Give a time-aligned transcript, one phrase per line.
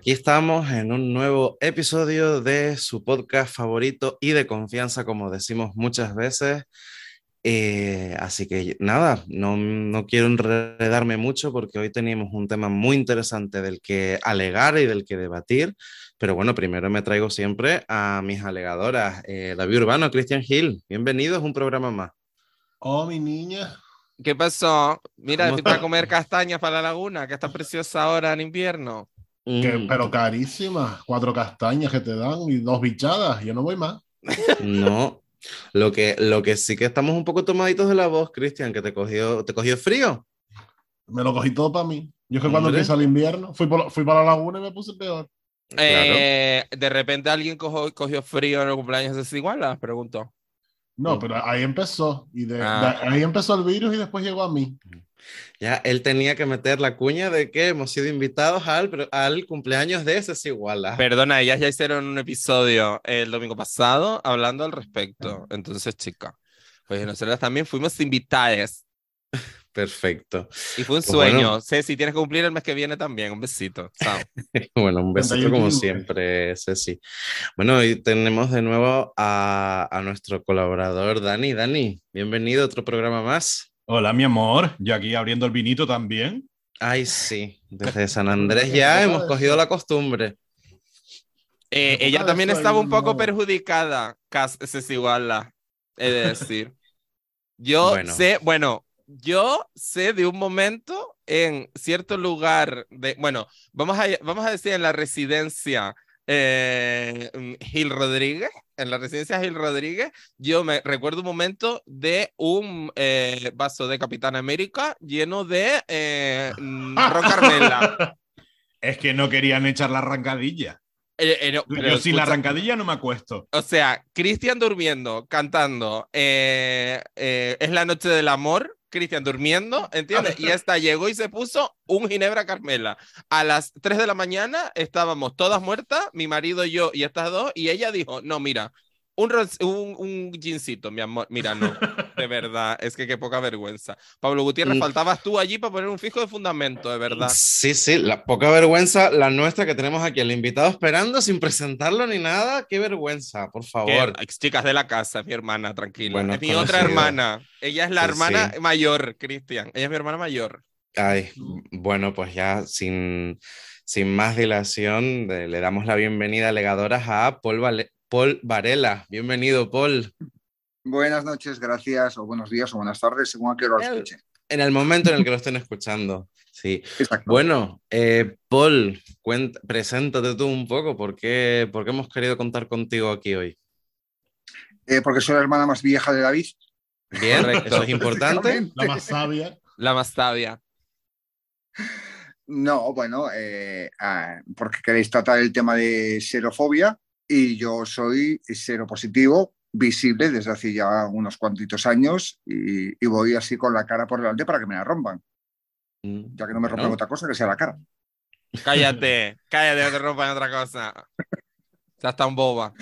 [0.00, 5.72] Aquí estamos en un nuevo episodio de su podcast favorito y de confianza, como decimos
[5.74, 6.64] muchas veces.
[7.44, 12.96] Eh, así que nada, no, no, quiero enredarme mucho porque hoy teníamos un tema muy
[12.96, 15.74] interesante del que alegar y del que debatir.
[16.16, 19.22] Pero bueno, primero me traigo siempre a mis alegadoras.
[19.26, 22.10] Eh, David Urbano, Cristian Gil, bienvenidos a un programa más.
[22.78, 23.76] Oh, mi niña.
[24.24, 24.98] ¿Qué pasó?
[25.18, 29.10] Mira, estoy para comer castañas para la laguna, que está preciosa ahora en invierno.
[29.44, 29.88] Mm.
[29.88, 34.02] pero carísimas, cuatro castañas que te dan y dos bichadas, yo no voy más.
[34.62, 35.22] No,
[35.72, 38.82] lo que, lo que sí que estamos un poco tomaditos de la voz, Cristian, que
[38.82, 40.26] te cogió, te cogió frío.
[41.06, 42.12] Me lo cogí todo para mí.
[42.28, 44.92] Yo es que cuando empieza el invierno, fui, fui para la laguna y me puse
[44.94, 45.28] peor.
[45.76, 50.32] Eh, de repente alguien cogió, cogió frío en el cumpleaños de Iguala, pregunto.
[50.96, 52.28] No, pero ahí empezó.
[52.32, 53.00] Y de, ah.
[53.02, 54.76] ahí empezó el virus y después llegó a mí.
[55.58, 60.04] Ya, él tenía que meter la cuña de que hemos sido invitados al, al cumpleaños
[60.04, 60.96] de ese Iguala.
[60.96, 65.46] Perdona, ellas ya hicieron un episodio el domingo pasado hablando al respecto.
[65.50, 66.34] Entonces, chica,
[66.88, 68.86] pues nosotros también fuimos invitadas.
[69.72, 70.48] Perfecto.
[70.76, 71.60] Y fue un pues sueño.
[71.60, 73.32] Ceci, tienes que cumplir el mes que viene también.
[73.32, 73.90] Un besito.
[74.74, 77.00] bueno, un besito como siempre, Ceci.
[77.56, 81.52] Bueno, hoy tenemos de nuevo a, a nuestro colaborador Dani.
[81.52, 83.69] Dani, bienvenido a otro programa más.
[83.92, 84.70] Hola, mi amor.
[84.78, 86.48] Yo aquí abriendo el vinito también.
[86.78, 87.60] Ay, sí.
[87.70, 90.36] Desde San Andrés ya hemos cogido la costumbre.
[91.72, 94.16] Eh, ella también estaba un poco perjudicada,
[94.60, 95.52] es igual
[95.96, 96.72] he de decir.
[97.56, 104.06] Yo sé, bueno, yo sé de un momento en cierto lugar de, bueno, vamos a,
[104.22, 105.96] vamos a decir en la residencia
[106.28, 108.50] eh, Gil Rodríguez,
[108.80, 113.98] en la residencia Gil Rodríguez, yo me recuerdo un momento de un eh, vaso de
[113.98, 118.16] Capitán América lleno de eh, Carmela.
[118.82, 120.80] Es que no querían echar la arrancadilla.
[121.18, 123.46] Eh, yo sin la arrancadilla no me acuesto.
[123.52, 127.02] O sea, Cristian durmiendo, cantando, es
[127.68, 130.38] la noche del amor, Cristian durmiendo, ¿entiendes?
[130.38, 132.98] Y esta llegó y se puso un Ginebra Carmela.
[133.28, 137.52] A las 3 de la mañana estábamos todas muertas, mi marido, yo y estas dos,
[137.54, 138.72] y ella dijo, no, mira,
[139.20, 141.26] un, un, un jeansito, mi amor.
[141.30, 141.72] Mira, no,
[142.16, 143.96] de verdad, es que qué poca vergüenza.
[144.20, 147.30] Pablo Gutiérrez, faltabas tú allí para poner un fijo de fundamento, de verdad.
[147.32, 152.06] Sí, sí, la poca vergüenza, la nuestra que tenemos aquí, el invitado esperando sin presentarlo
[152.06, 154.14] ni nada, qué vergüenza, por favor.
[154.26, 156.20] Chicas de la casa, mi hermana, tranquila.
[156.34, 157.42] es mi otra hermana.
[157.60, 159.70] Ella es la hermana mayor, Cristian.
[159.74, 160.64] Ella es mi hermana mayor.
[160.96, 161.30] Ay,
[161.70, 163.38] bueno, pues ya sin,
[163.84, 167.60] sin más dilación, le damos la bienvenida a legadoras a Paul,
[168.10, 169.06] Paul Varela.
[169.08, 170.12] Bienvenido, Paul.
[170.82, 174.20] Buenas noches, gracias, o buenos días, o buenas tardes, según a qué hora lo escuchen.
[174.48, 176.28] En el momento en el que lo estén escuchando.
[176.50, 176.82] Sí.
[177.24, 179.00] Bueno, eh, Paul,
[179.64, 180.96] preséntate tú un poco.
[180.96, 183.56] ¿Por qué, ¿Por qué hemos querido contar contigo aquí hoy?
[184.86, 186.46] Eh, porque soy la hermana más vieja de David.
[187.10, 188.72] Bien, eso es importante.
[188.74, 189.56] La más sabia.
[189.76, 190.60] La más sabia.
[192.48, 196.98] No, bueno, eh, ah, porque queréis tratar el tema de xerofobia
[197.32, 203.72] y yo soy seropositivo visible desde hace ya unos cuantitos años y, voy así con
[203.72, 205.22] la cara por delante para que me la rompan.
[206.02, 207.78] Mm, ya que no me rompan otra cosa que sea la cara.
[208.64, 210.92] Cállate, cállate, no te rompan otra cosa.
[212.02, 212.72] Ya tan boba.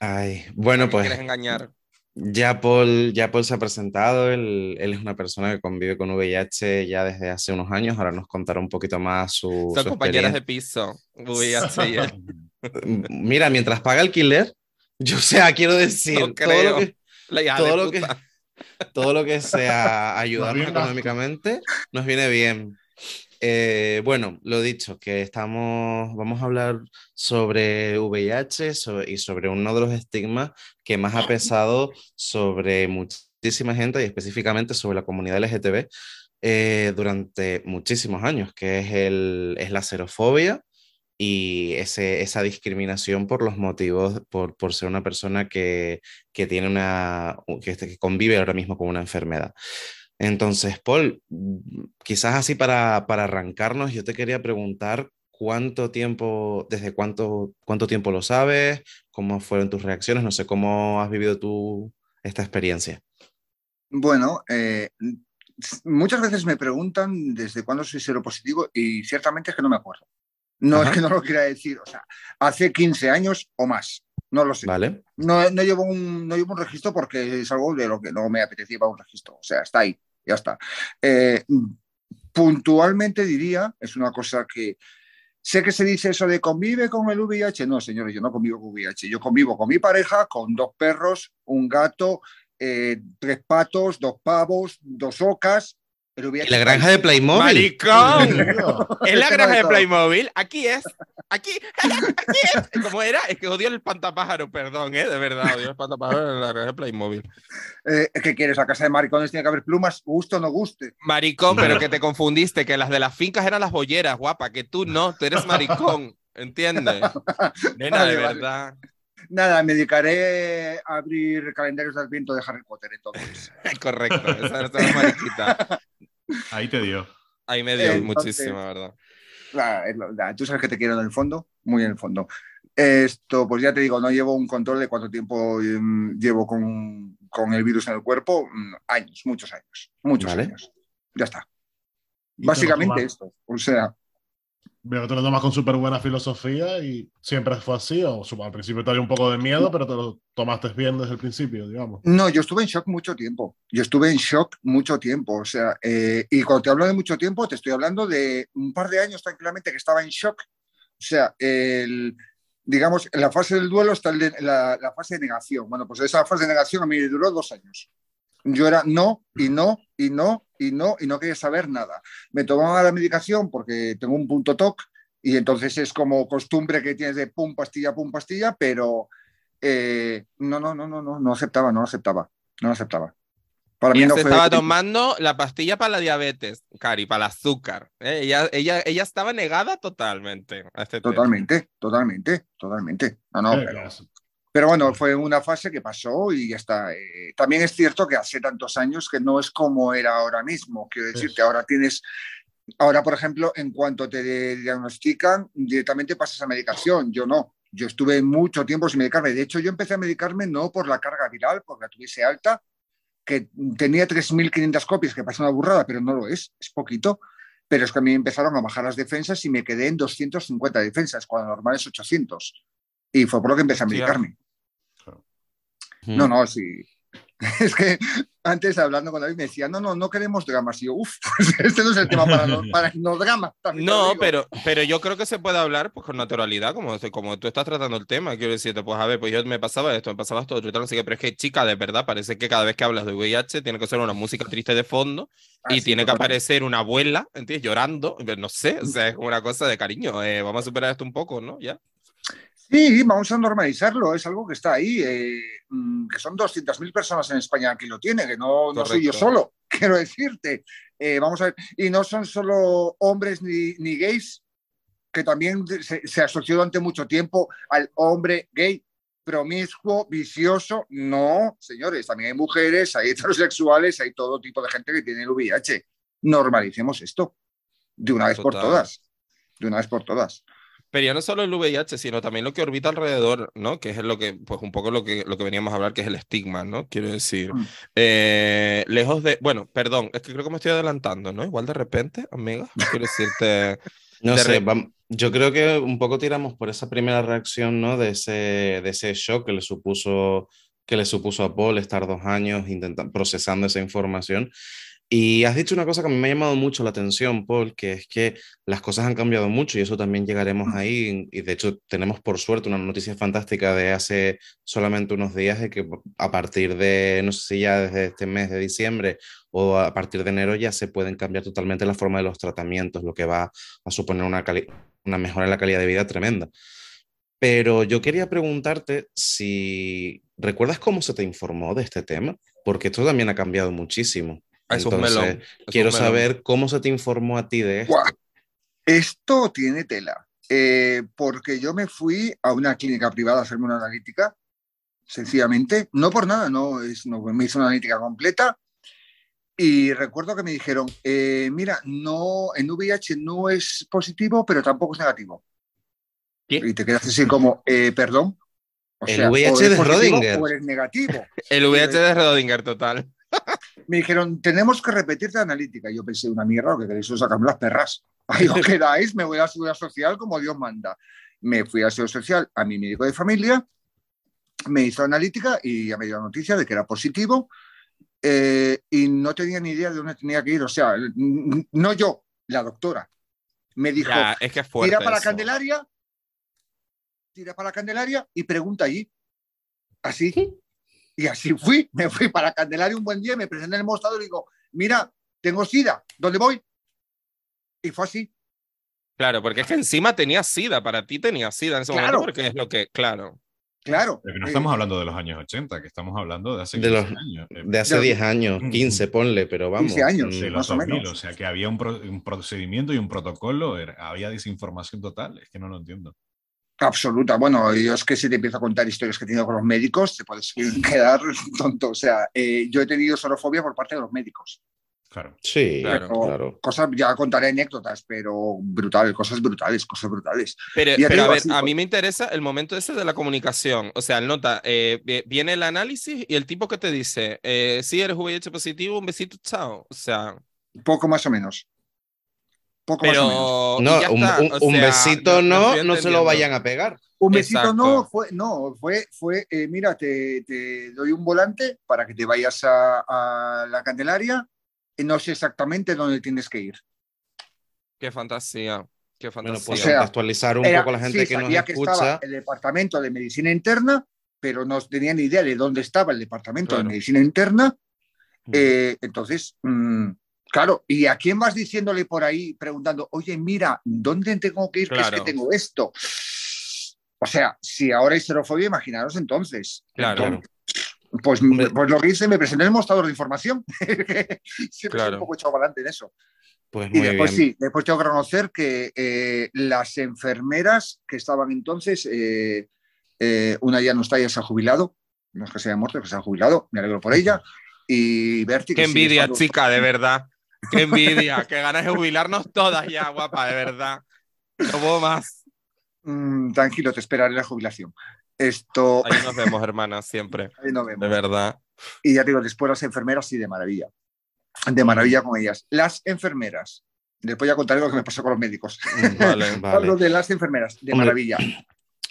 [0.00, 1.06] Ay, bueno, pues.
[1.06, 1.70] quieres engañar?
[2.14, 6.10] Ya Paul, ya Paul se ha presentado, él, él, es una persona que convive con
[6.10, 9.72] VIH ya desde hace unos años, ahora nos contará un poquito más su...
[9.74, 12.12] Son compañeras de piso, VIH
[13.08, 14.52] Mira, mientras paga alquiler,
[14.98, 16.96] yo sea, quiero decir, todo, lo que,
[18.92, 21.60] todo, lo que, sea ayudarnos económicamente
[21.90, 22.78] nos viene bien.
[23.40, 26.80] Eh, bueno, lo dicho, que estamos, vamos a hablar
[27.14, 28.72] sobre VIH
[29.08, 30.52] y sobre uno de los estigmas
[30.84, 35.88] que más ha pesado sobre muchísima gente y específicamente sobre la comunidad LGTB
[36.42, 40.62] eh, durante muchísimos años, que es, el, es la xerofobia
[41.24, 46.00] y esa discriminación por los motivos, por, por ser una persona que,
[46.32, 49.54] que tiene una, que, que, convive ahora mismo con una enfermedad.
[50.18, 51.22] Entonces, Paul,
[52.02, 58.10] quizás así para, para arrancarnos, yo te quería preguntar cuánto tiempo, desde cuánto, cuánto tiempo
[58.10, 58.82] lo sabes,
[59.12, 61.92] cómo fueron tus reacciones, no sé cómo has vivido tú
[62.24, 63.00] esta experiencia.
[63.90, 64.88] Bueno, eh,
[65.84, 70.04] muchas veces me preguntan desde cuándo soy seropositivo y ciertamente es que no me acuerdo.
[70.62, 72.04] No es que no lo quiera decir, o sea,
[72.38, 74.66] hace 15 años o más, no lo sé.
[74.66, 75.02] Vale.
[75.16, 78.28] No, no, llevo un, no llevo un registro porque es algo de lo que no
[78.28, 80.56] me apetecía un registro, o sea, está ahí, ya está.
[81.00, 81.44] Eh,
[82.32, 84.76] puntualmente diría, es una cosa que,
[85.44, 87.66] Sé que se dice eso de convive con el VIH.
[87.66, 89.08] No, señores, yo no convivo con VIH.
[89.08, 92.20] Yo convivo con mi pareja, con dos perros, un gato,
[92.56, 95.76] eh, tres patos, dos pavos, dos ocas.
[96.14, 97.42] ¿Y la granja de Playmobil?
[97.42, 98.98] ¡Maricón!
[99.06, 100.30] ¿Es la granja de Playmobil?
[100.34, 100.84] Aquí es.
[101.30, 101.50] Aquí,
[101.82, 102.82] aquí es.
[102.82, 103.20] ¿Cómo era?
[103.28, 105.08] Es que odio el pantapájaro, perdón, ¿eh?
[105.08, 107.22] De verdad, odio el pantapájaro en la granja de Playmobil.
[107.86, 108.58] Eh, ¿Qué quieres?
[108.58, 110.02] ¿La casa de maricones tiene que haber plumas?
[110.04, 110.94] ¿Gusto o no guste?
[111.00, 114.64] Maricón, pero que te confundiste, que las de las fincas eran las bolleras, guapa, que
[114.64, 117.02] tú no, tú eres maricón, ¿entiendes?
[117.78, 118.74] Nena, de verdad.
[119.30, 123.50] Nada, me dedicaré a abrir calendarios del viento de Harry Potter, entonces.
[123.80, 125.80] Correcto, esa, es mariquita.
[126.50, 127.06] Ahí te dio.
[127.46, 128.94] Ahí me dio muchísimo, ¿verdad?
[130.36, 132.26] tú sabes que te quiero en el fondo, muy en el fondo.
[132.74, 137.18] Esto, pues ya te digo, no llevo un control de cuánto tiempo em, llevo con,
[137.28, 138.48] con, el virus en el cuerpo.
[138.50, 139.92] Mm, años, muchos años.
[140.02, 140.72] Muchos años.
[141.14, 141.46] Ya está.
[142.36, 143.34] Básicamente esto.
[143.44, 143.94] O sea,
[144.84, 148.50] Veo que te lo tomas con súper buena filosofía y siempre fue así, o al
[148.50, 151.68] principio te dio un poco de miedo, pero te lo tomaste bien desde el principio,
[151.68, 152.00] digamos.
[152.02, 153.56] No, yo estuve en shock mucho tiempo.
[153.70, 157.16] Yo estuve en shock mucho tiempo, o sea, eh, y cuando te hablo de mucho
[157.16, 160.42] tiempo, te estoy hablando de un par de años tranquilamente que estaba en shock.
[160.42, 162.16] O sea, el,
[162.64, 165.70] digamos, en la fase del duelo está la, la fase de negación.
[165.70, 167.88] Bueno, pues esa fase de negación a mí duró dos años.
[168.44, 172.02] Yo era no y no y no y no y no quería saber nada.
[172.32, 174.82] Me tomaba la medicación porque tengo un punto TOC
[175.22, 179.08] y entonces es como costumbre que tienes de pum pastilla, pum pastilla, pero
[179.62, 182.28] no, no, no, no, no, no aceptaba, no aceptaba,
[182.60, 183.14] no aceptaba.
[183.78, 187.90] Para mí no se estaba tomando la pastilla para la diabetes, Cari, para el azúcar.
[187.98, 193.18] Ella, ella, ella estaba negada totalmente a este Totalmente, totalmente, totalmente.
[193.32, 193.88] No, no, pero,
[194.52, 196.92] pero bueno, fue una fase que pasó y ya está.
[196.92, 200.88] Eh, también es cierto que hace tantos años que no es como era ahora mismo.
[200.90, 202.02] Quiero decirte, ahora tienes,
[202.78, 207.10] ahora por ejemplo, en cuanto te diagnostican, directamente pasas a medicación.
[207.10, 207.54] Yo no.
[207.70, 209.32] Yo estuve mucho tiempo sin medicarme.
[209.32, 212.62] De hecho, yo empecé a medicarme no por la carga viral, porque la tuviese alta,
[213.24, 213.48] que
[213.78, 217.20] tenía 3.500 copias, que pasa una burrada, pero no lo es, es poquito.
[217.68, 220.78] Pero es que a mí empezaron a bajar las defensas y me quedé en 250
[220.80, 222.66] defensas, cuando normal es 800.
[223.12, 224.36] Y fue por lo que empecé a medicarme.
[226.06, 226.82] No, no, sí.
[227.60, 227.98] Es que
[228.44, 230.82] antes hablando con David me decía, no, no, no queremos dramas.
[230.82, 233.54] Y yo, uff, pues este no es el tema para, no, para no drama.
[233.74, 237.48] No, pero, pero yo creo que se puede hablar pues, con naturalidad, como, como tú
[237.48, 238.36] estás tratando el tema.
[238.36, 240.86] Quiero decirte, pues a ver, pues yo me pasaba esto, me pasaba esto, otro, no
[240.86, 243.12] sé qué, pero es que, chica, de verdad, parece que cada vez que hablas de
[243.12, 245.30] VIH tiene que ser una música triste de fondo
[245.68, 247.62] y ah, tiene que aparecer una abuela, ¿entiendes?
[247.62, 250.22] Llorando, no sé, o sea, es una cosa de cariño.
[250.22, 251.58] Eh, vamos a superar esto un poco, ¿no?
[251.60, 251.78] Ya.
[252.72, 257.30] Sí, vamos a normalizarlo, es algo que está ahí, eh, mm, que son 200.000 personas
[257.30, 260.64] en España que lo tienen, que no, no soy yo solo, quiero decirte.
[260.98, 264.42] Eh, vamos a ver, y no son solo hombres ni, ni gays,
[265.12, 268.82] que también se, se, asoció durante mucho tiempo al hombre gay
[269.22, 270.86] promiscuo, vicioso.
[270.88, 275.30] No, señores, también hay mujeres, hay heterosexuales, hay todo tipo de gente que tiene el
[275.30, 275.84] VIH.
[276.22, 277.36] Normalicemos esto
[277.94, 279.02] de una vez por todas.
[279.60, 280.42] De una vez por todas.
[280.92, 283.80] Pero ya no solo el VIH, sino también lo que orbita alrededor, ¿no?
[283.80, 286.02] Que es lo que, pues un poco lo que, lo que veníamos a hablar, que
[286.02, 286.86] es el estigma, ¿no?
[286.88, 287.66] Quiero decir, mm.
[287.96, 291.44] eh, lejos de, bueno, perdón, es que creo que me estoy adelantando, ¿no?
[291.44, 293.78] Igual de repente, amiga, quiero decirte...
[294.20, 294.62] no sé,
[295.08, 297.96] yo creo que un poco tiramos por esa primera reacción, ¿no?
[297.96, 298.30] De ese,
[298.82, 300.48] de ese shock que le supuso
[300.86, 304.50] que le supuso a Paul estar dos años intentando, procesando esa información.
[305.14, 307.74] Y has dicho una cosa que a mí me ha llamado mucho la atención, Paul,
[307.74, 311.28] que es que las cosas han cambiado mucho y eso también llegaremos ahí.
[311.30, 315.68] Y de hecho tenemos por suerte una noticia fantástica de hace solamente unos días de
[315.68, 319.18] que a partir de, no sé si ya desde este mes de diciembre
[319.50, 323.02] o a partir de enero ya se pueden cambiar totalmente la forma de los tratamientos,
[323.04, 323.52] lo que va
[323.84, 324.42] a suponer una,
[325.04, 326.48] una mejora en la calidad de vida tremenda.
[327.38, 333.04] Pero yo quería preguntarte si recuerdas cómo se te informó de este tema, porque esto
[333.04, 334.40] también ha cambiado muchísimo.
[334.72, 337.94] Entonces, quiero saber cómo se te informó a ti de esto.
[338.84, 343.76] Esto tiene tela, eh, porque yo me fui a una clínica privada a hacerme una
[343.76, 344.34] analítica,
[345.06, 348.58] sencillamente, no por nada, no, es, no me hice una analítica completa
[349.56, 354.94] y recuerdo que me dijeron, eh, mira, no, en VIH no es positivo, pero tampoco
[354.94, 355.44] es negativo.
[356.48, 358.36] Y te quedas así como, eh, perdón.
[359.06, 360.40] el VIH de Rodinger.
[360.40, 361.24] O eres negativo.
[361.50, 363.08] el VIH de Rodinger, total
[363.92, 365.90] me dijeron, tenemos que repetir la analítica.
[365.90, 368.02] Y yo pensé, una mierda, lo que queréis sacarme las perras.
[368.26, 370.96] Ahí os quedáis, me voy a la seguridad social como Dios manda.
[371.42, 373.62] Me fui a la seguridad social a mi médico de familia,
[374.68, 377.50] me hizo analítica y ya me dio la noticia de que era positivo
[378.22, 380.62] eh, y no tenía ni idea de dónde tenía que ir.
[380.62, 383.10] O sea, no yo, la doctora.
[383.74, 385.86] Me dijo, es que tira para la Candelaria,
[387.34, 389.12] tira para la Candelaria y pregunta allí.
[390.00, 390.61] Así.
[391.22, 393.86] Y así fui, me fui para la Candelaria un buen día, me presenté en el
[393.86, 395.08] mostrador y digo, mira,
[395.40, 396.60] tengo SIDA, ¿dónde voy?
[397.80, 398.32] Y fue así.
[399.16, 402.48] Claro, porque es que encima tenía SIDA, para ti tenía SIDA en ese momento, porque
[402.48, 403.38] es lo que, claro.
[403.84, 404.20] Claro.
[404.22, 407.48] Pero no estamos hablando de los años 80, que estamos hablando de hace de años.
[407.64, 409.92] De hace 10 años, 15, ponle, pero vamos.
[409.92, 413.76] 15 años, de los 2000, o sea que había un, un, procedimiento y un protocolo,
[413.98, 416.16] había desinformación total, es que no lo entiendo.
[416.78, 417.36] Absoluta.
[417.36, 419.64] Bueno, yo es que si te empiezo a contar historias que he tenido con los
[419.64, 420.52] médicos, te puedes
[420.90, 421.20] quedar
[421.56, 421.90] tonto.
[421.90, 424.62] O sea, eh, yo he tenido sorofobia por parte de los médicos.
[425.12, 425.36] Claro.
[425.42, 430.56] Sí, claro, Cosas, ya contaré anécdotas, pero brutales, cosas brutales, cosas brutales.
[430.74, 433.92] Pero, a ver, a mí me interesa el momento ese de la comunicación.
[433.94, 438.00] O sea, nota, eh, viene el análisis y el tipo que te dice, eh, si
[438.00, 439.86] eres VIH positivo, un besito, chao.
[439.90, 440.34] O sea.
[440.82, 441.66] Poco más o menos.
[442.84, 444.10] Poco más o menos.
[444.10, 446.98] No, un, besito no, no, se lo vayan a pegar.
[447.18, 452.04] Un besito no, fue, no, fue, fue eh, mira, te, te, doy un volante para
[452.04, 454.46] que te vayas a, a la Candelaria
[455.04, 456.74] no sé exactamente dónde tienes que ir.
[457.98, 458.86] Qué fantasía.
[459.18, 459.52] Qué fantasía.
[459.52, 463.10] Bueno, pues contextualizar un poco a la gente que nos que estaba el departamento de
[463.10, 464.04] medicina interna,
[464.40, 467.76] pero no tenía ni idea de dónde estaba el departamento de medicina interna.
[468.46, 468.50] Mm.
[468.52, 470.10] Eh, entonces, mm,
[470.52, 474.88] claro, ¿y a quién vas diciéndole por ahí preguntando, oye, mira, ¿dónde tengo que ir?
[474.88, 475.92] Que es que tengo esto.
[477.18, 479.84] O sea, si ahora hay xerofobia, imaginaros entonces.
[479.94, 480.40] Claro.
[481.22, 483.64] Pues, pues, lo que hice, me presenté en el mostrador de información.
[484.70, 485.16] Siempre claro.
[485.16, 486.12] un poco echado adelante en eso.
[486.70, 492.06] Pues y después sí, después tengo que reconocer que eh, las enfermeras que estaban entonces,
[492.10, 492.68] eh,
[493.18, 494.96] eh, una ya no está, ya se ha jubilado,
[495.34, 497.42] no es que se haya muerto, que se ha jubilado, me alegro por ella.
[497.86, 498.74] Y Berti.
[498.74, 500.28] Qué envidia, chica, de verdad.
[500.70, 504.02] Qué envidia, qué ganas de jubilarnos todas ya, guapa, de verdad.
[504.58, 505.44] No puedo más.
[506.02, 507.94] Mm, tranquilo, te esperaré la jubilación.
[508.38, 509.02] Esto...
[509.04, 510.50] Ahí nos vemos, hermanas, siempre.
[510.62, 511.00] Ahí nos vemos.
[511.00, 511.58] De verdad.
[512.02, 513.88] Y ya digo, después las enfermeras, sí, de maravilla.
[514.66, 515.66] De maravilla con ellas.
[515.70, 516.84] Las enfermeras.
[517.20, 518.80] Después ya contaré lo que me pasó con los médicos.
[519.18, 519.76] Vale, vale.
[519.76, 521.38] Hablo de las enfermeras, de maravilla.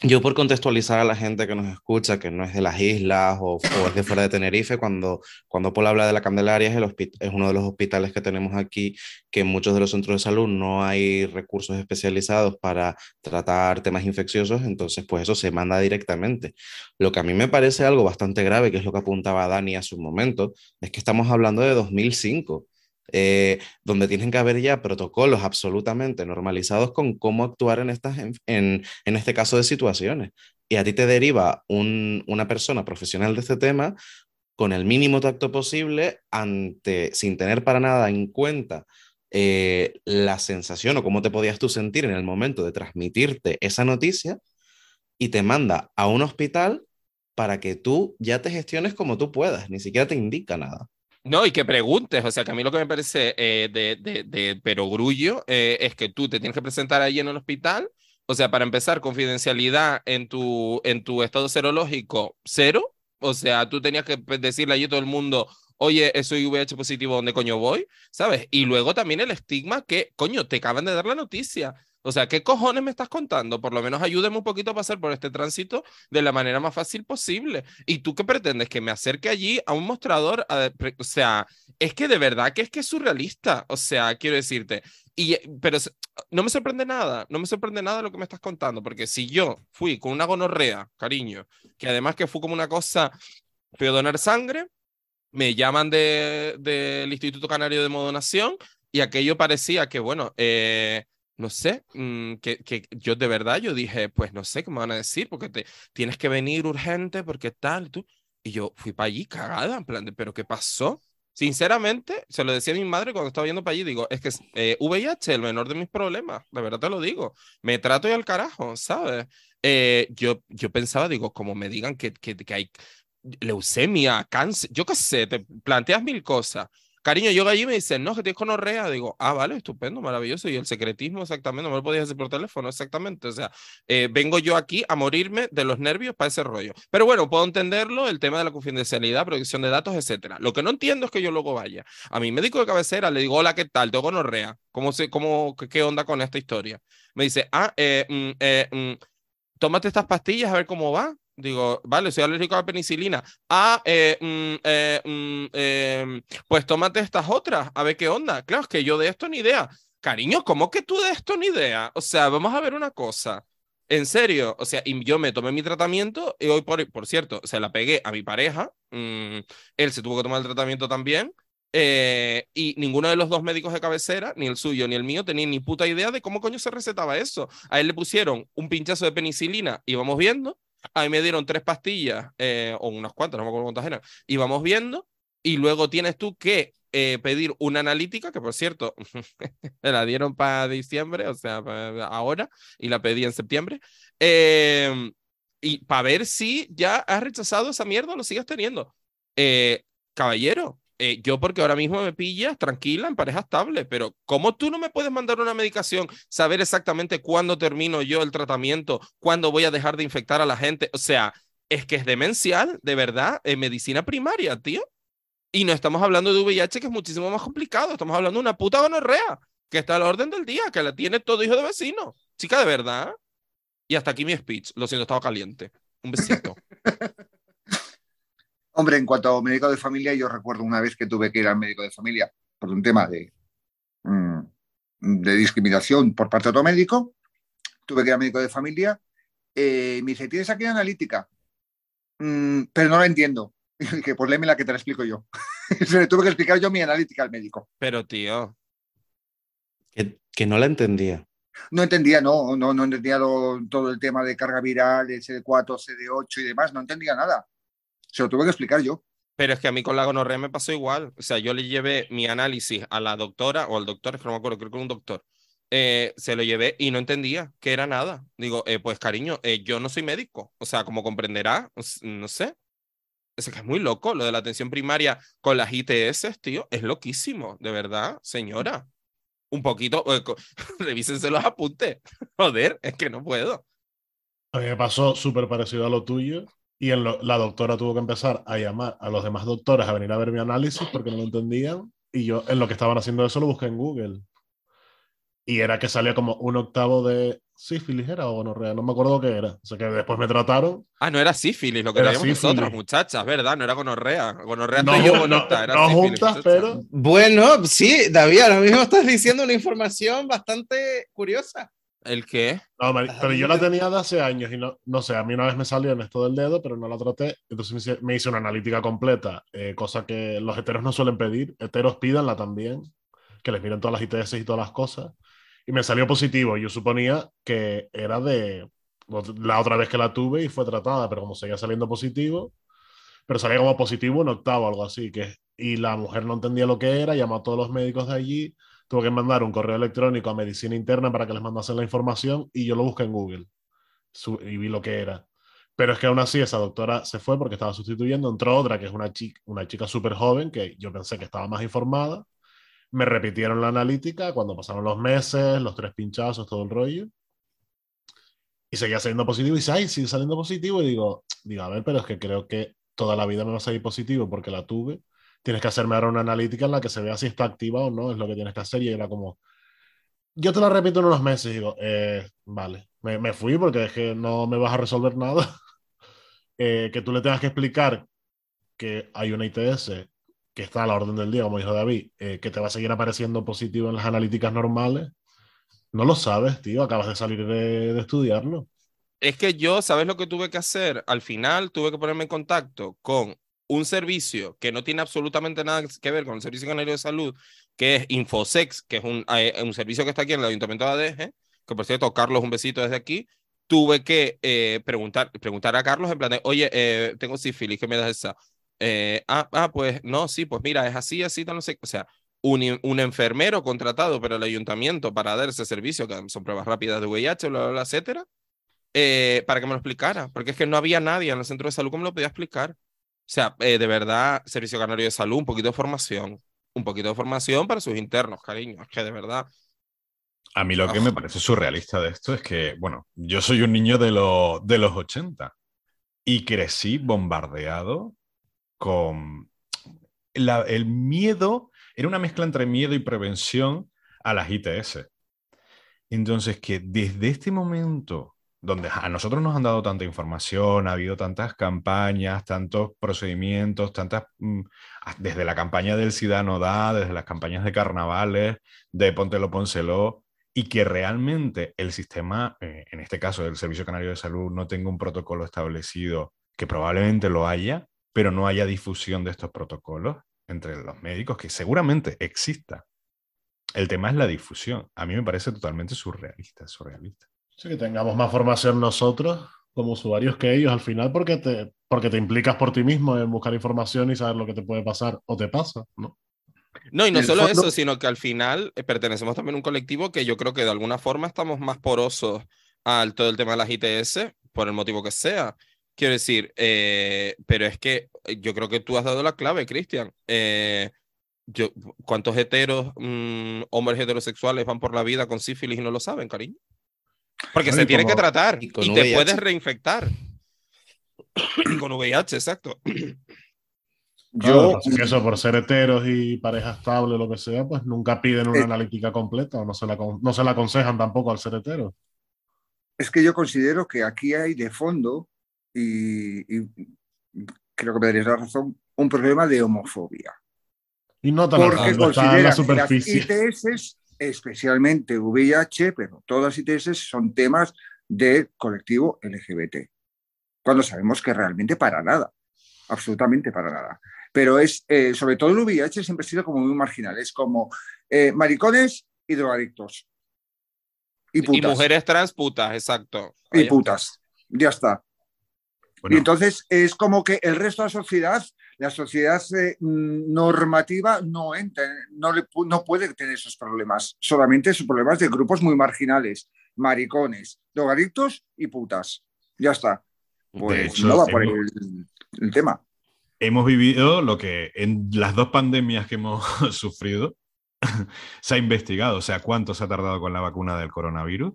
[0.04, 3.38] Yo por contextualizar a la gente que nos escucha, que no es de las islas
[3.40, 7.30] o, es de fuera de Tenerife, cuando, cuando Paul habla de la Candelaria es, es
[7.32, 8.96] uno de los hospitales que tenemos aquí,
[9.30, 14.04] que en muchos de los centros de salud no hay recursos especializados para tratar temas
[14.04, 16.56] infecciosos, entonces pues eso se manda directamente.
[16.98, 19.76] Lo que a mí me parece algo bastante grave, que es lo que apuntaba Dani
[19.76, 22.66] hace un momento, es que estamos hablando de 2005.
[23.14, 28.34] Eh, donde tienen que haber ya protocolos absolutamente normalizados con cómo actuar en, estas, en,
[28.48, 30.32] en, este caso de situaciones.
[30.70, 33.96] Y a ti te deriva un, una persona profesional de este tema
[34.56, 38.86] con el mínimo tacto posible ante, sin tener para nada en cuenta
[39.32, 43.86] eh, la sensación o cómo te podías tú sentir en el momento de transmitirte esa
[43.86, 44.40] noticia
[45.18, 46.86] y te manda a un hospital
[47.36, 50.88] para que tú ya te gestiones como tú puedas, ni siquiera te indica nada.
[51.24, 53.96] No, y que preguntes, o sea, que a mí lo que me parece eh, de,
[53.96, 57.92] de, de perogrullo eh, es que tú te tienes que presentar ahí en el hospital,
[58.26, 63.82] o sea, para empezar, confidencialidad en tu, en tu estado serológico, cero, o sea, tú
[63.82, 65.48] tenías que decirle allí a todo el mundo,
[65.78, 67.86] oye, soy VIH positivo, ¿dónde coño voy?
[68.10, 68.48] ¿Sabes?
[68.50, 71.76] Y luego también el estigma que, coño, te acaban de dar la noticia.
[72.04, 73.62] O sea, ¿qué cojones me estás contando?
[73.62, 76.74] Por lo menos ayúdame un poquito a pasar por este tránsito de la manera más
[76.74, 77.64] fácil posible.
[77.86, 78.70] ¿Y tú qué pretendes?
[78.70, 80.46] Que me acerque allí a un mostrador.
[80.98, 81.48] o sea,
[81.80, 83.66] es que de verdad que es que es surrealista.
[83.70, 84.82] O sea, quiero decirte.
[85.16, 85.78] Y, pero
[86.32, 89.28] no me sorprende nada, no me sorprende nada lo que me estás contando, porque si
[89.28, 93.12] yo fui con una gonorrea, cariño, que además que fue como una cosa,
[93.78, 94.68] fui donar sangre,
[95.32, 98.56] me llaman del de, Instituto Canario de Modonación
[98.92, 101.06] y aquello parecía que, bueno, eh,
[101.42, 104.92] no sé, mm, que, que, yo de verdad yo dije, pues no sé qué van
[104.92, 108.06] a decir, porque te tienes que venir urgente, porque tal, tú.
[108.44, 111.02] Y yo fui para allí cagada, en plan de, ¿pero qué pasó?
[111.34, 114.30] Sinceramente, se lo decía a mi madre cuando estaba yendo para allí, digo, es que
[114.56, 118.12] eh, VIH el menor de mis problemas, de verdad te lo digo, me trato y
[118.12, 119.28] al carajo, ¿sabes?
[119.64, 122.72] Eh, yo, yo pensaba, digo, como me digan que, que, que hay
[123.40, 126.68] leucemia, cáncer, yo qué sé, te planteas mil cosas
[127.04, 128.90] Cariño, yo allí me dicen, no, que tienes conorrea.
[128.90, 130.50] Digo, ah, vale, estupendo, maravilloso.
[130.50, 133.28] Y el secretismo, exactamente, no me lo podías decir por teléfono, exactamente.
[133.28, 133.52] O sea,
[133.88, 136.74] eh, vengo yo aquí a morirme de los nervios para ese rollo.
[136.92, 140.38] Pero bueno, puedo entenderlo, el tema de la confidencialidad, protección de datos, etcétera.
[140.40, 143.22] Lo que no entiendo es que yo luego vaya a mi médico de cabecera, le
[143.22, 143.90] digo, hola, ¿qué tal?
[143.90, 144.58] Tengo gonorrea.
[144.72, 146.80] ¿Cómo, se, cómo, qué, onda con esta historia?
[147.16, 149.04] Me dice, ah, eh, mm, eh, mm,
[149.60, 151.16] tómate estas pastillas a ver cómo va.
[151.42, 153.24] Digo, vale, soy alérgico a la penicilina.
[153.50, 158.44] Ah, eh, mm, eh, mm, em, pues tómate estas otras, a ver qué onda.
[158.44, 159.70] Claro, es que yo de esto ni idea.
[160.00, 161.92] cariño, ¿cómo que tú de esto ni idea?
[161.94, 163.46] O sea, vamos a ver una cosa.
[163.88, 167.60] En serio, o sea, yo me tomé mi tratamiento y hoy, por, por cierto, se
[167.60, 168.72] la pegué a mi pareja.
[168.92, 169.40] Mm,
[169.78, 171.34] él se tuvo que tomar el tratamiento también.
[171.74, 175.24] Eh, y ninguno de los dos médicos de cabecera, ni el suyo ni el mío,
[175.24, 177.50] tenía ni puta idea de cómo coño se recetaba eso.
[177.70, 180.58] A él le pusieron un pinchazo de penicilina y vamos viendo.
[180.94, 184.02] A mí me dieron tres pastillas, eh, o unas cuantas, no me acuerdo cuántas eran,
[184.28, 185.08] y vamos viendo.
[185.44, 188.94] Y luego tienes tú que eh, pedir una analítica, que por cierto,
[189.82, 191.58] la dieron para diciembre, o sea,
[192.10, 193.80] ahora, y la pedí en septiembre.
[194.20, 195.12] Em,
[195.62, 198.96] y para ver si ya has rechazado esa mierda o lo sigues teniendo.
[200.14, 204.70] caballero, eh, yo porque ahora mismo me pillas tranquila en pareja estable, pero ¿cómo tú
[204.70, 209.66] no me puedes mandar una medicación, saber exactamente cuándo termino yo el tratamiento, cuándo voy
[209.66, 210.92] a dejar de infectar a la gente?
[210.94, 211.34] O sea,
[211.70, 214.84] es que es demencial, de verdad, en medicina primaria, tío.
[215.52, 218.58] Y no estamos hablando de VIH, que es muchísimo más complicado, estamos hablando de una
[218.58, 219.40] puta gonorrea,
[219.70, 222.16] que está a la orden del día, que la tiene todo hijo de vecino.
[222.38, 223.12] Chica, de verdad.
[223.88, 225.72] Y hasta aquí mi speech, lo siento, estaba caliente.
[226.04, 226.56] Un besito.
[228.74, 231.48] Hombre, en cuanto a médico de familia, yo recuerdo una vez que tuve que ir
[231.48, 233.34] al médico de familia por un tema de,
[234.04, 234.40] mm,
[235.02, 237.16] de discriminación por parte de otro médico.
[237.86, 239.00] Tuve que ir al médico de familia.
[239.54, 241.28] Eh, me dice, ¿tienes aquí analítica?
[242.20, 243.54] Mm, pero no la entiendo.
[243.80, 245.26] Y dije, pues léeme la que te la explico yo.
[245.88, 247.68] Se le tuve que explicar yo mi analítica al médico.
[247.80, 248.56] Pero, tío.
[249.92, 251.28] Que, no la entendía.
[251.72, 256.44] No entendía, no, no, no entendía todo el tema de carga viral, CD4, CD8 y
[256.44, 257.46] demás, no entendía nada.
[258.12, 259.04] Se lo tuve que explicar yo.
[259.36, 261.14] Pero es que a mí con la gonorrea me pasó igual.
[261.18, 264.26] O sea, yo le llevé mi análisis a la doctora o al doctor, es que
[264.26, 265.24] no me acuerdo, creo que un doctor.
[265.72, 268.26] Eh, se lo llevé y no entendía que era nada.
[268.38, 270.54] Digo, eh, pues cariño, eh, yo no soy médico.
[270.58, 271.72] O sea, como comprenderá,
[272.02, 272.56] no sé.
[273.38, 276.68] Es que es muy loco lo de la atención primaria con las ITS, tío.
[276.70, 278.88] Es loquísimo, de verdad, señora.
[279.50, 280.04] Un poquito,
[280.80, 281.98] revísense los apuntes.
[282.38, 283.66] Joder, es que no puedo.
[284.52, 286.46] A mí me pasó súper parecido a lo tuyo.
[286.82, 290.18] Y la doctora tuvo que empezar a llamar a los demás doctores a venir a
[290.18, 291.94] ver mi análisis porque no lo entendían.
[292.12, 294.22] Y yo en lo que estaban haciendo eso lo busqué en Google.
[295.46, 299.22] Y era que salía como un octavo de sífilis, era o gonorrea, no me acuerdo
[299.22, 299.50] qué era.
[299.50, 300.84] O sea que después me trataron.
[301.00, 303.56] Ah, no era sífilis, lo que teníamos nosotros, muchachas, ¿verdad?
[303.56, 304.32] No era gonorrea.
[304.32, 306.80] Gonorrea no, yo, no, no juntas, pero.
[306.90, 311.72] Bueno, sí, David, ahora mismo estás diciendo una información bastante curiosa.
[312.04, 312.60] ¿El qué?
[312.80, 315.46] No, pero yo la tenía de hace años y no, no sé, a mí una
[315.46, 317.38] vez me salió en esto del dedo, pero no la traté.
[317.50, 321.56] Entonces me hice, una analítica completa, eh, cosa que los heteros no suelen pedir.
[321.60, 322.82] Heteros pídanla también,
[323.44, 325.14] que les miren todas las ITS y todas las cosas.
[325.68, 326.58] Y me salió positivo.
[326.58, 328.68] Yo suponía que era de
[329.38, 332.54] la otra vez que la tuve y fue tratada, pero como seguía saliendo positivo,
[333.28, 335.12] pero salía como positivo en octavo, algo así.
[335.12, 338.16] Que, y la mujer no entendía lo que era, llamó a todos los médicos de
[338.16, 338.56] allí
[338.92, 342.50] tuve que mandar un correo electrónico a medicina interna para que les mandasen la información
[342.52, 343.48] y yo lo busqué en Google
[344.42, 345.26] y vi lo que era.
[345.78, 348.88] Pero es que aún así esa doctora se fue porque estaba sustituyendo, entró otra que
[348.88, 352.26] es una chica, una chica súper joven que yo pensé que estaba más informada.
[352.92, 357.08] Me repitieron la analítica cuando pasaron los meses, los tres pinchazos, todo el rollo.
[358.70, 360.84] Y seguía saliendo positivo y dice, ay, sigue saliendo positivo.
[360.84, 363.58] Y digo, digo, a ver, pero es que creo que toda la vida me va
[363.58, 365.02] a salir positivo porque la tuve
[365.44, 367.92] tienes que hacerme ahora una analítica en la que se vea si está activa o
[367.92, 368.84] no, es lo que tienes que hacer.
[368.84, 369.40] Y era como,
[370.36, 371.52] yo te la repito en unos meses.
[371.52, 375.16] Y digo, eh, vale, me, me, fui porque es que no me vas a resolver
[375.18, 375.48] nada.
[376.64, 378.06] Eh, que tú le tengas que explicar
[378.78, 380.08] que hay una ITS
[380.54, 382.70] que está a la orden del día, como dijo David, eh, que te va a
[382.70, 385.10] seguir apareciendo positivo en las analíticas normales.
[385.92, 388.68] No lo sabes, tío, acabas de salir de, de estudiarlo.
[389.20, 391.04] Es que yo, ¿sabes lo que tuve que hacer?
[391.08, 393.36] Al final tuve que ponerme en contacto con
[393.72, 397.34] un servicio que no tiene absolutamente nada que ver con el Servicio Canario de Salud,
[397.78, 400.86] que es Infosex, que es un, eh, un servicio que está aquí en el Ayuntamiento
[400.86, 401.32] de ADG,
[401.66, 403.28] que por cierto, Carlos, un besito desde aquí,
[403.68, 407.88] tuve que eh, preguntar, preguntar a Carlos en plan de, oye, eh, tengo sífilis, ¿qué
[407.88, 408.36] me das esa?
[409.28, 412.08] ah, ah, pues no, sí, pues mira, es así, así, no sé, o sea,
[412.42, 417.00] un, un, enfermero contratado por el ayuntamiento para dar ese servicio, que son pruebas rápidas
[417.00, 418.26] de VIH, bla, bla, bla etcétera,
[419.46, 421.72] para que me lo explicara, porque es que no había nadie en el centro de
[421.72, 422.76] salud que me lo podía explicar.
[423.32, 426.38] O sea, eh, de verdad, Servicio Canario de Salud, un poquito de formación.
[426.74, 428.84] Un poquito de formación para sus internos, cariño.
[428.84, 429.46] Es que de verdad.
[430.54, 433.72] A mí lo que me parece surrealista de esto es que, bueno, yo soy un
[433.72, 435.56] niño de, de los 80
[436.26, 438.14] y crecí bombardeado
[438.78, 439.50] con
[440.34, 443.90] el miedo, era una mezcla entre miedo y prevención
[444.26, 445.08] a las ITS.
[446.10, 451.18] Entonces, que desde este momento donde a nosotros nos han dado tanta información, ha habido
[451.18, 454.62] tantas campañas, tantos procedimientos, tantas, mm,
[455.18, 458.58] desde la campaña del SIDA no da, desde las campañas de carnavales,
[458.92, 464.10] de Póntelo, Pónselo, y que realmente el sistema, eh, en este caso el Servicio Canario
[464.10, 469.24] de Salud, no tenga un protocolo establecido, que probablemente lo haya, pero no haya difusión
[469.24, 472.86] de estos protocolos entre los médicos, que seguramente exista.
[473.74, 474.88] El tema es la difusión.
[474.96, 477.31] A mí me parece totalmente surrealista, surrealista.
[477.62, 482.10] Sí, que tengamos más formación nosotros como usuarios que ellos al final porque te, porque
[482.10, 485.20] te implicas por ti mismo en buscar información y saber lo que te puede pasar
[485.28, 486.18] o te pasa, ¿no?
[486.92, 490.12] No, y no solo eso, sino que al final eh, pertenecemos también a un colectivo
[490.12, 492.42] que yo creo que de alguna forma estamos más porosos
[492.84, 495.56] al todo el tema de las ITS, por el motivo que sea.
[495.94, 499.68] Quiero decir, eh, pero es que eh, yo creo que tú has dado la clave,
[499.68, 500.12] Cristian.
[501.46, 501.70] yo,
[502.06, 506.28] ¿Cuántos heteros, mm, hombres heterosexuales van por la vida con sífilis y no lo saben,
[506.28, 506.58] cariño?
[507.54, 510.10] Porque se tiene que tratar y, te puedes reinfectar.
[511.80, 512.80] con VIH, exacto.
[514.34, 518.60] Yo, eso por ser heteros y pareja estable, lo que sea, pues nunca piden una
[518.60, 521.94] eh, analítica completa o no se, la, no se la aconsejan tampoco al ser hetero.
[522.98, 525.28] Es que yo considero que aquí hay de fondo,
[525.74, 526.46] y,
[527.76, 530.34] creo que me daréis la razón, un problema de homofobia.
[531.22, 533.28] Y no tan Porque considera la superficie.
[533.28, 533.98] que las ITS
[534.30, 537.74] especialmente VIH, pero todas ITS son temas
[538.08, 539.90] de colectivo LGBT,
[540.62, 542.32] cuando sabemos que realmente para nada,
[542.90, 544.00] absolutamente para nada.
[544.32, 547.72] Pero es, eh, sobre todo el VIH siempre ha sido como muy marginal, es como
[548.10, 550.08] eh, maricones y drogadictos.
[551.34, 551.58] Y, putas.
[551.58, 553.36] y mujeres trans putas, exacto.
[553.52, 555.04] y putas, ya está.
[556.10, 558.46] Y entonces es como que el resto de la sociedad
[558.82, 564.88] la sociedad eh, normativa no, entra, no, le, no puede tener esos problemas, solamente son
[564.88, 569.24] problemas de grupos muy marginales, maricones, drogadictos y putas.
[569.60, 570.04] Ya está.
[570.50, 572.82] Pues no va por el, tema.
[573.40, 576.44] Hemos vivido lo que en las dos pandemias que hemos
[576.76, 577.36] sufrido
[578.42, 581.54] se ha investigado, o sea, cuánto se ha tardado con la vacuna del coronavirus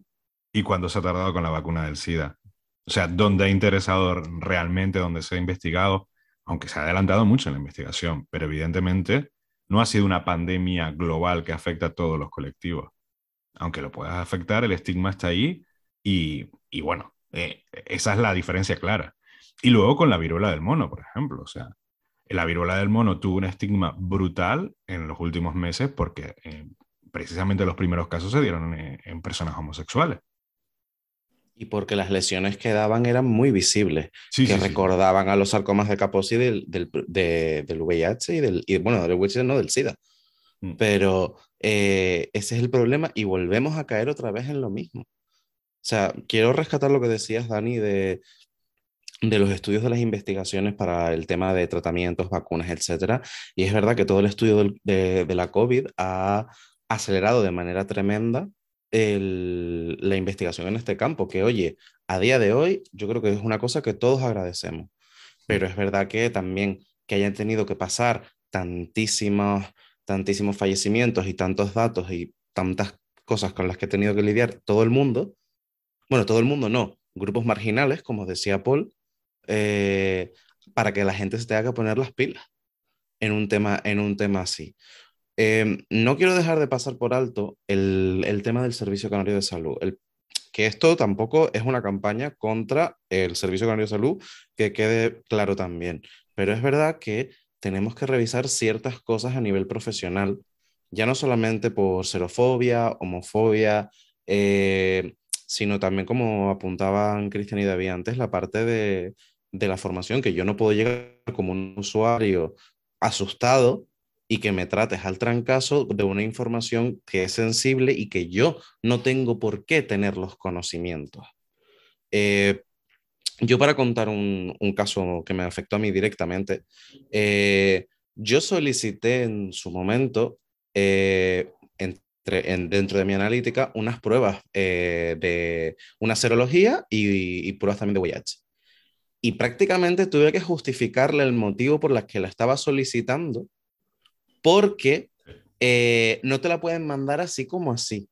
[0.52, 2.38] y cuánto se ha tardado con la vacuna del SIDA.
[2.86, 6.08] O sea, dónde ha interesado realmente, dónde se ha investigado,
[6.46, 9.30] aunque se ha adelantado mucho en la investigación, pero evidentemente
[9.68, 12.90] no ha sido una pandemia global que afecta a todos los colectivos.
[13.54, 15.64] Aunque lo pueda afectar, el estigma está ahí
[16.02, 16.48] y,
[16.82, 19.16] bueno, eh, esa es la diferencia clara.
[19.62, 21.68] Y luego con la viruela del mono, por ejemplo, o sea,
[22.28, 26.66] la viruela del mono tuvo un estigma brutal en los últimos meses porque eh,
[27.12, 30.20] precisamente los primeros casos se dieron en personas homosexuales.
[31.58, 35.96] Y porque las lesiones que daban eran muy visibles, que recordaban a los sarcomas de
[35.96, 36.90] Kaposi del, del,
[37.66, 39.94] del VIH y del, y, bueno, del VIH no, del SIDA.
[40.60, 40.76] Mm.
[40.76, 45.02] Pero eh, ese es el problema y volvemos a caer otra vez en lo mismo.
[45.02, 48.20] O sea, quiero rescatar lo que decías, Dani, de,
[49.22, 53.22] de los estudios de las investigaciones para el tema de tratamientos, vacunas, etc.
[53.54, 56.48] Y es verdad que todo el estudio de, de la COVID ha
[56.88, 58.48] acelerado de manera tremenda
[58.90, 63.40] la investigación en este campo, que oye, a día de hoy yo creo que es
[63.40, 64.90] una cosa que todos agradecemos,
[65.46, 69.64] pero es verdad que también que hayan tenido que pasar tantísimos,
[70.04, 74.54] tantísimos fallecimientos y tantos datos y tantas cosas con las que ha tenido que lidiar
[74.64, 75.34] todo el mundo,
[76.08, 78.92] bueno, todo el mundo no, grupos marginales, como decía Paul,
[79.46, 80.32] eh,
[80.74, 82.44] para que la gente se tenga que poner las pilas
[83.20, 84.76] en un tema, en un tema así.
[85.36, 89.76] Em, no quiero dejar de pasar por alto el, tema del Servicio Canario de Salud.
[90.52, 94.22] que esto tampoco es una campaña contra el Servicio Canario de Salud,
[94.56, 96.02] que quede claro también.
[96.34, 100.38] Pero es verdad que tenemos que revisar ciertas cosas a nivel profesional,
[100.90, 103.90] ya no solamente por xerofobia, homofobia,
[104.26, 105.14] eh,
[105.46, 109.14] sino también como apuntaban Cristian y David antes, la parte de,
[109.52, 112.54] de la formación, que yo no puedo llegar como un usuario
[113.00, 113.86] asustado
[114.28, 118.60] y que me trates al trancazo de una información que es sensible y que yo
[118.82, 121.26] no tengo por qué tener los conocimientos.
[122.10, 122.62] Eh,
[123.40, 126.62] yo para contar un, caso que me afectó a mí directamente,
[127.10, 130.38] eh, yo solicité en su momento,
[130.74, 137.94] eh, entre, dentro de mi analítica, unas pruebas de una serología y, y, pruebas también
[137.94, 138.38] de VIH.
[139.20, 143.46] Y prácticamente tuve que justificarle el motivo por el que la estaba solicitando
[144.42, 145.10] porque
[145.60, 148.08] eh, no te la pueden mandar así como así,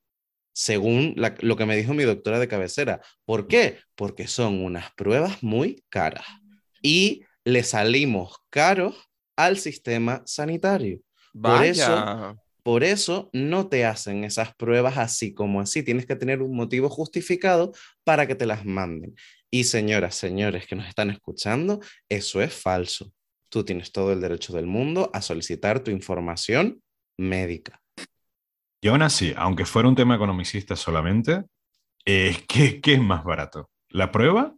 [0.53, 3.01] según lo que me dijo mi doctora de cabecera.
[3.25, 3.79] ¿Por qué?
[3.95, 6.27] Porque son unas pruebas muy caras
[6.83, 8.95] y le salimos caros
[9.37, 11.01] al sistema sanitario.
[11.41, 15.83] Por eso, Por eso no te hacen esas pruebas así como así.
[15.83, 17.73] Tienes que tener un motivo justificado
[18.05, 19.15] para que te las manden.
[19.51, 23.13] Y señoras, señores que nos están escuchando, eso es falso.
[23.55, 26.83] Tú tienes todo el derecho del mundo a solicitar tu información
[27.17, 27.81] médica.
[28.81, 31.45] Y aún así, aunque fuera un tema economicista solamente,
[32.05, 33.71] eh, ¿qué, es más barato?
[33.91, 34.57] ¿La prueba?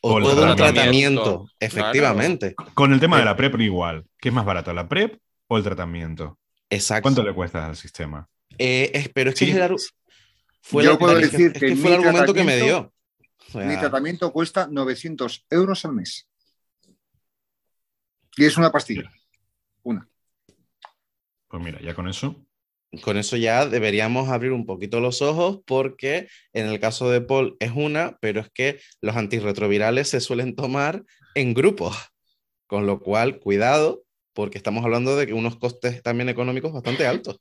[0.00, 2.56] O, el tratamiento, efectivamente.
[2.74, 4.04] Con el tema de eh, la PrEP igual.
[4.18, 6.36] ¿Qué es más barato, la PrEP o el tratamiento?
[6.68, 7.02] Exacto.
[7.02, 8.28] ¿Cuánto le cuesta al sistema?
[8.58, 9.76] Eh, pero es que
[10.62, 12.92] fue, Yo puedo decir que, fue el argumento que me dio.
[13.54, 16.26] mi tratamiento cuesta 900 euros al mes.
[18.36, 19.10] Y es una pastilla.
[19.82, 20.08] Una.
[21.48, 22.46] Pues mira, ya con eso.
[23.02, 27.56] Con eso ya deberíamos abrir un poquito los ojos porque en el caso de Paul
[27.60, 31.96] es una, pero es que los antirretrovirales se suelen tomar en grupos.
[32.66, 37.40] Con lo cual, cuidado, porque estamos hablando de que unos costes también económicos bastante altos.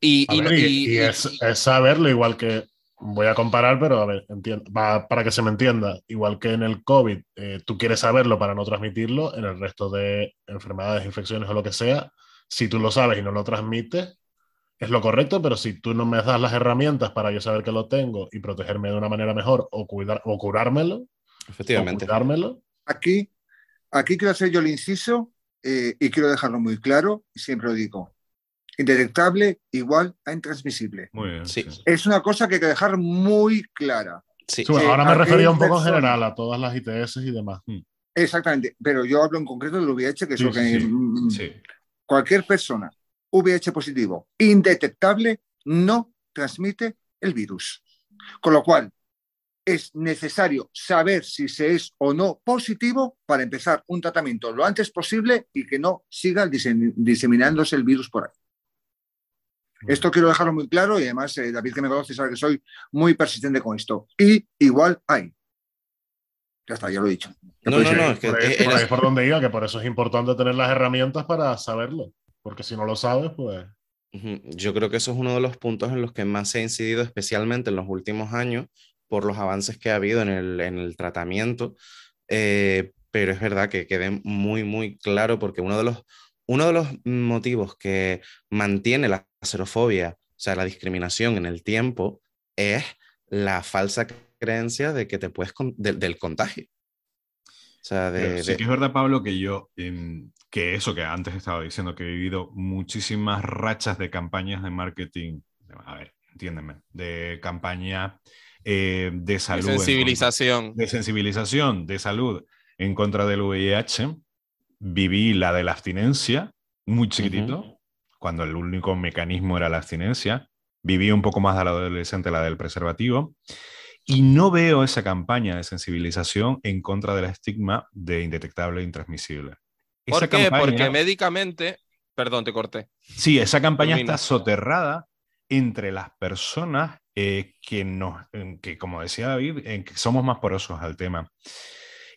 [0.00, 2.64] Y, es, saberlo, igual que
[2.98, 4.26] voy a comparar, pero a ver,
[4.72, 8.54] para que se me entienda, igual que en el COVID, eh, tú quieres saberlo para
[8.54, 12.12] no transmitirlo, en el resto de enfermedades, infecciones o lo que sea,
[12.48, 14.18] si tú lo sabes y no lo transmites,
[14.78, 17.72] es lo correcto, pero si tú no me das las herramientas para yo saber que
[17.72, 21.06] lo tengo y protegerme de una manera mejor o, cuidar, o curármelo,
[21.48, 22.04] Efectivamente.
[22.04, 22.62] cuidármelo.
[22.84, 23.30] Aquí,
[23.90, 25.32] aquí quiero hacer yo el inciso
[25.62, 28.15] eh, y quiero dejarlo muy claro, y siempre lo digo,
[28.76, 31.10] indetectable igual a intransmisible.
[31.12, 31.66] Muy bien, sí.
[31.84, 34.22] Es una cosa que hay que dejar muy clara.
[34.46, 34.64] Sí.
[34.68, 37.60] ahora me refería un poco en general a todas las ITS y demás.
[37.66, 37.80] Hmm.
[38.14, 41.28] Exactamente, pero yo hablo en concreto del VIH, que es lo que mm,
[42.06, 42.90] cualquier persona
[43.30, 47.82] VIH positivo indetectable no transmite el virus.
[48.40, 48.90] Con lo cual,
[49.66, 54.90] es necesario saber si se es o no positivo para empezar un tratamiento lo antes
[54.90, 58.45] posible y que no siga diseminándose el virus por ahí.
[59.86, 62.62] Esto quiero dejarlo muy claro y además eh, David que me conoce sabe que soy
[62.92, 64.06] muy persistente con esto.
[64.18, 65.32] Y igual hay.
[66.68, 67.32] Ya está, ya lo he dicho.
[67.62, 70.54] No, no, no, es que por, por donde iba, que por eso es importante tener
[70.54, 72.12] las herramientas para saberlo,
[72.42, 73.66] porque si no lo sabes, pues...
[74.12, 76.62] Yo creo que eso es uno de los puntos en los que más se ha
[76.62, 78.66] incidido, especialmente en los últimos años,
[79.08, 81.76] por los avances que ha habido en el, en el tratamiento,
[82.28, 86.02] eh, pero es verdad que quede muy, muy claro porque uno de los,
[86.46, 92.20] uno de los motivos que mantiene la xerofobia, o sea, la discriminación en el tiempo,
[92.56, 92.84] es
[93.28, 94.06] la falsa
[94.38, 96.64] creencia de que te puedes, del contagio.
[97.44, 99.70] O sea, de, sí que es verdad, Pablo, que yo,
[100.50, 105.40] que eso que antes estaba diciendo, que he vivido muchísimas rachas de campañas de marketing,
[105.84, 108.20] a ver, entiéndeme, de campaña
[108.64, 109.66] eh, de salud.
[109.66, 110.74] De sensibilización.
[110.74, 112.44] de sensibilización, de salud
[112.78, 114.16] en contra del VIH.
[114.78, 116.52] Viví la de la abstinencia,
[116.86, 117.78] muy chiquitito,
[118.18, 120.48] cuando el único mecanismo era la abstinencia.
[120.82, 123.34] Viví un poco más de la adolescente, la del preservativo.
[124.04, 129.54] Y no veo esa campaña de sensibilización en contra del estigma de indetectable e intransmisible.
[130.04, 130.48] ¿Por qué?
[130.48, 131.78] Porque médicamente,
[132.14, 132.88] perdón, te corté.
[133.00, 135.06] Sí, esa campaña está soterrada
[135.48, 138.22] entre las personas eh, que, nos,
[138.60, 141.32] que, como decía David, en que somos más porosos al tema.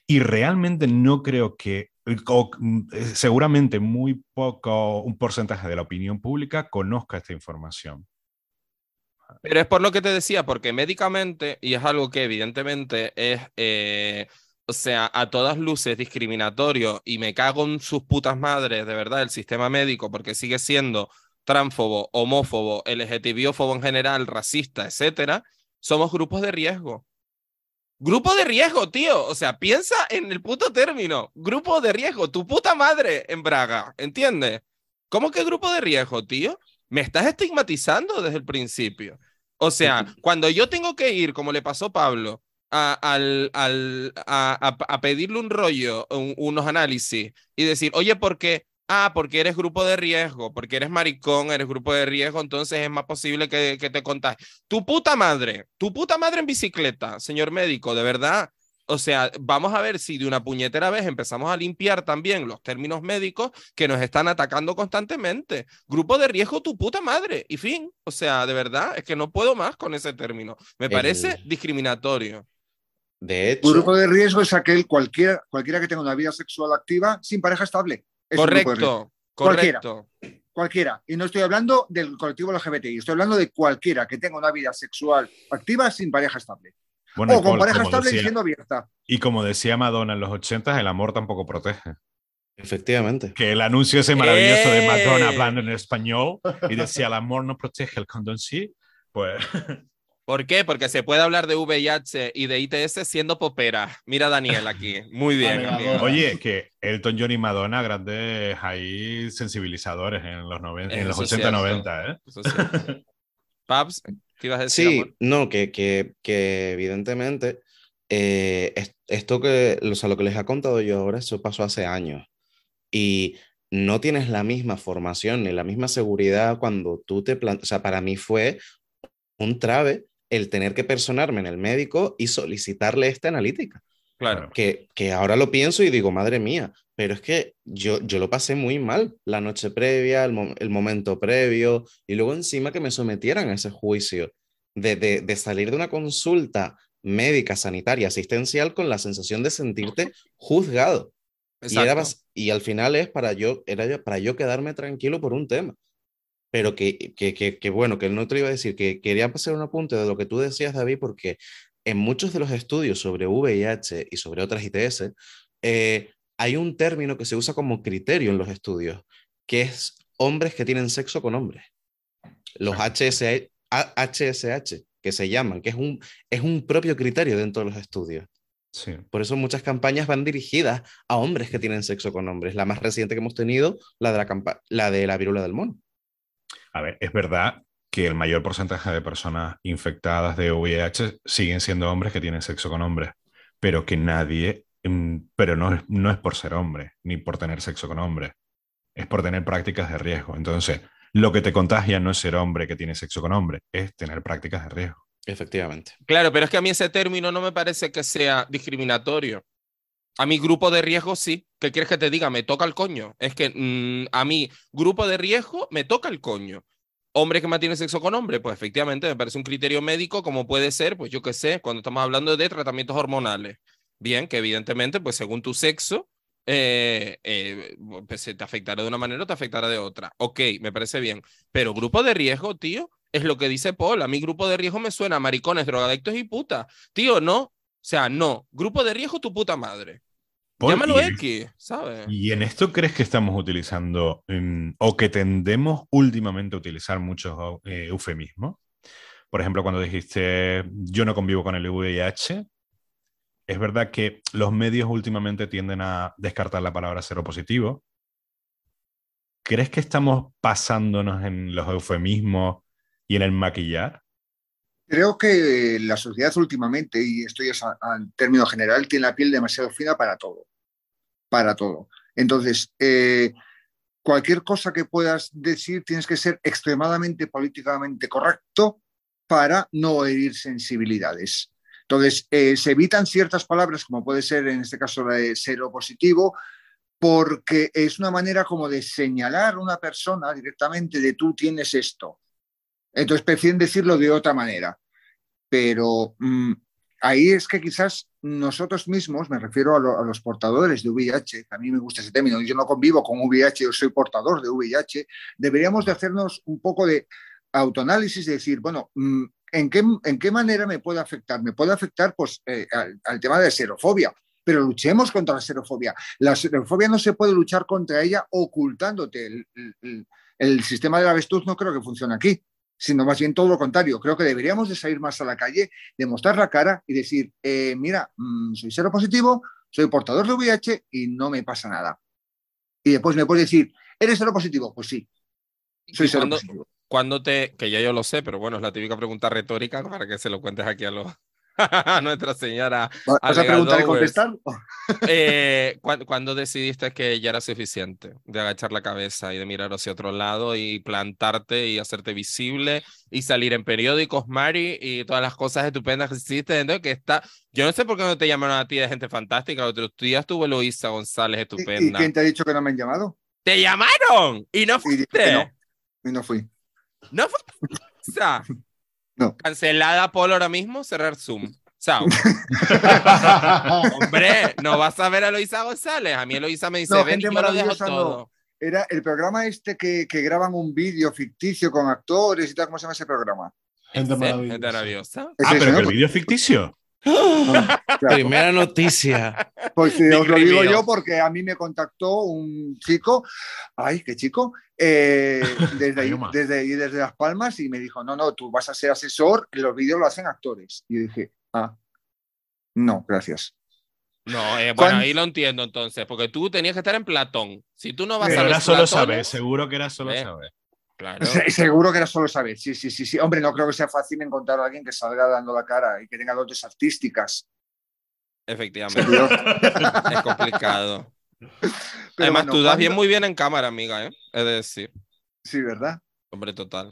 [0.05, 1.89] Y realmente no creo que,
[2.59, 8.07] mm, eh, seguramente muy poco, un porcentaje de la opinión pública conozca esta información.
[9.41, 13.41] Pero es por lo que te decía, porque médicamente, y es algo que evidentemente es,
[13.57, 14.27] eh,
[14.65, 19.21] o sea, a todas luces discriminatorio y me cago en sus putas madres, de verdad,
[19.21, 21.09] el sistema médico, porque sigue siendo
[21.43, 25.43] transfobo, homófobo, LGTBiófobo en general, racista, etcétera,
[25.79, 27.05] somos grupos de riesgo.
[27.99, 29.25] Grupo de riesgo, tío.
[29.25, 31.31] O sea, piensa en el puto término.
[31.35, 32.31] Grupo de riesgo.
[32.31, 33.93] Tu puta madre en Braga.
[33.97, 34.61] ¿Entiendes?
[35.09, 36.57] ¿Cómo que grupo de riesgo, tío?
[36.89, 39.19] Me estás estigmatizando desde el principio.
[39.57, 44.13] O sea, cuando yo tengo que ir, como le pasó a Pablo, a, al, al,
[44.15, 46.07] a, pedirle un rollo,
[46.37, 48.65] unos análisis y decir, oye, ¿por qué?
[48.91, 52.89] Ah, porque eres grupo de riesgo, porque eres maricón, eres grupo de riesgo, entonces es
[52.89, 54.63] más posible que, que te contagies.
[54.67, 58.49] Tu puta madre, tu puta madre en bicicleta, señor médico, de verdad.
[58.87, 62.63] O sea, vamos a ver si de una puñetera vez empezamos a limpiar también los
[62.63, 65.67] términos médicos que nos están atacando constantemente.
[65.87, 67.45] Grupo de riesgo, tu puta madre.
[67.47, 67.91] Y fin.
[68.03, 70.57] O sea, de verdad, es que no puedo más con ese término.
[70.79, 72.47] Me parece discriminatorio.
[73.19, 73.69] De hecho.
[73.69, 77.65] Grupo de riesgo es aquel cualquiera, cualquiera que tenga una vida sexual activa sin pareja
[77.65, 80.09] estable correcto, correcto.
[80.51, 84.51] Cualquiera, Y no estoy hablando del colectivo LGBTI, estoy hablando de cualquiera que tenga una
[84.51, 86.73] vida sexual activa sin pareja estable.
[87.15, 88.89] o con pareja estable siendo abierta.
[89.07, 91.95] Y como decía Madonna en los 80, el amor tampoco protege.
[92.57, 93.33] Efectivamente.
[93.33, 96.39] Que el anuncio ese maravilloso de Madonna hablando en español
[96.69, 98.73] y decía el amor no protege, el condón sí,
[99.11, 99.43] pues...
[100.29, 100.63] ¿Por qué?
[100.63, 103.97] Porque se puede hablar de VIH y de ITS siendo popera.
[104.05, 105.01] Mira Daniel aquí.
[105.11, 105.65] Muy bien.
[106.01, 110.61] Oye, que Elton John y Madonna, grandes ahí sensibilizadores en los,
[110.91, 112.17] en los 80-90, ¿eh?
[112.27, 112.41] Eso
[113.65, 114.03] Paps,
[114.39, 114.87] ¿qué ibas a decir?
[114.87, 117.61] Sí, no, que, que, que evidentemente
[118.07, 118.75] eh,
[119.07, 122.27] esto que, o sea, lo que les ha contado yo ahora, eso pasó hace años.
[122.91, 123.37] Y
[123.71, 127.63] no tienes la misma formación ni la misma seguridad cuando tú te plantas.
[127.63, 128.59] O sea, para mí fue
[129.39, 133.81] un trave el tener que personarme en el médico y solicitarle esta analítica.
[134.17, 134.49] Claro.
[134.53, 138.29] Que, que ahora lo pienso y digo, madre mía, pero es que yo, yo lo
[138.29, 142.91] pasé muy mal la noche previa, el, el momento previo, y luego encima que me
[142.91, 144.33] sometieran a ese juicio
[144.75, 150.11] de, de, de, salir de una consulta médica, sanitaria, asistencial con la sensación de sentirte
[150.35, 151.13] juzgado.
[151.61, 155.47] Y, era, y, al final es para yo, era para yo quedarme tranquilo por un
[155.47, 155.75] tema
[156.51, 159.61] pero que, que, que, bueno, que no te iba a decir, que quería pasar un
[159.61, 161.37] apunte de lo que tú decías, David, porque
[161.85, 165.11] en muchos de los estudios sobre VIH y sobre otras ITS,
[165.61, 169.01] eh, hay un término que se usa como criterio en los estudios,
[169.45, 171.63] que es hombres que tienen sexo con hombres.
[172.55, 177.69] Los HSH, HSH que se llaman, que es un, es un propio criterio dentro de
[177.69, 178.25] los estudios.
[178.71, 178.93] Sí.
[179.09, 182.55] Por eso muchas campañas van dirigidas a hombres que tienen sexo con hombres.
[182.55, 185.77] La más reciente que hemos tenido, la de la, la, de la viruela del mono.
[186.79, 191.91] A ver, es verdad que el mayor porcentaje de personas infectadas de VIH siguen siendo
[191.91, 193.09] hombres que tienen sexo con hombres,
[193.59, 197.59] pero que nadie, mm, pero no es, no es por ser hombre, ni por tener
[197.59, 198.31] sexo con hombres,
[198.95, 200.37] es por tener prácticas de riesgo.
[200.37, 200.79] Entonces,
[201.11, 204.23] lo que te contagia no es ser hombre que tiene sexo con hombre, es tener
[204.23, 205.03] prácticas de riesgo.
[205.25, 205.91] Efectivamente.
[206.05, 209.43] Claro, pero es que a mí ese término no me parece que sea discriminatorio.
[210.17, 211.45] A mi grupo de riesgo sí.
[211.59, 212.29] ¿Qué quieres que te diga?
[212.29, 213.15] Me toca el coño.
[213.19, 216.63] Es que mm, a mí, grupo de riesgo, me toca el coño.
[217.13, 220.71] Hombre que mantiene sexo con hombre, pues efectivamente me parece un criterio médico como puede
[220.71, 223.57] ser, pues yo qué sé, cuando estamos hablando de tratamientos hormonales.
[223.99, 226.07] Bien, que evidentemente, pues según tu sexo,
[226.45, 227.75] eh, eh,
[228.07, 230.13] pues te afectará de una manera o te afectará de otra.
[230.17, 231.21] Ok, me parece bien.
[231.51, 234.01] Pero grupo de riesgo, tío, es lo que dice Paul.
[234.01, 236.67] A mi grupo de riesgo me suena maricones, drogadictos y puta.
[236.93, 237.53] Tío, no.
[237.79, 238.47] O sea, no.
[238.51, 240.01] Grupo de riesgo, tu puta madre.
[240.59, 242.05] Llámalo X, ¿sabes?
[242.09, 247.59] ¿Y en esto crees que estamos utilizando em, o que tendemos últimamente a utilizar muchos
[247.63, 248.55] eh, eufemismos?
[249.29, 252.45] Por ejemplo, cuando dijiste yo no convivo con el VIH,
[253.47, 257.83] es verdad que los medios últimamente tienden a descartar la palabra positivo.
[259.43, 262.63] ¿Crees que estamos pasándonos en los eufemismos
[263.07, 264.03] y en el maquillar?
[264.89, 269.29] Creo que la sociedad últimamente, y esto ya es en término general, tiene la piel
[269.29, 270.47] demasiado fina para todo.
[271.29, 271.89] Para todo.
[272.15, 273.35] Entonces, eh,
[274.01, 278.81] cualquier cosa que puedas decir tienes que ser extremadamente políticamente correcto
[279.27, 281.51] para no herir sensibilidades.
[281.83, 285.71] Entonces, eh, se evitan ciertas palabras, como puede ser en este caso la de cero
[285.71, 286.35] positivo,
[286.97, 292.21] porque es una manera como de señalar a una persona directamente de tú tienes esto.
[292.93, 294.77] Entonces prefieren decirlo de otra manera.
[295.49, 296.53] Pero mm,
[297.01, 301.71] ahí es que quizás nosotros mismos, me refiero a, los portadores de VIH, a mí
[301.71, 305.85] me gusta ese término, yo no convivo con VIH, yo soy portador de VIH, deberíamos
[305.85, 307.07] de hacernos un poco de
[307.53, 311.41] autoanálisis y decir, bueno, mm, ¿en qué, ¿en qué manera me puede afectar?
[311.41, 312.67] Me puede afectar pues, eh,
[313.03, 315.95] al, tema de la xerofobia, pero luchemos contra la xerofobia.
[316.19, 319.25] La xerofobia no se puede luchar contra ella ocultándote.
[319.25, 319.47] El,
[319.81, 322.43] el, el sistema avestruz no creo que funcione aquí
[322.79, 323.99] sino más bien todo lo contrario.
[323.99, 327.75] Creo que deberíamos de salir más a la calle, demostrar la cara y decir, eh,
[327.77, 331.99] mira, mm, soy cero positivo, soy portador de VIH y no me pasa nada.
[332.83, 334.73] Y después me puedes decir, ¿eres cero positivo?
[334.73, 335.07] Pues sí,
[335.91, 336.67] soy cero positivo.
[336.87, 340.07] Cuando te, que ya yo lo sé, pero bueno, es la típica pregunta retórica para
[340.07, 341.13] que se lo cuentes aquí a los,
[342.03, 342.89] Nuestra señora.
[343.05, 344.33] ¿Vas a preguntar y contestar?
[345.07, 349.91] Eh, ¿Cuándo decidiste que ya era suficiente de agachar la cabeza y de mirar hacia
[349.91, 355.35] otro lado y plantarte y hacerte visible y salir en periódicos, Mari, y todas las
[355.35, 356.59] cosas estupendas que hiciste?
[356.59, 357.23] Entonces, que está...
[357.51, 359.65] Yo no sé por qué no te llamaron a ti de gente fantástica.
[359.65, 361.99] Otros días estuvo Luisa González estupenda.
[361.99, 363.17] ¿Y, quién te ha dicho que no me han llamado?
[363.43, 364.47] ¡Te llamaron!
[364.51, 365.29] Y no fuiste.
[365.29, 365.51] Y, no,
[366.03, 366.47] y no fui.
[367.11, 367.49] No fuiste.
[369.19, 369.35] No.
[369.35, 371.53] Cancelada Paul ahora mismo, cerrar Zoom.
[371.77, 372.05] Chao.
[374.01, 376.15] Hombre, no vas a ver a Eloisa González.
[376.15, 378.31] A mí Eloisa me dice, no, ven, yo lo dejo todo.
[378.59, 382.67] Era el programa este que, que graban un vídeo ficticio con actores y tal.
[382.67, 383.53] ¿Cómo se llama ese programa?
[383.93, 384.51] Gente maravillosa.
[384.51, 385.29] Gente maravillosa.
[385.45, 386.77] Ah, pero el vídeo ficticio.
[388.01, 389.51] Primera noticia.
[389.73, 393.25] Pues os lo digo yo porque a mí me contactó un chico,
[393.75, 395.41] ay, qué chico, eh,
[395.79, 398.91] desde, ahí, desde, desde Las Palmas y me dijo, no, no, tú vas a ser
[398.91, 400.85] asesor, los vídeos lo hacen actores.
[400.87, 401.75] Y yo dije, ah,
[402.75, 403.55] no, gracias.
[404.25, 407.63] No, eh, bueno, ahí lo entiendo entonces, porque tú tenías que estar en Platón.
[407.75, 410.51] Si tú no vas a era solo saber, seguro que era solo saber.
[410.99, 411.25] Claro.
[411.47, 412.57] Seguro que era solo saber.
[412.57, 413.17] Sí, sí, sí, sí.
[413.19, 416.09] Hombre, no creo que sea fácil encontrar a alguien que salga dando la cara y
[416.09, 417.47] que tenga dotes artísticas.
[418.45, 418.99] Efectivamente.
[420.11, 421.09] es complicado.
[422.17, 424.09] Además, tú das bien muy bien en cámara, amiga, ¿eh?
[424.33, 424.91] Es decir.
[425.41, 426.01] Sí, ¿verdad?
[426.31, 426.91] Hombre, total.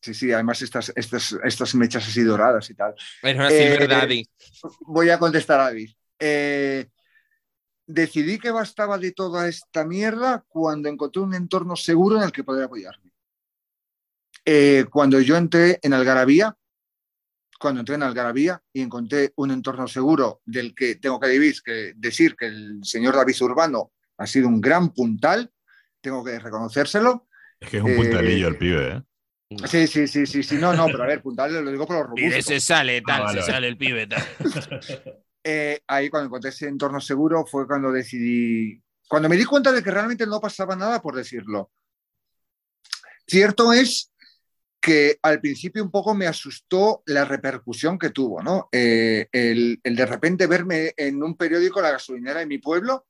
[0.00, 2.94] Sí, sí, además estas, estas, estas mechas así doradas y tal.
[3.20, 4.24] Pero así, eh,
[4.82, 5.90] Voy a contestar a David.
[6.20, 6.86] Eh,
[7.84, 12.44] decidí que bastaba de toda esta mierda cuando encontré un entorno seguro en el que
[12.44, 13.09] poder apoyarme.
[14.44, 16.56] Eh, cuando yo entré en Algarabía,
[17.58, 22.46] cuando entré en Algarabía y encontré un entorno seguro del que tengo que decir que,
[22.46, 25.50] el señor David Urbano ha sido un gran puntal,
[26.00, 27.28] tengo que reconocérselo.
[27.60, 29.02] Es que es un puntalillo el pibe, ¿eh?
[29.66, 32.06] Sí, sí, sí, sí, sí, no, no, pero a ver, puntal lo digo por los
[32.06, 32.38] robustos.
[32.38, 34.22] Y se sale, tal, ah, se sale el pibe, tal.
[35.42, 38.78] Eh, ahí cuando encontré ese entorno seguro fue cuando decidí,
[39.08, 41.70] cuando me di cuenta de que realmente no pasaba nada por decirlo.
[43.26, 44.09] Cierto es
[44.80, 48.68] que al principio un poco me asustó la repercusión que tuvo, ¿no?
[48.72, 53.06] Eh, el, de repente verme en un periódico La gasolinera de mi pueblo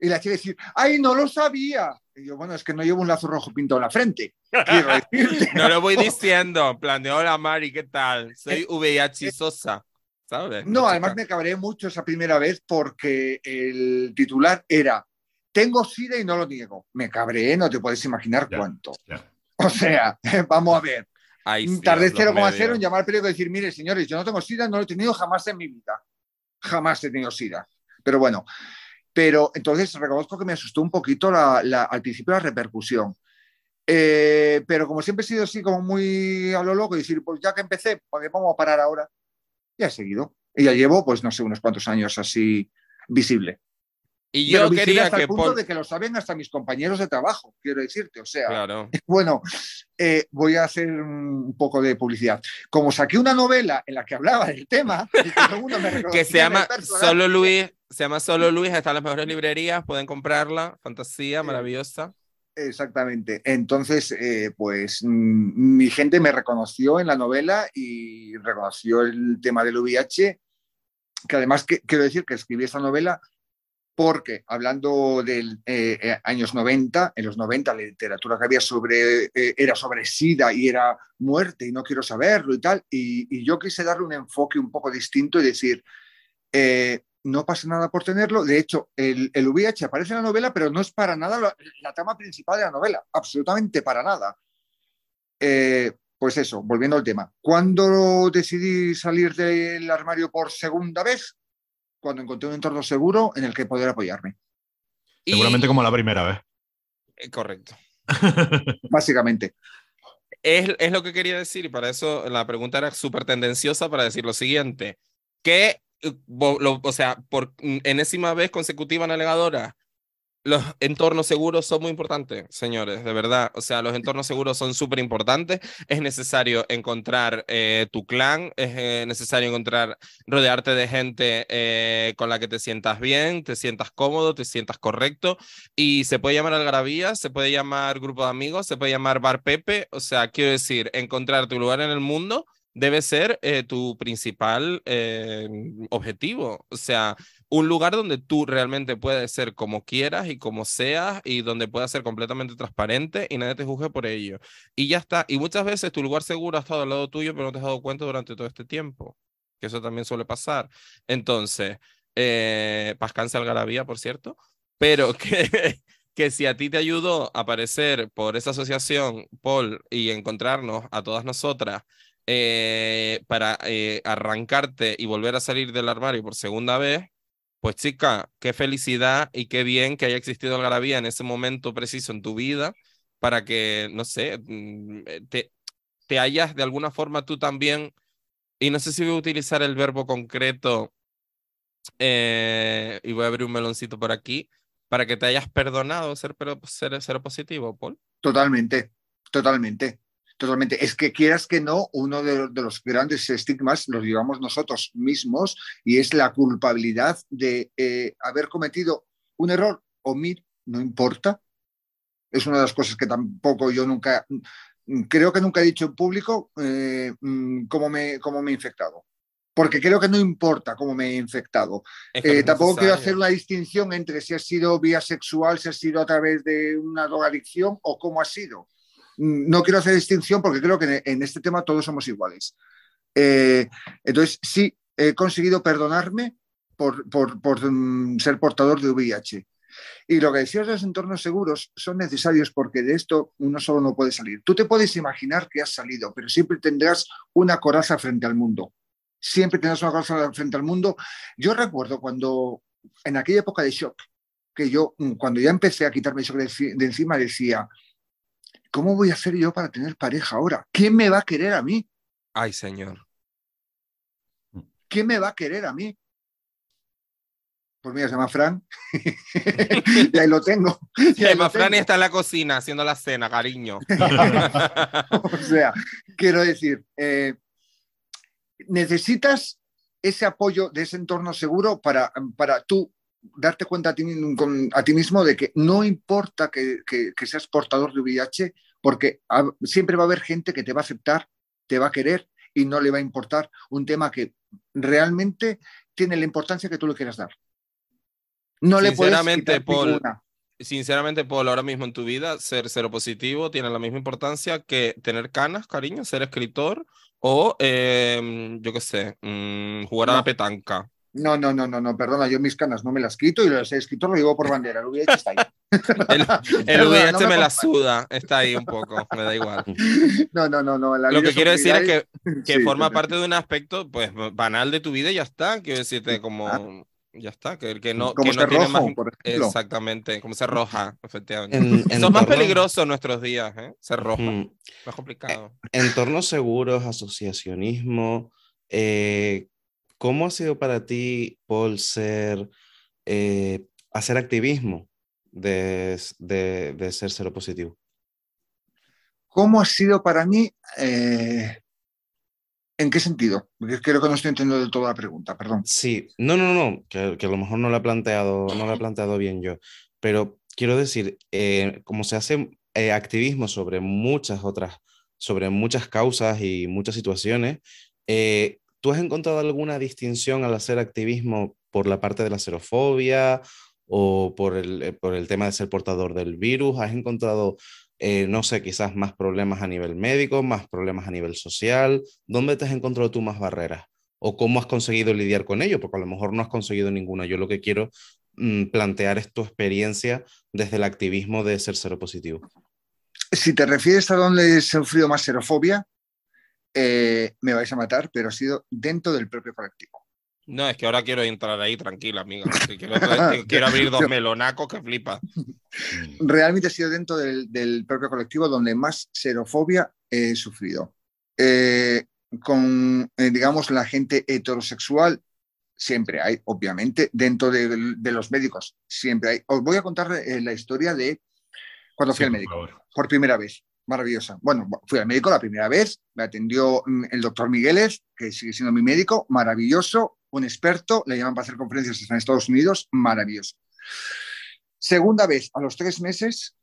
[0.00, 1.94] y la chica decir, ¡ay, no lo sabía!
[2.14, 4.34] Y yo, bueno, es que no llevo un lazo rojo pintado en la frente.
[5.54, 8.34] no lo voy diciendo, en plan de, hola Mari, ¿qué tal?
[8.36, 9.84] Soy VIH Sosa.
[10.28, 10.66] ¿sabes?
[10.66, 15.06] No, además me cabré mucho esa primera vez porque el titular era,
[15.52, 16.86] tengo SIDA y no lo niego.
[16.94, 18.92] Me cabré, no te puedes imaginar cuánto.
[19.66, 21.08] O sea, vamos a ver.
[21.82, 24.76] Tardé 0,0 en llamar al periódico y decir, mire, señores, yo no tengo SIDA, no
[24.76, 26.00] lo he tenido jamás en mi vida.
[26.60, 27.66] Jamás he tenido SIDA.
[28.04, 28.44] Pero bueno,
[29.12, 33.14] pero entonces reconozco que me asustó un poquito al principio la repercusión.
[33.86, 37.40] Eh, pero como siempre he sido así como muy a lo loco, y decir, pues
[37.42, 39.08] ya que empecé, pues vamos a parar ahora.
[39.76, 40.34] Y he seguido.
[40.54, 42.70] Y ya llevo, pues no sé, unos cuantos años así
[43.08, 43.60] visible.
[44.34, 47.06] Y yo quería hasta que el punto de que lo saben hasta mis compañeros de
[47.06, 48.20] trabajo, quiero decirte.
[48.20, 48.48] O sea,
[49.06, 49.42] bueno,
[49.98, 52.40] eh, voy a hacer un poco de publicidad.
[52.70, 55.08] Como saqué una novela en la que hablaba del tema,
[56.12, 60.06] que se llama Solo Luis, se llama Solo Luis, está en las mejores librerías, pueden
[60.06, 62.14] comprarla, fantasía, maravillosa.
[62.54, 63.42] Exactamente.
[63.44, 69.62] Entonces, eh, pues mm, mi gente me reconoció en la novela y reconoció el tema
[69.62, 70.40] del VIH,
[71.28, 73.20] que además quiero decir que escribí esta novela
[73.94, 79.24] porque hablando de eh, eh, años 90, en los 90 la literatura que había sobre,
[79.24, 83.58] eh, era sobre SIDA y era muerte y no quiero saberlo y tal, y, yo
[83.58, 85.84] quise darle un enfoque un poco distinto y decir,
[87.24, 90.70] no pasa nada por tenerlo, de hecho el, el, VIH aparece en la novela, pero
[90.70, 94.36] no es para nada la, la trama principal de la novela, absolutamente para nada.
[96.18, 101.36] pues eso, volviendo al tema, ¿cuándo decidí salir del armario por segunda vez?
[102.02, 104.36] Cuando encontré un entorno seguro en el que poder apoyarme.
[105.24, 106.38] Seguramente como la primera vez.
[107.16, 107.76] Eh, correcto.
[108.90, 109.54] Básicamente.
[110.42, 114.02] Es, es, lo que quería decir y para eso la pregunta era súper tendenciosa para
[114.02, 114.98] decir lo siguiente.
[115.42, 119.76] ¿Qué, eh, o sea, por enésima vez consecutiva navegadora,
[120.44, 123.52] los entornos seguros son muy importantes, señores, de verdad.
[123.54, 125.60] O sea, los entornos seguros son súper importantes.
[125.88, 132.28] Es necesario encontrar eh, tu clan, es eh, necesario encontrar, rodearte de gente eh, con
[132.28, 135.38] la que te sientas bien, te sientas cómodo, te sientas correcto.
[135.76, 139.42] Y se puede llamar algarabía, se puede llamar grupo de amigos, se puede llamar bar
[139.42, 139.86] Pepe.
[139.92, 143.38] O sea, quiero decir, encontrar tu lugar en el mundo debe ser
[143.68, 144.82] tu principal
[145.90, 146.66] objetivo.
[146.70, 147.16] O sea,
[147.52, 151.90] un lugar donde tú realmente puedes ser como quieras y como seas y donde puedas
[151.90, 154.40] ser completamente transparente y nadie te juzgue por ello.
[154.74, 155.26] Y ya está.
[155.28, 157.64] Y muchas veces tu lugar seguro ha estado al lado tuyo, pero no te has
[157.64, 159.18] dado cuenta durante todo este tiempo.
[159.60, 160.70] Que eso también suele pasar.
[161.06, 161.76] Entonces,
[162.16, 164.38] eh, Pascanse Algarabía, por cierto,
[164.78, 165.78] pero que,
[166.14, 171.02] que si a ti te ayudó a aparecer por esa asociación, Paul, y encontrarnos a
[171.02, 171.82] todas nosotras
[172.26, 177.11] eh, para eh, arrancarte y volver a salir del armario por segunda vez,
[177.62, 182.12] pues chica, qué felicidad y qué bien que haya existido Algarabía en ese momento preciso
[182.12, 182.74] en tu vida
[183.20, 185.52] para que, no sé, mm, eh, te,
[186.08, 187.94] te hayas de alguna forma tú también,
[188.60, 190.92] y no sé si voy a utilizar el verbo concreto,
[191.98, 194.48] eh, y voy a abrir un meloncito por aquí,
[194.88, 197.98] para que te hayas perdonado ser, ser, ser positivo, Paul.
[198.20, 198.92] Totalmente,
[199.30, 200.01] totalmente.
[200.42, 200.84] Totalmente.
[200.84, 205.98] Es que quieras que no, uno de, los grandes estigmas los llevamos nosotros mismos y
[205.98, 211.40] es la culpabilidad de eh, haber cometido un error o mir, no importa.
[212.28, 214.26] Es una de las cosas que tampoco yo nunca,
[215.08, 219.04] creo que nunca he dicho en público eh, mm, cómo, me, cómo me he infectado
[219.54, 221.84] porque creo que no importa cómo me he infectado.
[222.14, 226.00] Eh, tampoco quiero hacer una distinción entre si ha sido vía sexual, si ha sido
[226.00, 228.66] a través de una drogadicción o cómo ha sido.
[229.18, 232.56] No quiero hacer distinción porque creo que en este tema todos somos iguales.
[233.14, 233.68] Eh,
[234.04, 236.36] entonces, sí, he conseguido perdonarme
[236.76, 237.04] por,
[237.70, 239.46] mm, ser portador de VIH.
[240.06, 243.80] Y lo que decías de los entornos seguros son necesarios porque de esto uno solo
[243.80, 244.42] no puede salir.
[244.44, 248.72] Tú te puedes imaginar que has salido, pero siempre tendrás una coraza frente al mundo
[249.22, 250.96] siempre tienes una cosa frente al mundo.
[251.36, 252.62] Yo recuerdo cuando,
[253.04, 253.94] en aquella época de shock,
[254.54, 257.66] que yo, mm, cuando ya empecé a quitarme el shock de, encima, decía,
[258.72, 260.66] ¿cómo voy a hacer yo para tener pareja ahora?
[260.72, 261.88] ¿Quién me va a querer a mí?
[262.32, 263.06] Ay, señor.
[264.88, 265.96] ¿Quién me va a querer a mí?
[267.80, 268.64] Pues mira, se llama Fran.
[270.12, 270.78] y ahí lo tengo.
[270.96, 273.78] Se llama Fran y está en la cocina haciendo la cena, cariño.
[275.22, 275.72] o sea,
[276.16, 277.34] quiero decir, eh,
[278.68, 279.58] necesitas
[280.00, 282.92] ese apoyo de ese entorno seguro para, para tú
[283.22, 284.04] darte cuenta a ti,
[284.72, 286.82] a ti mismo de que no importa que,
[287.24, 289.20] seas portador de VIH, porque
[289.62, 291.28] siempre va a haber gente que te va a aceptar,
[291.66, 294.34] te va a querer y no le va a importar un tema que
[294.74, 295.60] realmente
[295.94, 297.30] tiene la importancia que tú le quieras dar.
[298.60, 299.18] No le puedes
[299.64, 300.00] Paul,
[300.58, 304.94] Sinceramente, Paul, ahora mismo en tu vida, ser cero positivo tiene la misma importancia que
[305.02, 306.86] tener canas, cariño, ser escritor
[307.18, 310.88] o, em, yo qué sé, mm, jugar a la petanca.
[311.14, 313.70] No, no, no, no, no, perdona, yo mis canas no me las quito y los
[313.72, 314.80] he escrito lo llevo por bandera.
[314.80, 315.36] El VIH está ahí.
[316.66, 319.64] el, VIH me, la suda, está ahí un poco, me da igual.
[320.32, 320.96] No, no, no, no.
[320.96, 322.06] lo que quiero decir es que,
[322.44, 325.60] que forma parte de un aspecto pues banal de tu vida y ya está.
[325.60, 326.48] Quiero decirte, como.
[326.48, 326.60] Ah.
[327.14, 328.84] Ya está, que el que no, que no tiene más.
[329.22, 332.00] Exactamente, como ser roja, efectivamente.
[332.00, 333.74] Son más peligrosos nuestros días, ¿eh?
[333.80, 334.22] Ser roja.
[334.86, 335.52] Más complicado.
[335.72, 338.32] Entornos seguros, asociacionismo.
[338.70, 339.48] Eh,
[340.02, 342.50] ¿Cómo ha sido para ti, Paul, ser,
[343.06, 344.88] eh, hacer activismo
[345.30, 347.78] de, de, de, ser cero positivo?
[349.28, 350.50] ¿Cómo ha sido para mí?
[350.76, 351.56] Eh,
[352.78, 353.48] ¿En qué sentido?
[353.56, 355.62] Porque creo que no estoy entendiendo del todo la pregunta, perdón.
[355.64, 358.74] Sí, no, no, no, que, que a lo mejor no la, he planteado, no la
[358.74, 359.58] he planteado bien yo,
[360.00, 364.78] pero quiero decir, eh, como se hace eh, activismo sobre muchas otras,
[365.16, 367.60] sobre muchas causas y muchas situaciones,
[368.08, 373.40] eh, ¿tú has encontrado alguna distinción al hacer activismo por la parte de la xerofobia
[373.86, 376.78] o por el, por el tema de ser portador del virus?
[376.78, 377.56] ¿Has encontrado
[378.04, 382.02] eh, no sé, quizás más problemas a nivel médico, más problemas a nivel social?
[382.26, 383.84] ¿Dónde te has encontrado tú más barreras?
[384.18, 385.78] ¿O cómo has conseguido lidiar con ello?
[385.78, 387.26] Porque a lo mejor no has conseguido ninguna.
[387.26, 387.90] Yo lo que quiero
[388.32, 392.40] mm, plantear es tu experiencia desde el activismo de ser cero positivo.
[393.30, 395.86] Si te refieres a dónde he sufrido más xerofobia,
[396.74, 400.02] eh, me vais a matar, pero ha sido dentro del propio colectivo.
[400.46, 402.50] No, es que ahora quiero entrar ahí tranquila, amiga.
[403.48, 405.20] Quiero, abrir dos melonacos que flipa.
[406.20, 410.94] Realmente ha sido dentro del, propio colectivo donde más xerofobia he sufrido.
[411.36, 412.06] Eh,
[412.40, 415.22] con, eh, digamos, la gente heterosexual,
[415.76, 419.42] siempre hay, obviamente, dentro de, los médicos, siempre hay.
[419.46, 421.20] Os voy a contar eh, la historia de
[421.94, 424.38] cuando fui al médico, por primera vez maravillosa.
[424.40, 428.52] Bueno, fui al médico la primera vez, me atendió mm, el doctor Migueles, que sigue
[428.52, 433.56] siendo mi médico, maravilloso, un experto, le llaman para hacer conferencias en Estados Unidos, maravilloso.
[434.78, 436.56] Segunda vez, a los tres meses,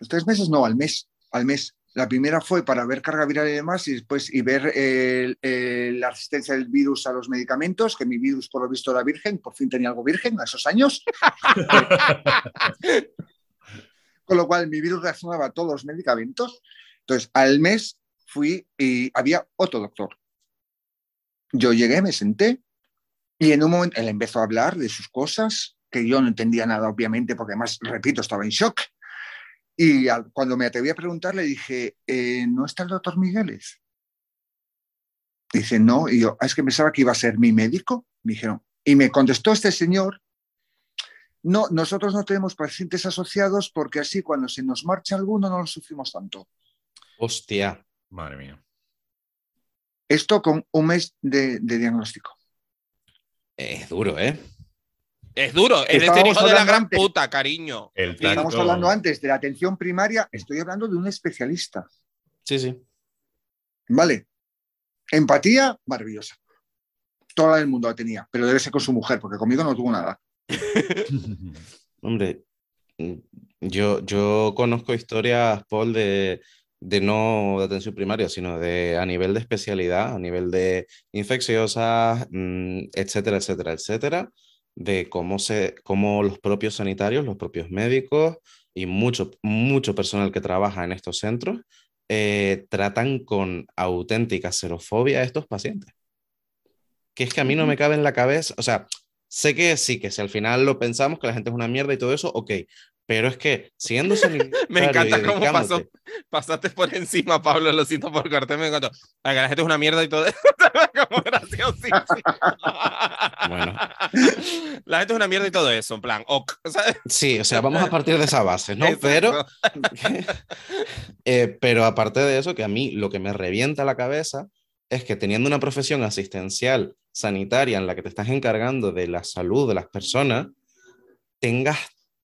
[0.00, 1.74] los tres meses no, al mes, al mes.
[1.94, 4.64] La primera fue para ver carga viral y demás, y después y ver
[5.42, 9.38] la resistencia del virus a los medicamentos, que mi virus por lo visto era virgen,
[9.38, 11.04] por fin tenía algo virgen a esos años.
[14.24, 16.62] Con lo cual mi virus reaccionaba a todos los medicamentos.
[17.00, 20.16] Entonces, al mes fui y había otro doctor.
[21.52, 22.64] Yo llegué, me senté
[23.38, 26.66] y en un momento él empezó a hablar de sus cosas, que yo no entendía
[26.66, 28.80] nada, obviamente, porque además, repito, estaba en shock.
[29.76, 33.80] Y cuando me atreví a preguntarle, dije, eh, ¿no está el doctor Migueles?
[35.52, 36.08] Dice, no.
[36.08, 38.06] Y yo, ah, es que pensaba que iba a ser mi médico.
[38.22, 40.20] Me dijeron, y me contestó este señor,
[41.44, 45.66] no, nosotros no tenemos pacientes asociados porque así cuando se nos marcha alguno no lo
[45.66, 46.48] sufrimos tanto.
[47.18, 47.84] Hostia.
[48.10, 48.62] Madre mía.
[50.08, 52.36] Esto con un mes de diagnóstico.
[53.56, 54.38] Es duro, ¿eh?
[55.34, 57.90] Es duro, eres el hijo de la gran puta, cariño.
[57.94, 61.86] Estamos hablando antes de la atención primaria, estoy hablando de un especialista.
[62.44, 62.80] Sí, sí.
[63.88, 64.28] ¿Vale?
[65.10, 66.36] Empatía, maravillosa.
[67.34, 69.90] Toda el mundo la tenía, pero debe ser con su mujer, porque conmigo no tuvo
[69.90, 70.20] nada.
[72.02, 72.44] Hombre,
[73.60, 76.42] yo, yo conozco historias, Paul, de,
[76.80, 82.26] de no de atención primaria, sino de a nivel de especialidad, a nivel de infecciosas,
[82.30, 84.30] mm, etcétera, etcétera, etcétera,
[84.74, 88.36] de cómo, se, cómo los propios sanitarios, los propios médicos
[88.74, 91.60] y mucho, mucho personal que trabaja en estos centros
[92.08, 95.94] eh, tratan con auténtica xerofobia a estos pacientes.
[97.14, 98.86] Que es que a mí no me cabe en la cabeza, o sea,
[99.34, 101.92] sé que sí, que si al final lo pensamos, que la gente es una mierda
[101.92, 102.52] y todo eso, ok,
[103.04, 104.14] pero es que siendo
[104.68, 105.82] Me encanta cómo pasó,
[106.30, 108.92] pasaste por encima, Pablo, lo siento por corte, me encantó.
[109.24, 110.36] La gente es una mierda y todo eso.
[111.08, 111.24] como
[113.48, 113.76] bueno.
[114.84, 116.52] La gente es una mierda y todo eso, en plan, ok.
[117.06, 118.86] Sí, o sea, vamos a partir de esa base, ¿no?
[119.00, 119.44] Pero,
[121.24, 124.46] eh, pero aparte de eso, que a mí lo que me revienta la cabeza
[124.88, 129.24] es que teniendo una profesión asistencial sanitaria en la que te estás encargando de la
[129.24, 130.48] salud de las personas,
[131.38, 131.78] tengas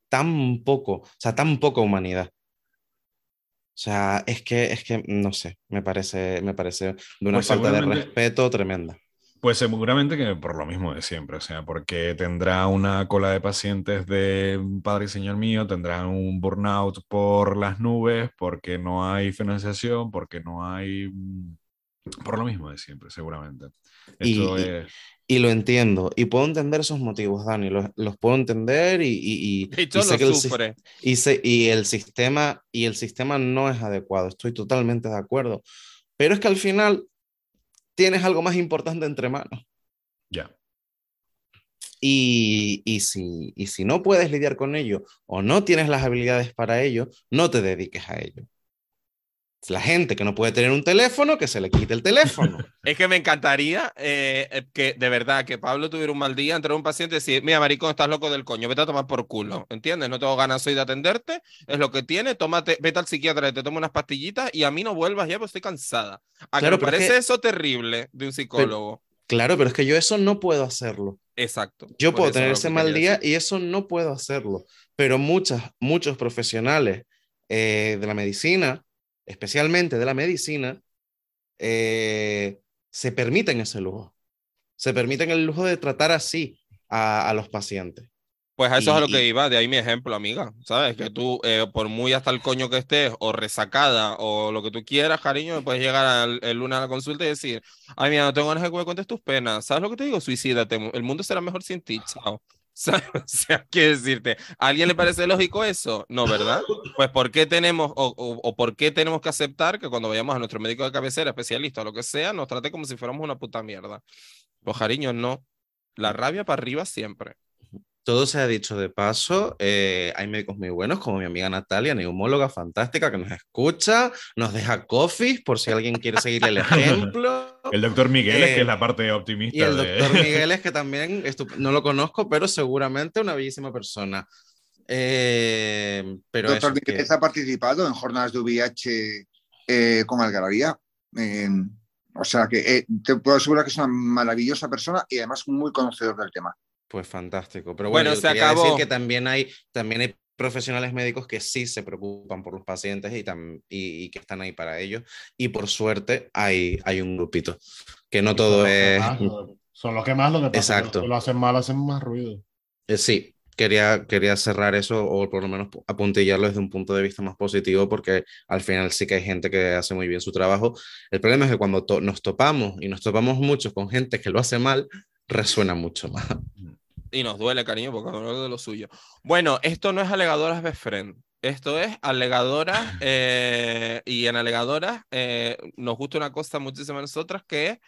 [0.08, 2.30] tan poco, o sea, tan poca humanidad.
[2.30, 7.46] O sea, es que, es que, no sé, me parece, me parece de una pues
[7.46, 8.98] falta de respeto tremenda.
[9.40, 13.40] Pues seguramente que por lo mismo de siempre, o sea, porque tendrá una cola de
[13.40, 19.32] pacientes de Padre y Señor mío, tendrá un burnout por las nubes, porque no hay
[19.32, 21.11] financiación, porque no hay...
[22.24, 23.66] Por lo mismo de siempre, seguramente.
[24.18, 24.86] Esto y, es...
[25.26, 29.62] Y lo entiendo, y puedo entender esos motivos, Dani, los, los puedo entender y, y,
[29.62, 34.26] y, y sé que el, y, y el sistema y el sistema no es adecuado,
[34.26, 35.62] estoy totalmente de acuerdo,
[36.16, 37.05] pero es que al final
[37.94, 39.64] tienes algo más importante entre manos.
[40.30, 40.51] Ya.
[42.01, 46.55] Y, y, si, y si no puedes lidiar con ello o no tienes las habilidades
[46.55, 48.46] para ello, no te dediques a ello
[49.68, 52.58] la gente que no puede tener un teléfono, que se le quite el teléfono.
[52.84, 56.56] es que me encantaría eh, eh, que de verdad que Pablo tuviera un mal día,
[56.56, 59.26] entrar un paciente y decir, mira, maricón, estás loco del coño, vete a tomar por
[59.26, 60.08] culo, ¿entiendes?
[60.08, 63.62] No tengo ganas hoy de atenderte, es lo que tiene, tómate, vete al psiquiatra, te
[63.62, 66.22] toma unas pastillitas y a mí no vuelvas ya, pues estoy cansada.
[66.50, 69.02] ¿A claro, me parece eso terrible de un psicólogo?
[69.26, 71.18] claro, pero es que yo eso no puedo hacerlo.
[71.36, 71.86] Exacto.
[71.98, 74.64] Yo puedo tener ese mal día y eso no puedo hacerlo,
[74.96, 77.04] pero muchas, muchos profesionales
[77.48, 78.84] eh, de la medicina
[79.31, 80.83] especialmente de la medicina,
[81.59, 82.61] eh,
[82.91, 84.14] se permiten ese lujo.
[84.76, 86.59] Se permiten el lujo de tratar así
[86.89, 88.09] a, los pacientes.
[88.57, 90.53] Pues eso es a lo que iba, de ahí mi ejemplo, amiga.
[90.64, 90.97] ¿Sabes?
[90.97, 94.70] Que tú, eh, por muy hasta el coño que estés, o resacada, o lo que
[94.70, 97.62] tú quieras, cariño, puedes llegar el lunes a la consulta y decir,
[97.97, 99.64] ay, mira, no tengo ganas de que me cuentes tus penas.
[99.64, 100.20] ¿Sabes lo que te digo?
[100.20, 100.91] Suicídate.
[100.93, 102.01] El mundo será mejor sin ti.
[102.07, 102.43] Chao.
[103.14, 104.36] O sea, ¿qué decirte?
[104.58, 106.06] ¿A alguien le parece lógico eso?
[106.08, 106.62] No, ¿verdad?
[106.96, 110.38] Pues ¿por qué tenemos o, o, por qué tenemos que aceptar que cuando vayamos a
[110.38, 113.38] nuestro médico de cabecera, especialista o lo que sea, nos trate como si fuéramos una
[113.38, 114.02] puta mierda?
[114.62, 115.44] Pues cariño, no.
[115.96, 117.36] La rabia para arriba siempre.
[118.03, 121.94] Todo se ha dicho de paso, eh, hay médicos muy buenos como mi amiga Natalia,
[121.94, 127.61] neumóloga fantástica que nos escucha, nos deja coffee por si alguien quiere seguir el ejemplo.
[127.72, 129.57] el doctor Miguel es que es la parte optimista.
[129.57, 131.22] Y el doctor Miguel es que también,
[131.59, 134.26] no lo conozco, pero seguramente una bellísima persona.
[134.88, 139.26] Eh, pero doctor Miguel ha participado en jornadas de VIH
[139.68, 140.74] eh, con Algarabía.
[142.14, 146.16] o sea que te puedo asegurar que es una maravillosa persona y además muy conocedor
[146.16, 146.57] del tema.
[146.91, 147.76] Pues fantástico.
[147.76, 151.84] Pero bueno, se quería decir que también hay, también hay profesionales médicos que sí se
[151.84, 153.24] preocupan por los pacientes y,
[153.68, 155.05] y, que están ahí para ellos.
[155.36, 157.59] Y por suerte hay, hay un grupito,
[158.11, 159.01] que no todo es...
[159.70, 161.07] son los que más lo que pasa, Exacto.
[161.07, 162.43] lo hacen mal, hacen más ruido.
[162.88, 167.05] Eh, sí, quería, quería cerrar eso o por lo menos apuntillarlo desde un punto de
[167.05, 170.32] vista más positivo porque al final sí que hay gente que hace muy bien su
[170.32, 170.76] trabajo.
[171.12, 174.41] El problema es que cuando nos topamos y nos topamos mucho con gente que lo
[174.41, 174.88] hace mal,
[175.28, 176.26] resuena mucho más.
[177.11, 178.88] Y nos duele, cariño, porque no de lo suyo.
[179.22, 181.16] Bueno, esto no es alegadoras best friend.
[181.42, 187.42] Esto es alegadoras eh, y en alegadoras eh, nos gusta una cosa muchísimo a nosotras
[187.46, 187.78] que es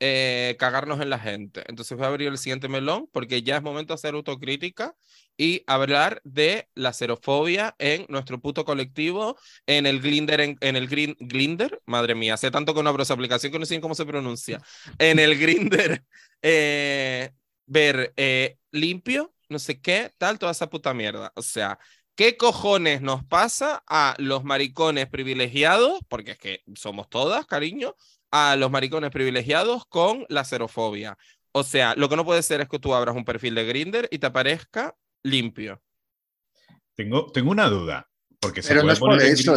[0.00, 1.64] eh, cagarnos en la gente.
[1.66, 4.94] Entonces voy a abrir el siguiente melón porque ya es momento de hacer autocrítica
[5.36, 11.16] y hablar de la xerofobia en nuestro puto colectivo, en el Glinder, en, el Green,
[11.18, 14.06] Glinder, madre mía, hace tanto que no abro esa aplicación que no sé cómo se
[14.06, 14.60] pronuncia,
[14.98, 16.04] en el Grinder,
[17.68, 18.14] ver
[18.72, 21.32] limpio, no sé qué, tal, toda esa puta mierda.
[21.36, 21.78] O sea,
[22.14, 26.00] ¿qué cojones nos pasa a los maricones privilegiados?
[26.08, 27.94] Porque es que somos todas, cariño,
[28.30, 31.16] a los maricones privilegiados con la xerofobia.
[31.52, 34.08] O sea, lo que no puede ser es que tú abras un perfil de Grinder
[34.10, 35.82] y te aparezca limpio.
[36.94, 38.08] Tengo, tengo una duda.
[38.40, 39.54] Porque Pero no es por eso,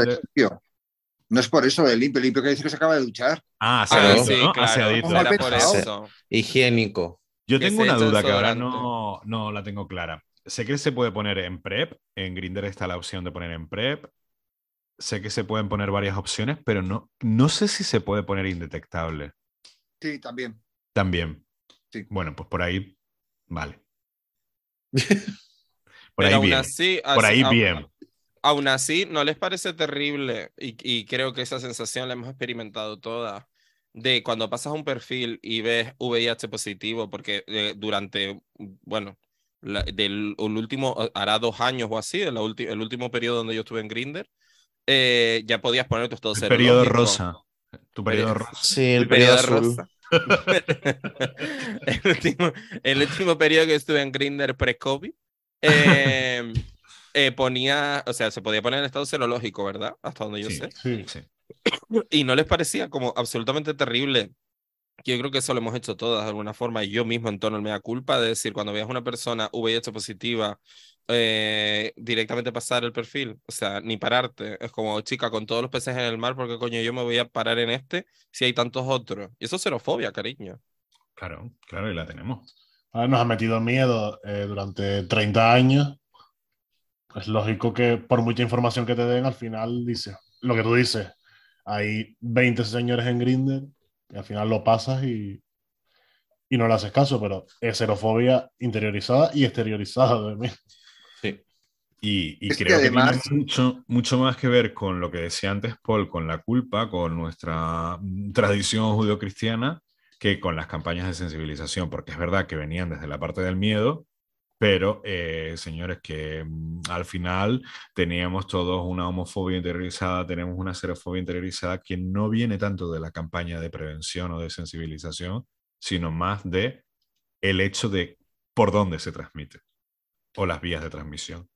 [1.30, 3.44] No es por eso de limpio, limpio que dice que se acaba de duchar.
[3.60, 5.38] Ah, aseadito, ah, sí, claro.
[5.38, 6.10] por eso.
[6.30, 7.21] Higiénico.
[7.48, 10.24] Yo tengo una duda que ahora no, no la tengo clara.
[10.46, 13.68] Sé que se puede poner en prep, en Grinder está la opción de poner en
[13.68, 14.06] prep.
[14.98, 18.46] Sé que se pueden poner varias opciones, pero no, no sé si se puede poner
[18.46, 19.34] indetectable.
[20.00, 20.62] Sí, también.
[20.94, 21.46] También.
[21.92, 22.06] Sí.
[22.10, 22.98] Bueno, pues por ahí,
[23.48, 23.80] vale.
[26.16, 26.62] por ahí bien.
[27.16, 27.88] por ahí bien
[28.42, 30.52] aún así, ¿no les parece terrible?
[30.58, 33.46] Y, creo que esa sensación la hemos experimentado todas,
[33.94, 39.18] de cuando pasas un perfil y ves VIH positivo, porque eh, durante, bueno,
[39.62, 43.82] del el último, hará dos años o así, el, el último periodo donde yo estuve
[43.82, 44.30] en Grinder,
[44.88, 47.36] eh, ya podías poner tus estados El periodo rosa.
[47.94, 48.60] Tu periodo rosa.
[48.62, 49.88] Sí, el, periodo, rosa.
[51.86, 52.52] el, último,
[52.84, 55.14] el último periodo que estuve en Grinder pre-COVID.
[55.62, 56.54] Eh,
[57.14, 59.96] eh, ponía, o sea, se podía poner en estado serológico, ¿verdad?
[60.02, 60.70] Hasta donde yo sé.
[60.82, 61.20] Sí, sí.
[62.10, 64.32] Y no les parecía como absolutamente terrible.
[65.04, 66.84] Yo creo que eso lo hemos hecho todas de alguna forma.
[66.84, 69.92] Y yo mismo en torno me da culpa de decir, cuando veas una persona VIH
[69.92, 70.60] positiva,
[71.08, 73.40] eh, directamente pasar el perfil.
[73.48, 74.64] O sea, ni pararte.
[74.64, 77.18] Es como, chica, con todos los peces en el mar, porque coño yo me voy
[77.18, 79.30] a parar en este si hay tantos otros?
[79.40, 80.60] Y eso es xerofobia, cariño.
[81.16, 82.56] Claro, claro, y la tenemos.
[82.94, 85.98] nos ha metido miedo eh, durante 30 años
[87.16, 90.76] es lógico que por mucha información que te den, al final dice lo que tú
[90.76, 91.08] dices.
[91.66, 93.64] Hay 20 señores en Grinder
[94.10, 95.42] y al final lo pasas y,
[96.50, 100.50] y no le haces caso, pero es xerofobia interiorizada y exteriorizada de mí.
[101.22, 101.42] Sí.
[102.02, 106.10] Y, creo que, tiene mucho, mucho más que ver con lo que decía antes Paul,
[106.10, 108.00] con la culpa, con nuestra
[108.34, 109.82] tradición judeocristiana,
[110.20, 113.56] que con las campañas de sensibilización, porque es verdad que venían desde la parte del
[113.56, 114.06] miedo,
[114.62, 117.64] pero eh, señores, que mm, al final
[117.96, 123.10] teníamos todos una homofobia interiorizada, tenemos una xerofobia interiorizada que no viene tanto de la
[123.10, 125.48] campaña de prevención o de sensibilización,
[125.80, 126.84] sino más de
[127.42, 128.20] el hecho de
[128.54, 129.62] por dónde se transmite
[130.38, 131.51] o las vías de transmisión.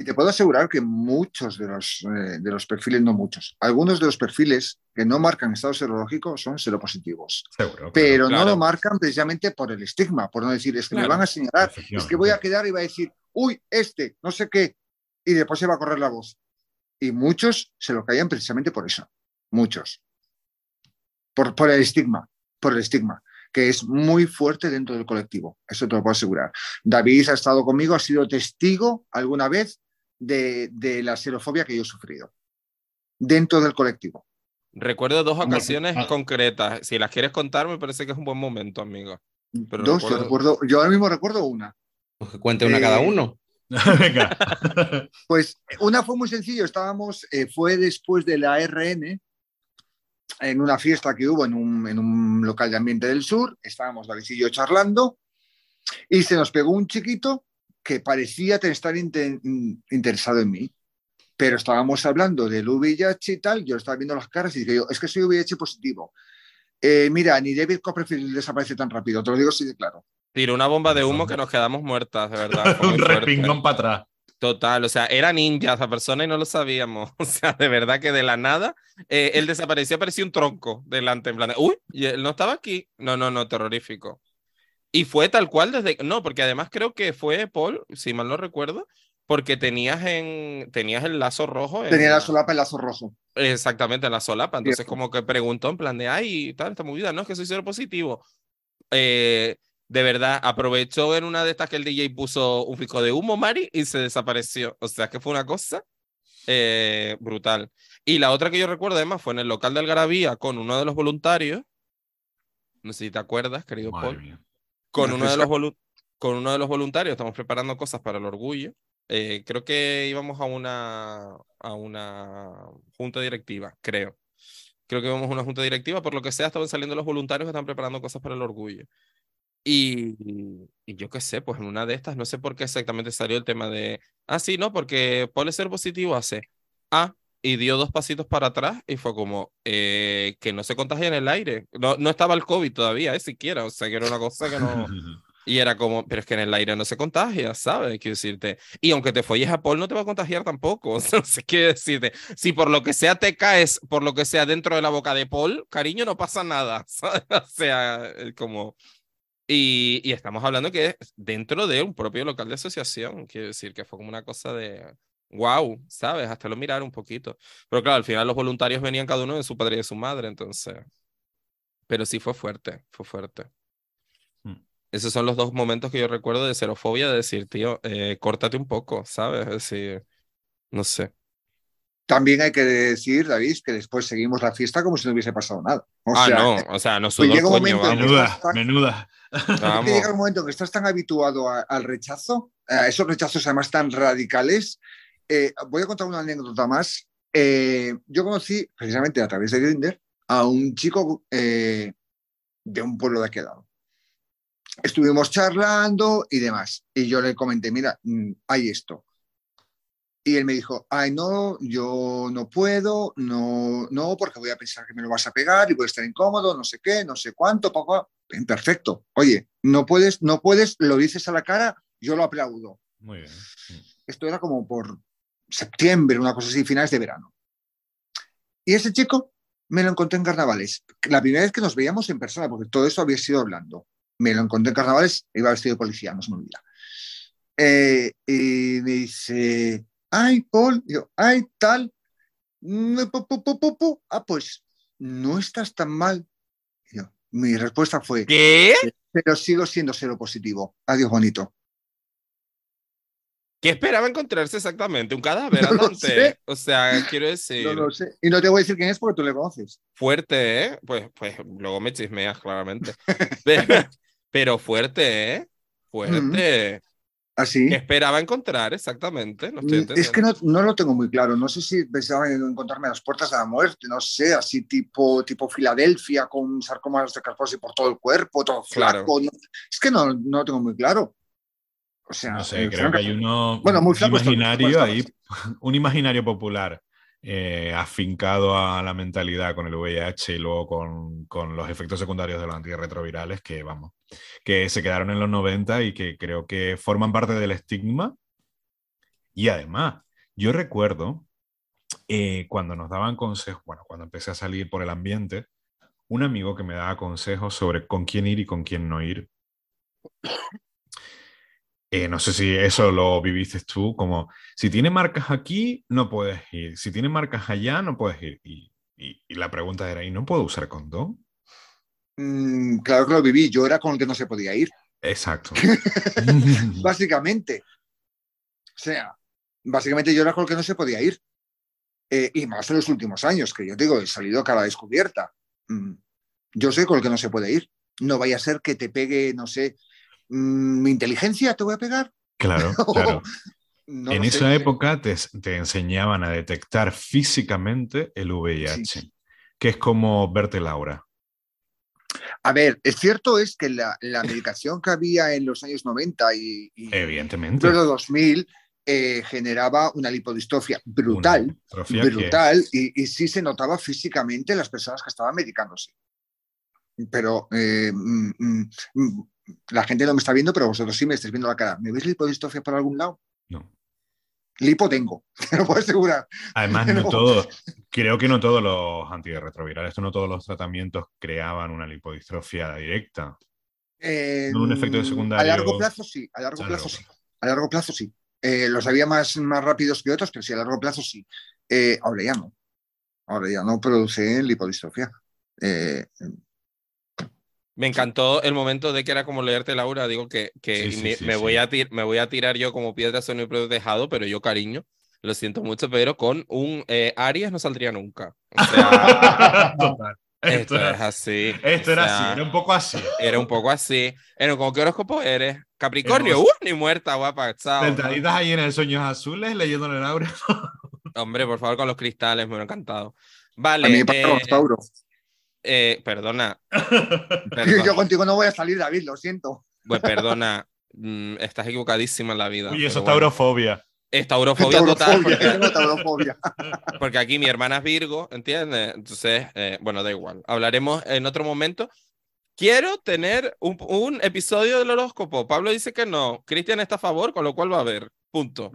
[0.00, 4.00] Y te puedo asegurar que muchos de los, eh, de los perfiles, no muchos, algunos
[4.00, 7.44] de los perfiles que no marcan estado serológico son seropositivos.
[7.54, 11.06] Seguro, pero no lo marcan precisamente por el estigma, por no decir, es que me
[11.06, 14.32] van a señalar, es que voy a quedar y va a decir, uy, este, no
[14.32, 14.74] sé qué,
[15.22, 16.34] y después se va a correr la voz.
[16.98, 19.06] Y muchos se lo callan precisamente por eso,
[19.50, 20.02] muchos.
[21.34, 22.26] Por, por el estigma,
[22.58, 23.22] por el estigma
[23.52, 25.58] que es muy fuerte dentro del colectivo.
[25.68, 26.52] Eso te lo puedo asegurar.
[26.84, 29.80] David ha estado conmigo, ha sido testigo alguna vez
[30.20, 32.32] de, la xerofobia que yo he sufrido
[33.18, 34.26] dentro del colectivo.
[34.72, 36.86] Recuerdo dos ocasiones concretas.
[36.86, 39.20] Si las quieres contar, me parece que es un buen momento, amigo.
[39.52, 41.74] dos, Yo, recuerdo, yo ahora mismo recuerdo una.
[42.18, 43.38] Pues que cuente una cada eh, uno.
[43.98, 44.36] Venga.
[45.26, 46.64] pues una fue muy sencillo.
[46.64, 49.20] Estábamos, eh, fue después de la RN,
[50.40, 53.58] en una fiesta que hubo en un, en un local de ambiente del sur.
[53.62, 55.18] Estábamos David y yo charlando
[56.08, 57.44] y se nos pegó un chiquito
[57.82, 60.70] que parecía estar interesado en mí,
[61.36, 64.86] pero estábamos hablando del VIH y tal, yo estaba viendo las caras y dije yo,
[64.90, 66.12] es que soy VIH positivo.
[66.80, 70.04] Eh, mira, ni David Copperfield desaparece tan rápido, te lo digo así de claro.
[70.32, 72.78] Tiro una bomba de humo que nos quedamos muertas, de verdad.
[72.84, 74.06] Un respingón para atrás.
[74.38, 77.12] Total, o sea, era ninja esa persona y no lo sabíamos.
[77.18, 78.74] O sea, de verdad que de la nada,
[79.08, 82.88] eh, él desapareció, parecía un tronco delante, en plan, uy, y él no estaba aquí.
[82.96, 84.20] No, no, no, terrorífico.
[84.92, 88.36] Y fue tal cual desde, no, porque además creo que fue Paul, si mal no
[88.36, 88.86] recuerdo,
[89.26, 91.84] porque tenías en tenías el lazo rojo.
[91.84, 93.14] Tenía la solapa el lazo rojo.
[93.36, 94.58] Exactamente, la solapa.
[94.58, 97.46] Entonces, como que preguntó en plan de, ay, tal, esta movida, no, es que soy
[97.46, 98.24] cero positivo.
[98.90, 103.12] Eh, de verdad, aprovechó en una de estas que el DJ puso un pico de
[103.12, 104.76] humo, Mari, y se desapareció.
[104.80, 105.84] O sea, que fue una cosa
[106.48, 107.70] eh, brutal.
[108.04, 110.76] Y la otra que yo recuerdo, además, fue en el local de Algarabía con uno
[110.76, 111.62] de los voluntarios.
[112.82, 114.40] No sé si te acuerdas, querido Paul
[114.90, 115.48] con uno, de los
[116.18, 118.72] con uno de los voluntarios estamos preparando cosas para el orgullo.
[119.08, 122.52] Eh, creo que íbamos a una, a una
[122.96, 124.16] junta directiva, creo.
[124.86, 127.46] Creo que íbamos a una junta directiva, por lo que sea, estaban saliendo los voluntarios
[127.46, 128.84] que están preparando cosas para el orgullo.
[129.64, 130.16] Y,
[130.86, 133.36] y, yo qué sé, pues en una de estas, no sé por qué exactamente salió
[133.36, 136.42] el tema de, ah, sí, no, porque puede ser positivo hace,
[136.90, 141.08] ah, y dio dos pasitos para atrás y fue como eh, que no se contagia
[141.08, 141.66] en el aire.
[141.72, 143.64] No, no estaba el COVID todavía, eh, siquiera.
[143.64, 144.86] O sea, que era una cosa que no.
[145.46, 147.98] Y era como, pero es que en el aire no se contagia, ¿sabes?
[147.98, 148.58] Quiero decirte.
[148.80, 150.92] Y aunque te folles a Paul, no te va a contagiar tampoco.
[150.94, 152.12] O sea, no sé qué decirte.
[152.36, 155.14] Si por lo que sea te caes, por lo que sea dentro de la boca
[155.14, 156.84] de Paul, cariño, no pasa nada.
[156.88, 157.24] ¿sabes?
[157.30, 158.76] O sea, como.
[159.48, 163.26] Y, y estamos hablando que es dentro de un propio local de asociación.
[163.26, 164.94] Quiero decir que fue como una cosa de
[165.30, 166.28] wow, ¿sabes?
[166.28, 167.36] Hasta lo mirar un poquito.
[167.68, 169.94] Pero claro, al final los voluntarios venían cada uno de su padre y de su
[169.94, 170.76] madre, entonces.
[171.86, 173.50] Pero sí fue fuerte, fue fuerte.
[174.42, 174.62] Hmm.
[174.90, 178.56] Esos son los dos momentos que yo recuerdo de xerofobia, de decir, tío, eh, córtate
[178.56, 179.42] un poco, ¿sabes?
[179.42, 180.04] Es decir,
[180.70, 181.12] no sé.
[182.10, 185.62] También hay que decir, David, que después seguimos la fiesta como si no hubiese pasado
[185.62, 185.86] nada.
[186.06, 189.08] ah, no, o sea, no sudó el coño, Menuda, menuda.
[189.84, 193.92] llega un momento en que estás tan habituado al rechazo, a esos rechazos además tan
[193.92, 194.80] radicales.
[195.32, 197.06] Eh, voy a contar una anécdota más.
[197.32, 201.92] Eh, yo conocí, precisamente a través de Grinder, a un chico eh,
[202.64, 203.68] de un pueblo de aquel lado.
[204.82, 206.84] Estuvimos charlando y demás.
[206.92, 209.04] Y yo le comenté, mira, mm, hay esto.
[210.24, 214.84] Y él me dijo, ay, no, yo no puedo, no, no, porque voy a pensar
[214.84, 217.14] que me lo vas a pegar y voy a estar incómodo, no sé qué, no
[217.14, 218.10] sé cuánto, poco.
[218.48, 219.04] Perfecto.
[219.14, 222.80] Oye, no puedes, no puedes, lo dices a la cara, yo lo aplaudo.
[222.98, 223.32] Muy bien.
[224.08, 224.98] Esto era como por
[225.50, 227.34] septiembre, una cosa así, finales de verano.
[228.64, 229.32] Y ese chico
[229.68, 230.84] me lo encontré en carnavales.
[231.08, 233.86] La primera vez que nos veíamos en persona, porque todo eso había sido hablando.
[234.18, 236.62] Me lo encontré en carnavales, iba vestido de policía, no se me olvida.
[237.56, 241.92] Eh, y me dice, ay, Paul, yo, ay, tal,
[244.10, 244.64] ah, pues
[244.98, 246.26] no estás tan mal.
[247.32, 248.74] mi respuesta fue, ¿qué?
[249.12, 250.76] Pero sigo siendo cero positivo.
[250.86, 251.54] Adiós, bonito.
[253.60, 255.14] ¿Qué esperaba encontrarse exactamente?
[255.14, 256.38] ¿Un cadáver adelante?
[256.46, 257.66] O sea, quiero decir.
[257.66, 258.16] No lo sé.
[258.22, 259.80] Y no te voy a decir quién es porque tú le conoces.
[259.94, 260.78] Fuerte, ¿eh?
[260.84, 262.94] Pues, pues luego me chismeas, claramente.
[264.30, 265.48] pero, fuerte, ¿eh?
[265.90, 266.80] Fuerte.
[267.36, 267.68] ¿Así?
[267.68, 269.50] ¿Qué esperaba encontrar exactamente?
[269.52, 271.36] No mm, es que no, no, lo tengo muy claro.
[271.36, 274.62] No sé si pensaba en encontrarme a las puertas de la muerte, no sé, así
[274.62, 279.20] tipo, tipo Filadelfia con sarcomas de Carposi por todo el cuerpo, todo flaco.
[279.20, 281.14] es que no, no lo tengo muy claro.
[282.10, 285.04] O sea, no sé, creo que hay uno bueno, muy imaginario ahí,
[285.60, 286.82] un imaginario popular
[287.22, 292.40] eh, afincado a la mentalidad con el VIH y luego con, con los efectos secundarios
[292.40, 293.92] de los antirretrovirales que, vamos,
[294.42, 298.16] que se quedaron en los 90 y que creo que forman parte del estigma.
[299.32, 300.02] Y además,
[300.34, 301.24] yo recuerdo
[302.08, 305.46] eh, cuando nos daban consejos, bueno, cuando empecé a salir por el ambiente,
[306.08, 309.28] un amigo que me daba consejos sobre con quién ir y con quién no ir.
[311.92, 316.40] Eh, no sé si eso lo viviste tú, como si tiene marcas aquí, no puedes
[316.52, 318.40] ir, si tiene marcas allá, no puedes ir.
[318.44, 318.70] Y,
[319.28, 321.24] la pregunta era, ¿y no puedo usar condón?
[322.16, 324.68] Mm, claro que lo viví, yo era con el que no se podía ir.
[325.00, 325.50] Exacto.
[326.82, 327.64] básicamente.
[328.68, 329.16] O sea,
[329.64, 331.18] básicamente yo era con el que no se podía ir.
[332.08, 335.32] Eh, y más en los últimos años, que yo digo, he salido cara descubierta.
[335.68, 335.94] Mm,
[336.54, 337.70] yo soy con el que no se puede ir.
[338.00, 339.76] No vaya a ser que te pegue, no sé,
[340.30, 342.12] mi inteligencia, te voy a pegar.
[342.38, 343.22] Claro, claro.
[343.86, 345.16] en esa época te,
[345.56, 349.10] enseñaban a detectar físicamente el VIH,
[349.58, 351.04] que es como verte Laura.
[352.42, 356.72] A ver, es cierto es que la, medicación que había en los años 90 y,
[356.74, 357.70] y Evidentemente.
[357.70, 358.46] los 2000
[358.86, 361.54] eh, generaba una lipodistrofia brutal,
[361.90, 365.92] brutal, y, sí se notaba físicamente en las personas que estaban medicándose.
[367.10, 369.30] Pero eh, mm, mm, mm,
[369.70, 371.78] la gente no me está viendo, pero vosotros sí me estáis viendo la cara.
[371.80, 373.20] ¿Me veis lipodistrofia por algún lado?
[373.48, 373.70] No.
[374.58, 376.28] Lipo tengo, te lo puedo asegurar.
[376.54, 377.48] Además, no todo,
[377.90, 383.38] creo que no todos los antirretrovirales, no todos los tratamientos creaban una lipodistrofia directa.
[384.54, 385.52] un efecto de secundario.
[385.52, 387.04] A largo plazo sí, a largo plazo sí.
[387.40, 388.12] A largo plazo sí.
[388.42, 391.26] Eh, los había más, más rápidos que otros, pero sí, a largo plazo sí.
[391.68, 392.52] Eh, ahora ya no.
[393.26, 395.10] Ahora ya no produce lipodistrofia.
[397.76, 401.56] Me encantó el momento de que era como leerte Laura, digo que, que me, voy
[401.56, 404.84] a me voy a tirar yo como piedra sobre el tejado, pero yo cariño,
[405.22, 408.34] lo siento mucho, pero con un eh, Aries no saldría nunca.
[408.56, 409.74] O sea,
[410.42, 411.54] Esto, es así.
[411.62, 412.98] Esto era así, era un poco así.
[413.18, 414.14] Era un poco así.
[414.36, 415.58] Era como, ¿qué horóscopo eres?
[415.76, 416.46] Capricornio, ¡uh!
[416.62, 417.54] Ni muerta, guapa.
[417.56, 420.32] Sentaditas ahí en el Sueños Azules leyéndole Laura.
[421.14, 423.14] Hombre, por favor, con los cristales, me han encantado.
[423.56, 423.86] Vale.
[423.86, 424.76] A mí me eh, Tauro.
[425.62, 426.58] Eh, perdona,
[427.84, 429.64] Yo contigo no voy a salir, David, lo siento.
[429.86, 432.70] Pues perdona, mm, estás equivocadísima en la vida.
[432.70, 433.84] Uy, eso es taurofobia.
[434.10, 435.22] Es taurofobia, total.
[436.98, 438.94] Porque, aquí mi hermana es Virgo, ¿entiendes?
[438.94, 440.42] Entonces, eh, bueno, da igual.
[440.46, 441.88] Hablaremos en otro momento.
[442.56, 445.46] Quiero tener un, episodio del horóscopo.
[445.46, 446.42] Pablo dice que no.
[446.44, 448.10] Cristian está a favor, con lo cual va a haber.
[448.32, 448.70] Punto.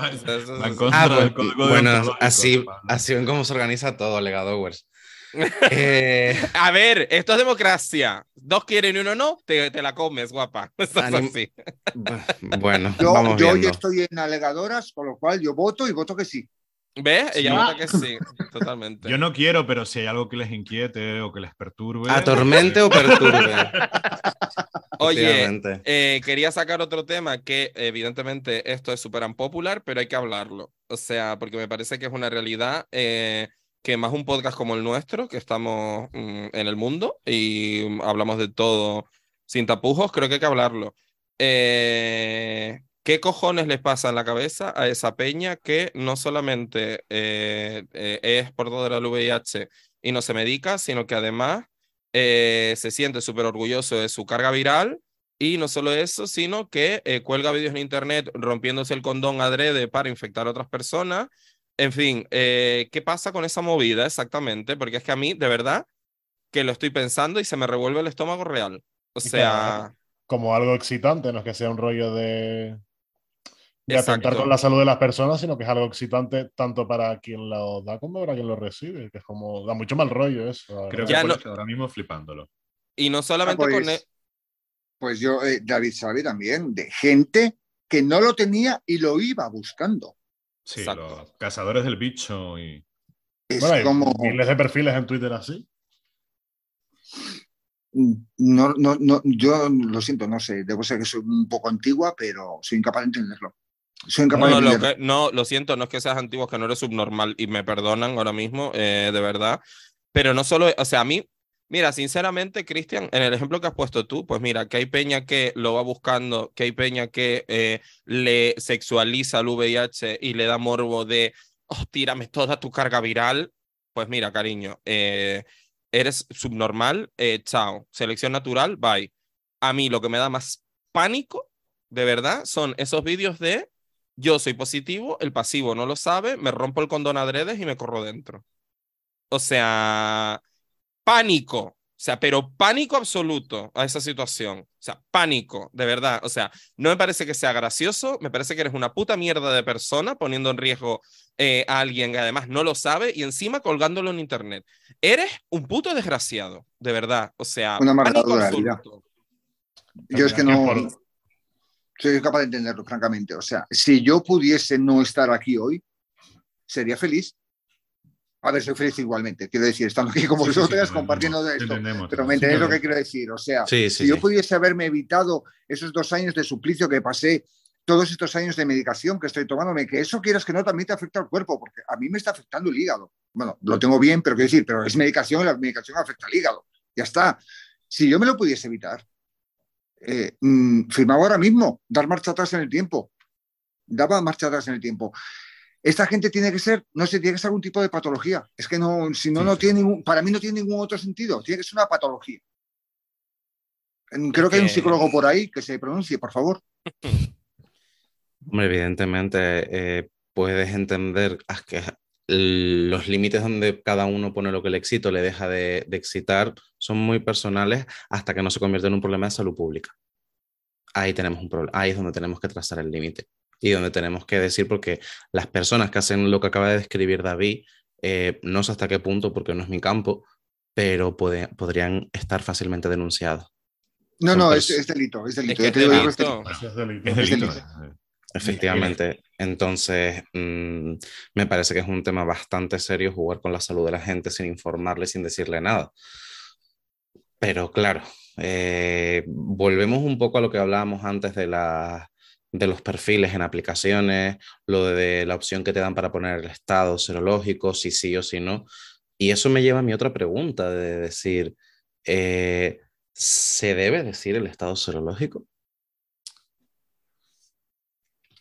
[1.57, 4.88] bueno, así, así ven cómo se organiza todo, Legadowers.
[5.71, 8.25] Eh, a ver, esto es democracia.
[8.36, 10.71] Dos quieren y uno no, te, te la comes, guapa.
[10.77, 11.51] así.
[12.59, 16.15] Bueno, yo, vamos yo hoy estoy en alegadoras, con lo cual yo voto y voto
[16.15, 16.47] que sí.
[16.95, 17.36] ¿Ves?
[17.36, 18.17] Ella vota que sí,
[18.51, 19.09] totalmente.
[19.09, 22.09] Yo no quiero, pero si hay algo que les inquiete o que les perturbe.
[22.09, 23.53] Atormente o perturbe.
[24.99, 30.15] Oye, eh, quería sacar otro tema que evidentemente esto es súper unpopular, pero hay que
[30.15, 30.71] hablarlo.
[30.88, 33.49] O sea, porque me parece que es una realidad eh,
[33.86, 38.39] que más un podcast como el nuestro, que estamos mm, en el mundo y hablamos
[38.39, 39.05] de todo
[39.45, 40.95] sin tapujos, creo que hay que hablarlo.
[41.38, 47.83] Eh, ¿Qué cojones les pasa en la cabeza a esa peña que no solamente eh,
[47.93, 49.69] eh, es portadora del VIH
[50.01, 51.65] y no se medica, sino que además
[52.11, 54.99] se siente súper orgulloso de su carga viral
[55.38, 60.09] y no solo eso, sino que cuelga vídeos en internet rompiéndose el condón adrede para
[60.09, 61.27] infectar a otras personas?
[61.78, 64.78] En fin, ¿qué pasa con esa movida exactamente?
[64.78, 65.88] Porque es que a mí, de verdad,
[66.51, 68.84] que lo estoy pensando y se me revuelve el estómago real.
[69.13, 69.93] O sea...
[70.28, 72.80] Como algo excitante, no es que sea un rollo de
[73.88, 77.19] de atentar con la salud de las personas, sino que es algo excitante tanto para
[77.19, 80.49] quien lo da como para quien lo recibe, que es como, da mucho mal rollo
[80.49, 80.88] eso.
[80.89, 81.36] Creo que ya no...
[81.45, 82.49] ahora mismo flipándolo.
[82.95, 83.89] Y no solamente ah, pues, con...
[83.89, 84.01] E-
[84.97, 87.57] pues yo, eh, David sabe también, de gente
[87.88, 90.15] que no lo tenía y lo iba buscando.
[90.66, 92.84] Sí, los cazadores del bicho y...
[93.59, 94.13] bueno, hay como...
[94.20, 95.68] miles de perfiles en Twitter así.
[97.93, 102.13] No, no, no, yo lo siento, no sé, debo ser que soy un poco antigua,
[102.18, 103.55] pero soy incapaz de entenderlo
[104.38, 107.47] no, lo no, lo siento, no es que seas antiguo, que no eres subnormal y
[107.47, 109.61] me perdonan ahora mismo, eh, de verdad.
[110.11, 111.28] Pero no solo, o sea, a mí,
[111.70, 115.26] mira, sinceramente, Cristian, en el ejemplo que has puesto tú, pues mira, que hay peña
[115.26, 120.45] que lo va buscando, que hay peña que eh, le sexualiza al VIH y le
[120.45, 121.34] da morbo de,
[121.68, 123.53] oh, tírame toda tu carga viral.
[123.93, 125.43] Pues mira, cariño, eh,
[125.91, 127.11] eres subnormal,
[127.43, 127.88] chao.
[127.91, 129.11] Selección natural, bye.
[129.61, 131.49] A mí lo que me da más pánico,
[131.89, 133.70] de verdad, son esos vídeos de
[134.18, 137.78] yo soy positivo, el pasivo no lo sabe, me rompo el condón adredes y me
[137.78, 138.45] corro dentro.
[139.30, 140.41] O sea,
[141.05, 141.77] pánico.
[141.97, 144.59] O sea, pero pánico absoluto a esa situación.
[144.59, 146.19] O sea, pánico, de verdad.
[146.23, 149.53] O sea, no me parece que sea gracioso, me parece que eres una puta mierda
[149.53, 151.01] de persona poniendo en riesgo
[151.37, 154.65] eh, a alguien que además no lo sabe y encima colgándolo en internet.
[154.99, 157.31] Eres un puto desgraciado, de verdad.
[157.37, 159.03] O sea, una pánico absoluto.
[160.09, 160.89] Yo es que no,
[161.97, 163.35] soy capaz de entenderlo, francamente.
[163.35, 165.81] O sea, si yo pudiese no estar aquí hoy,
[166.65, 167.35] sería feliz.
[168.45, 171.75] A ver, soy feliz igualmente, quiero decir, estando aquí con vosotras compartiendo de esto.
[172.07, 173.31] Pero me entendéis lo que quiero decir.
[173.31, 177.43] O sea, si yo pudiese haberme evitado esos dos años de suplicio que pasé,
[177.85, 180.93] todos estos años de medicación que estoy tomándome, que eso quieras que no también te
[180.93, 183.13] afecta al cuerpo, porque a mí me está afectando el hígado.
[183.33, 186.35] Bueno, lo tengo bien, pero quiero decir, pero es medicación y la medicación afecta al
[186.35, 186.67] hígado.
[186.95, 187.39] Ya está.
[187.87, 189.03] Si yo me lo pudiese evitar,
[190.01, 193.11] eh, mm, firmaba ahora mismo, dar marcha atrás en el tiempo.
[193.87, 195.11] Daba marcha atrás en el tiempo.
[195.86, 198.43] Esta gente tiene que ser, no sé, tiene que ser algún tipo de patología.
[198.57, 201.43] Es que no, si no, no tiene ningún, para mí no tiene ningún otro sentido.
[201.43, 202.39] Tiene que ser una patología.
[204.33, 206.59] Creo que hay un psicólogo por ahí que se pronuncie, por favor.
[208.49, 209.38] Hombre, evidentemente
[209.99, 211.83] eh, puedes entender que
[212.25, 216.97] los límites donde cada uno pone lo que el éxito le deja de, excitar son
[216.97, 219.91] muy personales hasta que no se convierte en un problema de salud pública.
[220.95, 223.27] Ahí tenemos un problema, ahí es donde tenemos que trazar el límite
[223.59, 224.99] y donde tenemos que decir, porque
[225.31, 227.65] las personas que hacen lo que acaba de describir David,
[228.01, 230.25] eh, no sé hasta qué punto, porque no es mi campo,
[230.73, 233.47] pero podrían estar fácilmente denunciados.
[234.19, 235.63] No, no, es, delito, es delito.
[235.63, 236.43] Es delito.
[238.33, 239.23] Efectivamente.
[239.37, 240.93] Entonces, mm,
[241.33, 244.29] me parece que es un tema bastante serio jugar con la salud de la gente
[244.29, 245.91] sin informarle, sin decirle nada.
[247.39, 248.01] Pero claro,
[248.37, 252.09] eh, volvemos un poco a lo que hablábamos antes de, la,
[252.57, 254.37] de los perfiles en aplicaciones,
[254.67, 258.23] lo de, la opción que te dan para poner el estado serológico, si sí o
[258.23, 258.65] si no.
[259.17, 261.55] Y eso me lleva a mi otra pregunta de decir,
[262.05, 262.81] eh,
[263.13, 265.45] ¿se debe decir el estado serológico?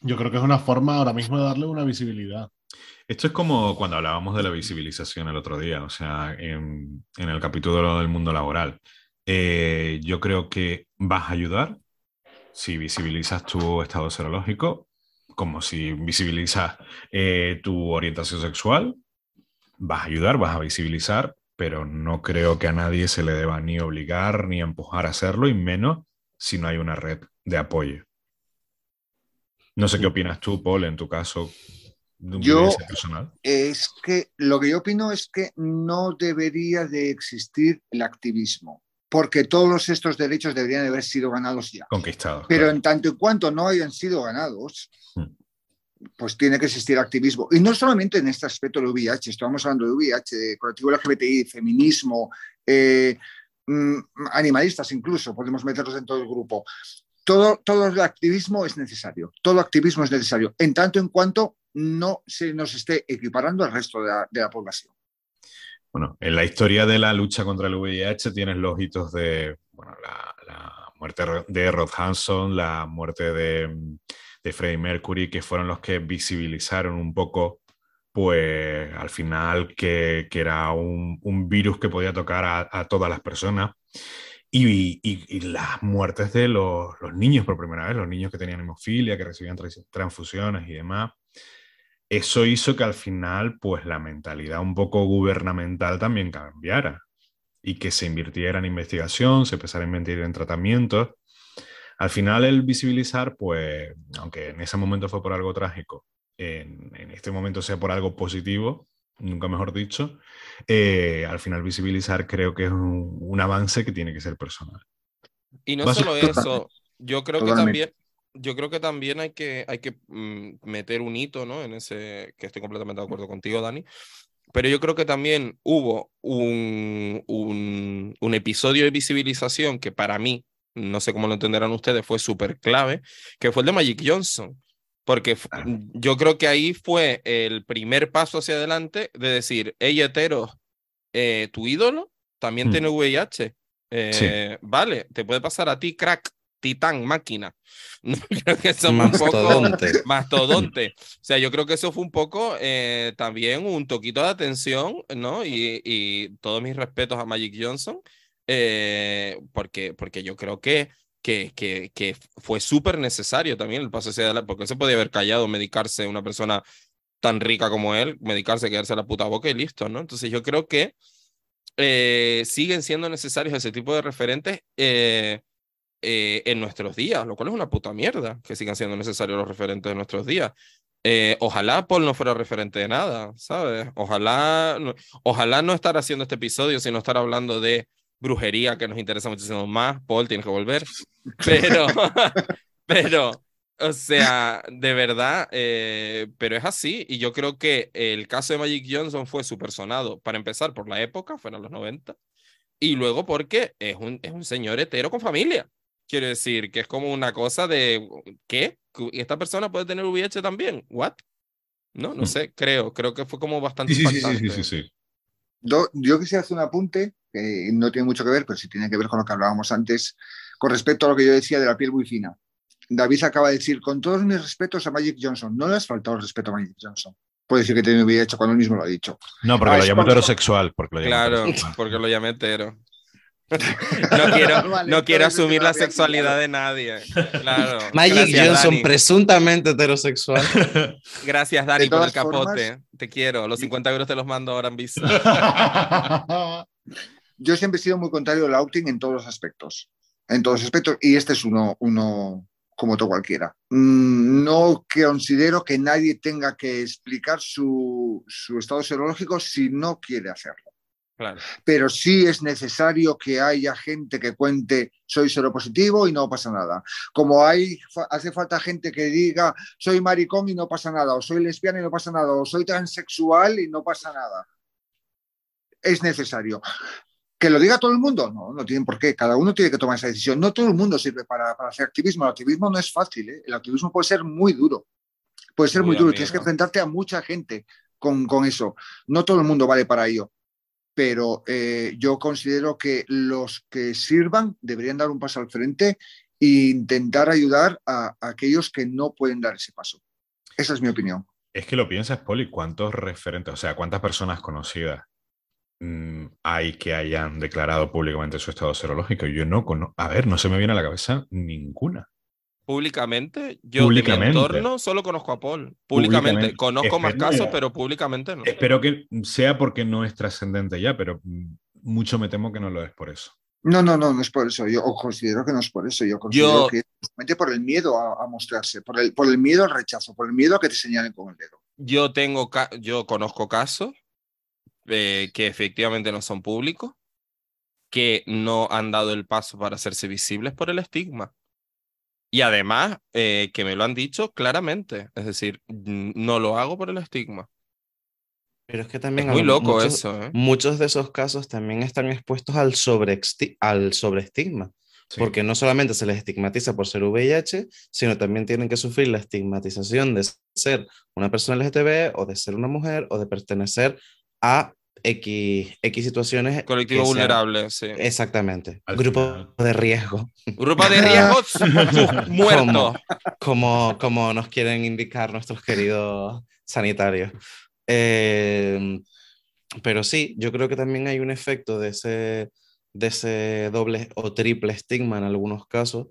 [0.00, 2.50] Yo creo que es una forma ahora mismo de darle una visibilidad.
[3.06, 7.40] Esto es como cuando hablábamos de la visibilización el otro día, o sea, en, el
[7.40, 8.80] capítulo del mundo laboral.
[9.26, 11.78] Eh, yo creo que vas a ayudar
[12.54, 14.88] si visibilizas tu estado serológico,
[15.34, 16.76] como si visibilizas
[17.10, 18.94] eh, tu orientación sexual,
[19.76, 23.60] vas a ayudar, vas a visibilizar, pero no creo que a nadie se le deba
[23.60, 26.06] ni obligar ni empujar a hacerlo, y menos
[26.38, 28.04] si no hay una red de apoyo.
[29.74, 31.50] No sé qué opinas tú, Paul, en tu caso.
[32.20, 32.70] yo,
[33.42, 38.83] es que lo que yo opino es que no debería de existir el activismo,
[39.14, 41.86] porque todos estos derechos deberían haber sido ganados ya.
[41.88, 42.46] Conquistados.
[42.48, 45.22] Pero en tanto y cuanto no hayan sido ganados, hmm.
[46.18, 47.46] pues tiene que existir activismo.
[47.52, 51.44] Y no solamente en este aspecto del VIH, estamos hablando de VIH, de colectivo LGBTI,
[51.44, 52.28] feminismo,
[52.66, 53.16] eh,
[53.68, 53.98] mm,
[54.32, 56.64] animalistas incluso, podemos meterlos en todo el grupo.
[57.22, 62.24] Todo, todo el activismo es necesario, todo activismo es necesario, en tanto en cuanto no
[62.26, 64.92] se nos esté equiparando al resto de la, población.
[65.94, 70.92] Bueno, en la historia de la lucha contra el VIH tienes los hitos de la,
[70.98, 73.96] muerte de Rod Hanson, la muerte de,
[74.52, 77.60] Freddie Mercury, que fueron los que visibilizaron un poco,
[78.10, 83.70] pues al final, que, era un, virus que podía tocar a, todas las personas.
[84.50, 85.00] Y,
[85.48, 89.56] las muertes de los, niños por primera vez, los niños que tenían hemofilia, que recibían
[89.92, 91.12] transfusiones y demás
[92.16, 97.02] eso hizo que al final, pues la mentalidad un poco gubernamental también cambiara
[97.62, 101.10] y que se invirtiera en investigación, se empezara a invertir en tratamientos.
[101.98, 106.04] Al final el visibilizar, pues, aunque en ese momento fue por algo trágico,
[106.36, 108.88] en, este momento sea por algo positivo,
[109.18, 110.18] nunca mejor dicho,
[110.66, 114.80] eh, al final visibilizar creo que es un, avance que tiene que ser personal.
[115.64, 117.92] Y no solo eso, yo creo que también,
[118.34, 121.62] yo creo que también hay que, hay que mm, meter un hito, ¿no?
[121.62, 123.84] En ese, que estoy completamente de acuerdo contigo, Dani.
[124.52, 130.44] Pero yo creo que también hubo un, un, un episodio de visibilización que para mí,
[130.74, 133.00] no sé cómo lo entenderán ustedes, fue súper clave,
[133.38, 134.60] que fue el de Magic Johnson.
[135.04, 135.36] Porque
[135.92, 140.50] yo creo que ahí fue el primer paso hacia adelante de decir, hey, hetero,
[141.12, 142.70] eh, tu ídolo también mm.
[142.70, 143.54] tiene VIH.
[143.90, 146.30] Eh, vale, te puede pasar a ti, crack
[146.64, 147.54] titán, máquina.
[148.44, 149.92] creo que eso mastodonte.
[149.92, 150.94] poco mastodonte.
[150.96, 155.02] O sea, yo creo que eso fue un poco eh, también un toquito de atención,
[155.14, 155.44] ¿no?
[155.44, 158.00] Y, y todos mis respetos a Magic Johnson,
[158.46, 160.88] eh, porque, porque yo creo que,
[161.20, 165.10] que, que, que fue súper necesario también el paso hacia adelante, porque se podía haber
[165.10, 166.62] callado, medicarse una persona
[167.20, 170.00] tan rica como él, medicarse, quedarse la puta boca y listo, ¿no?
[170.00, 170.94] Entonces yo creo que
[171.76, 174.60] eh, siguen siendo necesarios ese tipo de referentes.
[176.06, 179.48] Eh, en nuestros días, lo cual es una puta mierda que sigan siendo necesarios los
[179.48, 180.52] referentes de nuestros días.
[181.02, 183.88] Eh, ojalá Paul no fuera referente de nada, ¿sabes?
[183.94, 187.88] Ojalá, no, ojalá no estar haciendo este episodio, sino estar hablando de
[188.20, 190.02] brujería, que nos interesa muchísimo más.
[190.06, 190.84] Paul, tiene que volver.
[191.46, 191.86] Pero,
[192.86, 193.42] pero,
[193.78, 197.06] o sea, de verdad, eh, pero es así.
[197.08, 200.86] Y yo creo que el caso de Magic Johnson fue súper sonado, para empezar, por
[200.86, 202.14] la época, fueron los 90.
[202.78, 205.66] Y luego porque es un, es un señor hetero con familia.
[206.14, 208.08] Quiero decir, que es como una cosa de,
[208.46, 208.78] ¿qué?
[209.10, 210.86] ¿Esta persona puede tener VIH también?
[210.88, 211.14] ¿What?
[211.92, 212.26] No, no mm.
[212.26, 214.92] sé, creo, creo que fue como bastante sí, sí, sí, sí, sí,
[215.60, 218.88] Yo, yo quisiera hacer un apunte, que no tiene mucho que ver, pero sí tiene
[218.88, 220.16] que ver con lo que hablábamos antes,
[220.56, 222.32] con respecto a lo que yo decía de la piel muy fina.
[222.88, 226.14] David acaba de decir, con todos mis respetos a Magic Johnson, no le has faltado
[226.14, 227.12] el respeto a Magic Johnson.
[227.44, 229.18] Puede decir que tiene VIH cuando él mismo lo ha dicho.
[229.42, 230.72] No, porque lo llama heterosexual.
[230.76, 231.46] Porque lo claro,
[231.76, 232.78] porque lo llama hetero.
[233.50, 233.58] No
[234.34, 237.00] quiero, no quiero asumir la sexualidad de nadie.
[237.40, 237.78] Claro.
[237.92, 240.42] Magic Johnson, presuntamente heterosexual.
[241.26, 242.80] Gracias, Dani, por el capote.
[242.96, 243.46] te quiero.
[243.46, 246.66] Los 50 euros te los mando ahora en vista.
[247.36, 249.90] Yo siempre he sido muy contrario al outing en todos los aspectos.
[250.28, 250.96] En todos los aspectos.
[251.00, 252.46] Y este es uno, uno
[252.76, 253.54] como todo cualquiera.
[253.70, 260.30] Mm, no considero que nadie tenga que explicar su, su estado serológico si no quiere
[260.30, 260.73] hacerlo.
[261.64, 266.82] Pero sí es necesario que haya gente que cuente soy positivo y no pasa nada.
[267.12, 267.78] Como hay,
[268.10, 271.82] hace falta gente que diga soy maricón y no pasa nada, o soy lesbiana y
[271.82, 274.46] no pasa nada, o soy transexual y no pasa nada.
[275.80, 276.60] Es necesario.
[277.38, 278.32] ¿Que lo diga todo el mundo?
[278.32, 279.14] No, no tienen por qué.
[279.14, 280.40] Cada uno tiene que tomar esa decisión.
[280.40, 282.24] No todo el mundo sirve para, hacer activismo.
[282.24, 283.28] El activismo no es fácil.
[283.28, 283.42] ¿eh?
[283.46, 284.86] El activismo puede ser muy duro.
[285.54, 286.12] Puede ser muy, duro.
[286.12, 287.66] Tienes que enfrentarte a mucha gente
[287.98, 288.74] con, con eso.
[289.08, 290.32] No todo el mundo vale para ello
[290.94, 295.98] pero eh, yo considero que los que sirvan deberían dar un paso al frente
[296.40, 300.00] e intentar ayudar a, aquellos que no pueden dar ese paso.
[300.56, 301.26] Esa es mi opinión.
[301.52, 305.04] Es que lo piensas, Poli, ¿cuántos referentes, o sea, cuántas personas conocidas
[305.80, 309.26] mm, hay que hayan declarado públicamente su estado serológico?
[309.26, 312.08] Yo no conozco, a ver, no se me viene a la cabeza ninguna.
[312.64, 315.76] Públicamente, yo de mi entorno solo conozco a Paul.
[315.86, 318.44] Públicamente, conozco más casos, pero públicamente no.
[318.44, 321.20] Espero que sea porque no es trascendente ya, pero
[321.82, 323.32] mucho me temo que no lo es por eso.
[323.62, 324.66] No, no, no, no es por eso.
[324.66, 326.04] Yo considero que no es por eso.
[326.04, 329.64] Yo considero que es justamente por el miedo a, mostrarse, por el, por el miedo
[329.64, 331.60] al rechazo, por el miedo a que te señalen con el dedo.
[331.76, 332.50] yo tengo,
[332.80, 333.92] yo conozco casos
[334.86, 336.92] eh, que efectivamente no son públicos,
[337.90, 341.34] que no han dado el paso para hacerse visibles por el estigma.
[342.34, 346.90] Y además, eh, que me lo han dicho claramente, es decir, no lo hago por
[346.90, 347.48] el estigma.
[348.66, 349.28] Pero es que también...
[349.28, 350.20] muy loco eso.
[350.20, 350.30] ¿eh?
[350.32, 353.20] Muchos de esos casos también están expuestos al, sobre
[353.60, 354.72] al sobreestigma.
[355.16, 359.18] Porque no solamente se les estigmatiza por ser VIH, sino también tienen que sufrir la
[359.18, 364.00] estigmatización de ser una persona LGTB o de ser una mujer o de pertenecer
[364.42, 366.64] a X, X situaciones.
[366.64, 367.86] Colectivo vulnerable, sí.
[367.98, 368.82] Exactamente.
[368.96, 370.30] Grupo de riesgo.
[370.46, 371.42] Grupo de riesgo
[372.28, 372.94] muerto.
[373.38, 377.32] Como, como, nos quieren indicar nuestros queridos sanitarios.
[377.86, 379.00] Eh,
[379.82, 382.50] pero sí, yo creo que también hay un efecto de ese
[382.94, 386.06] de ese doble o triple estigma en algunos casos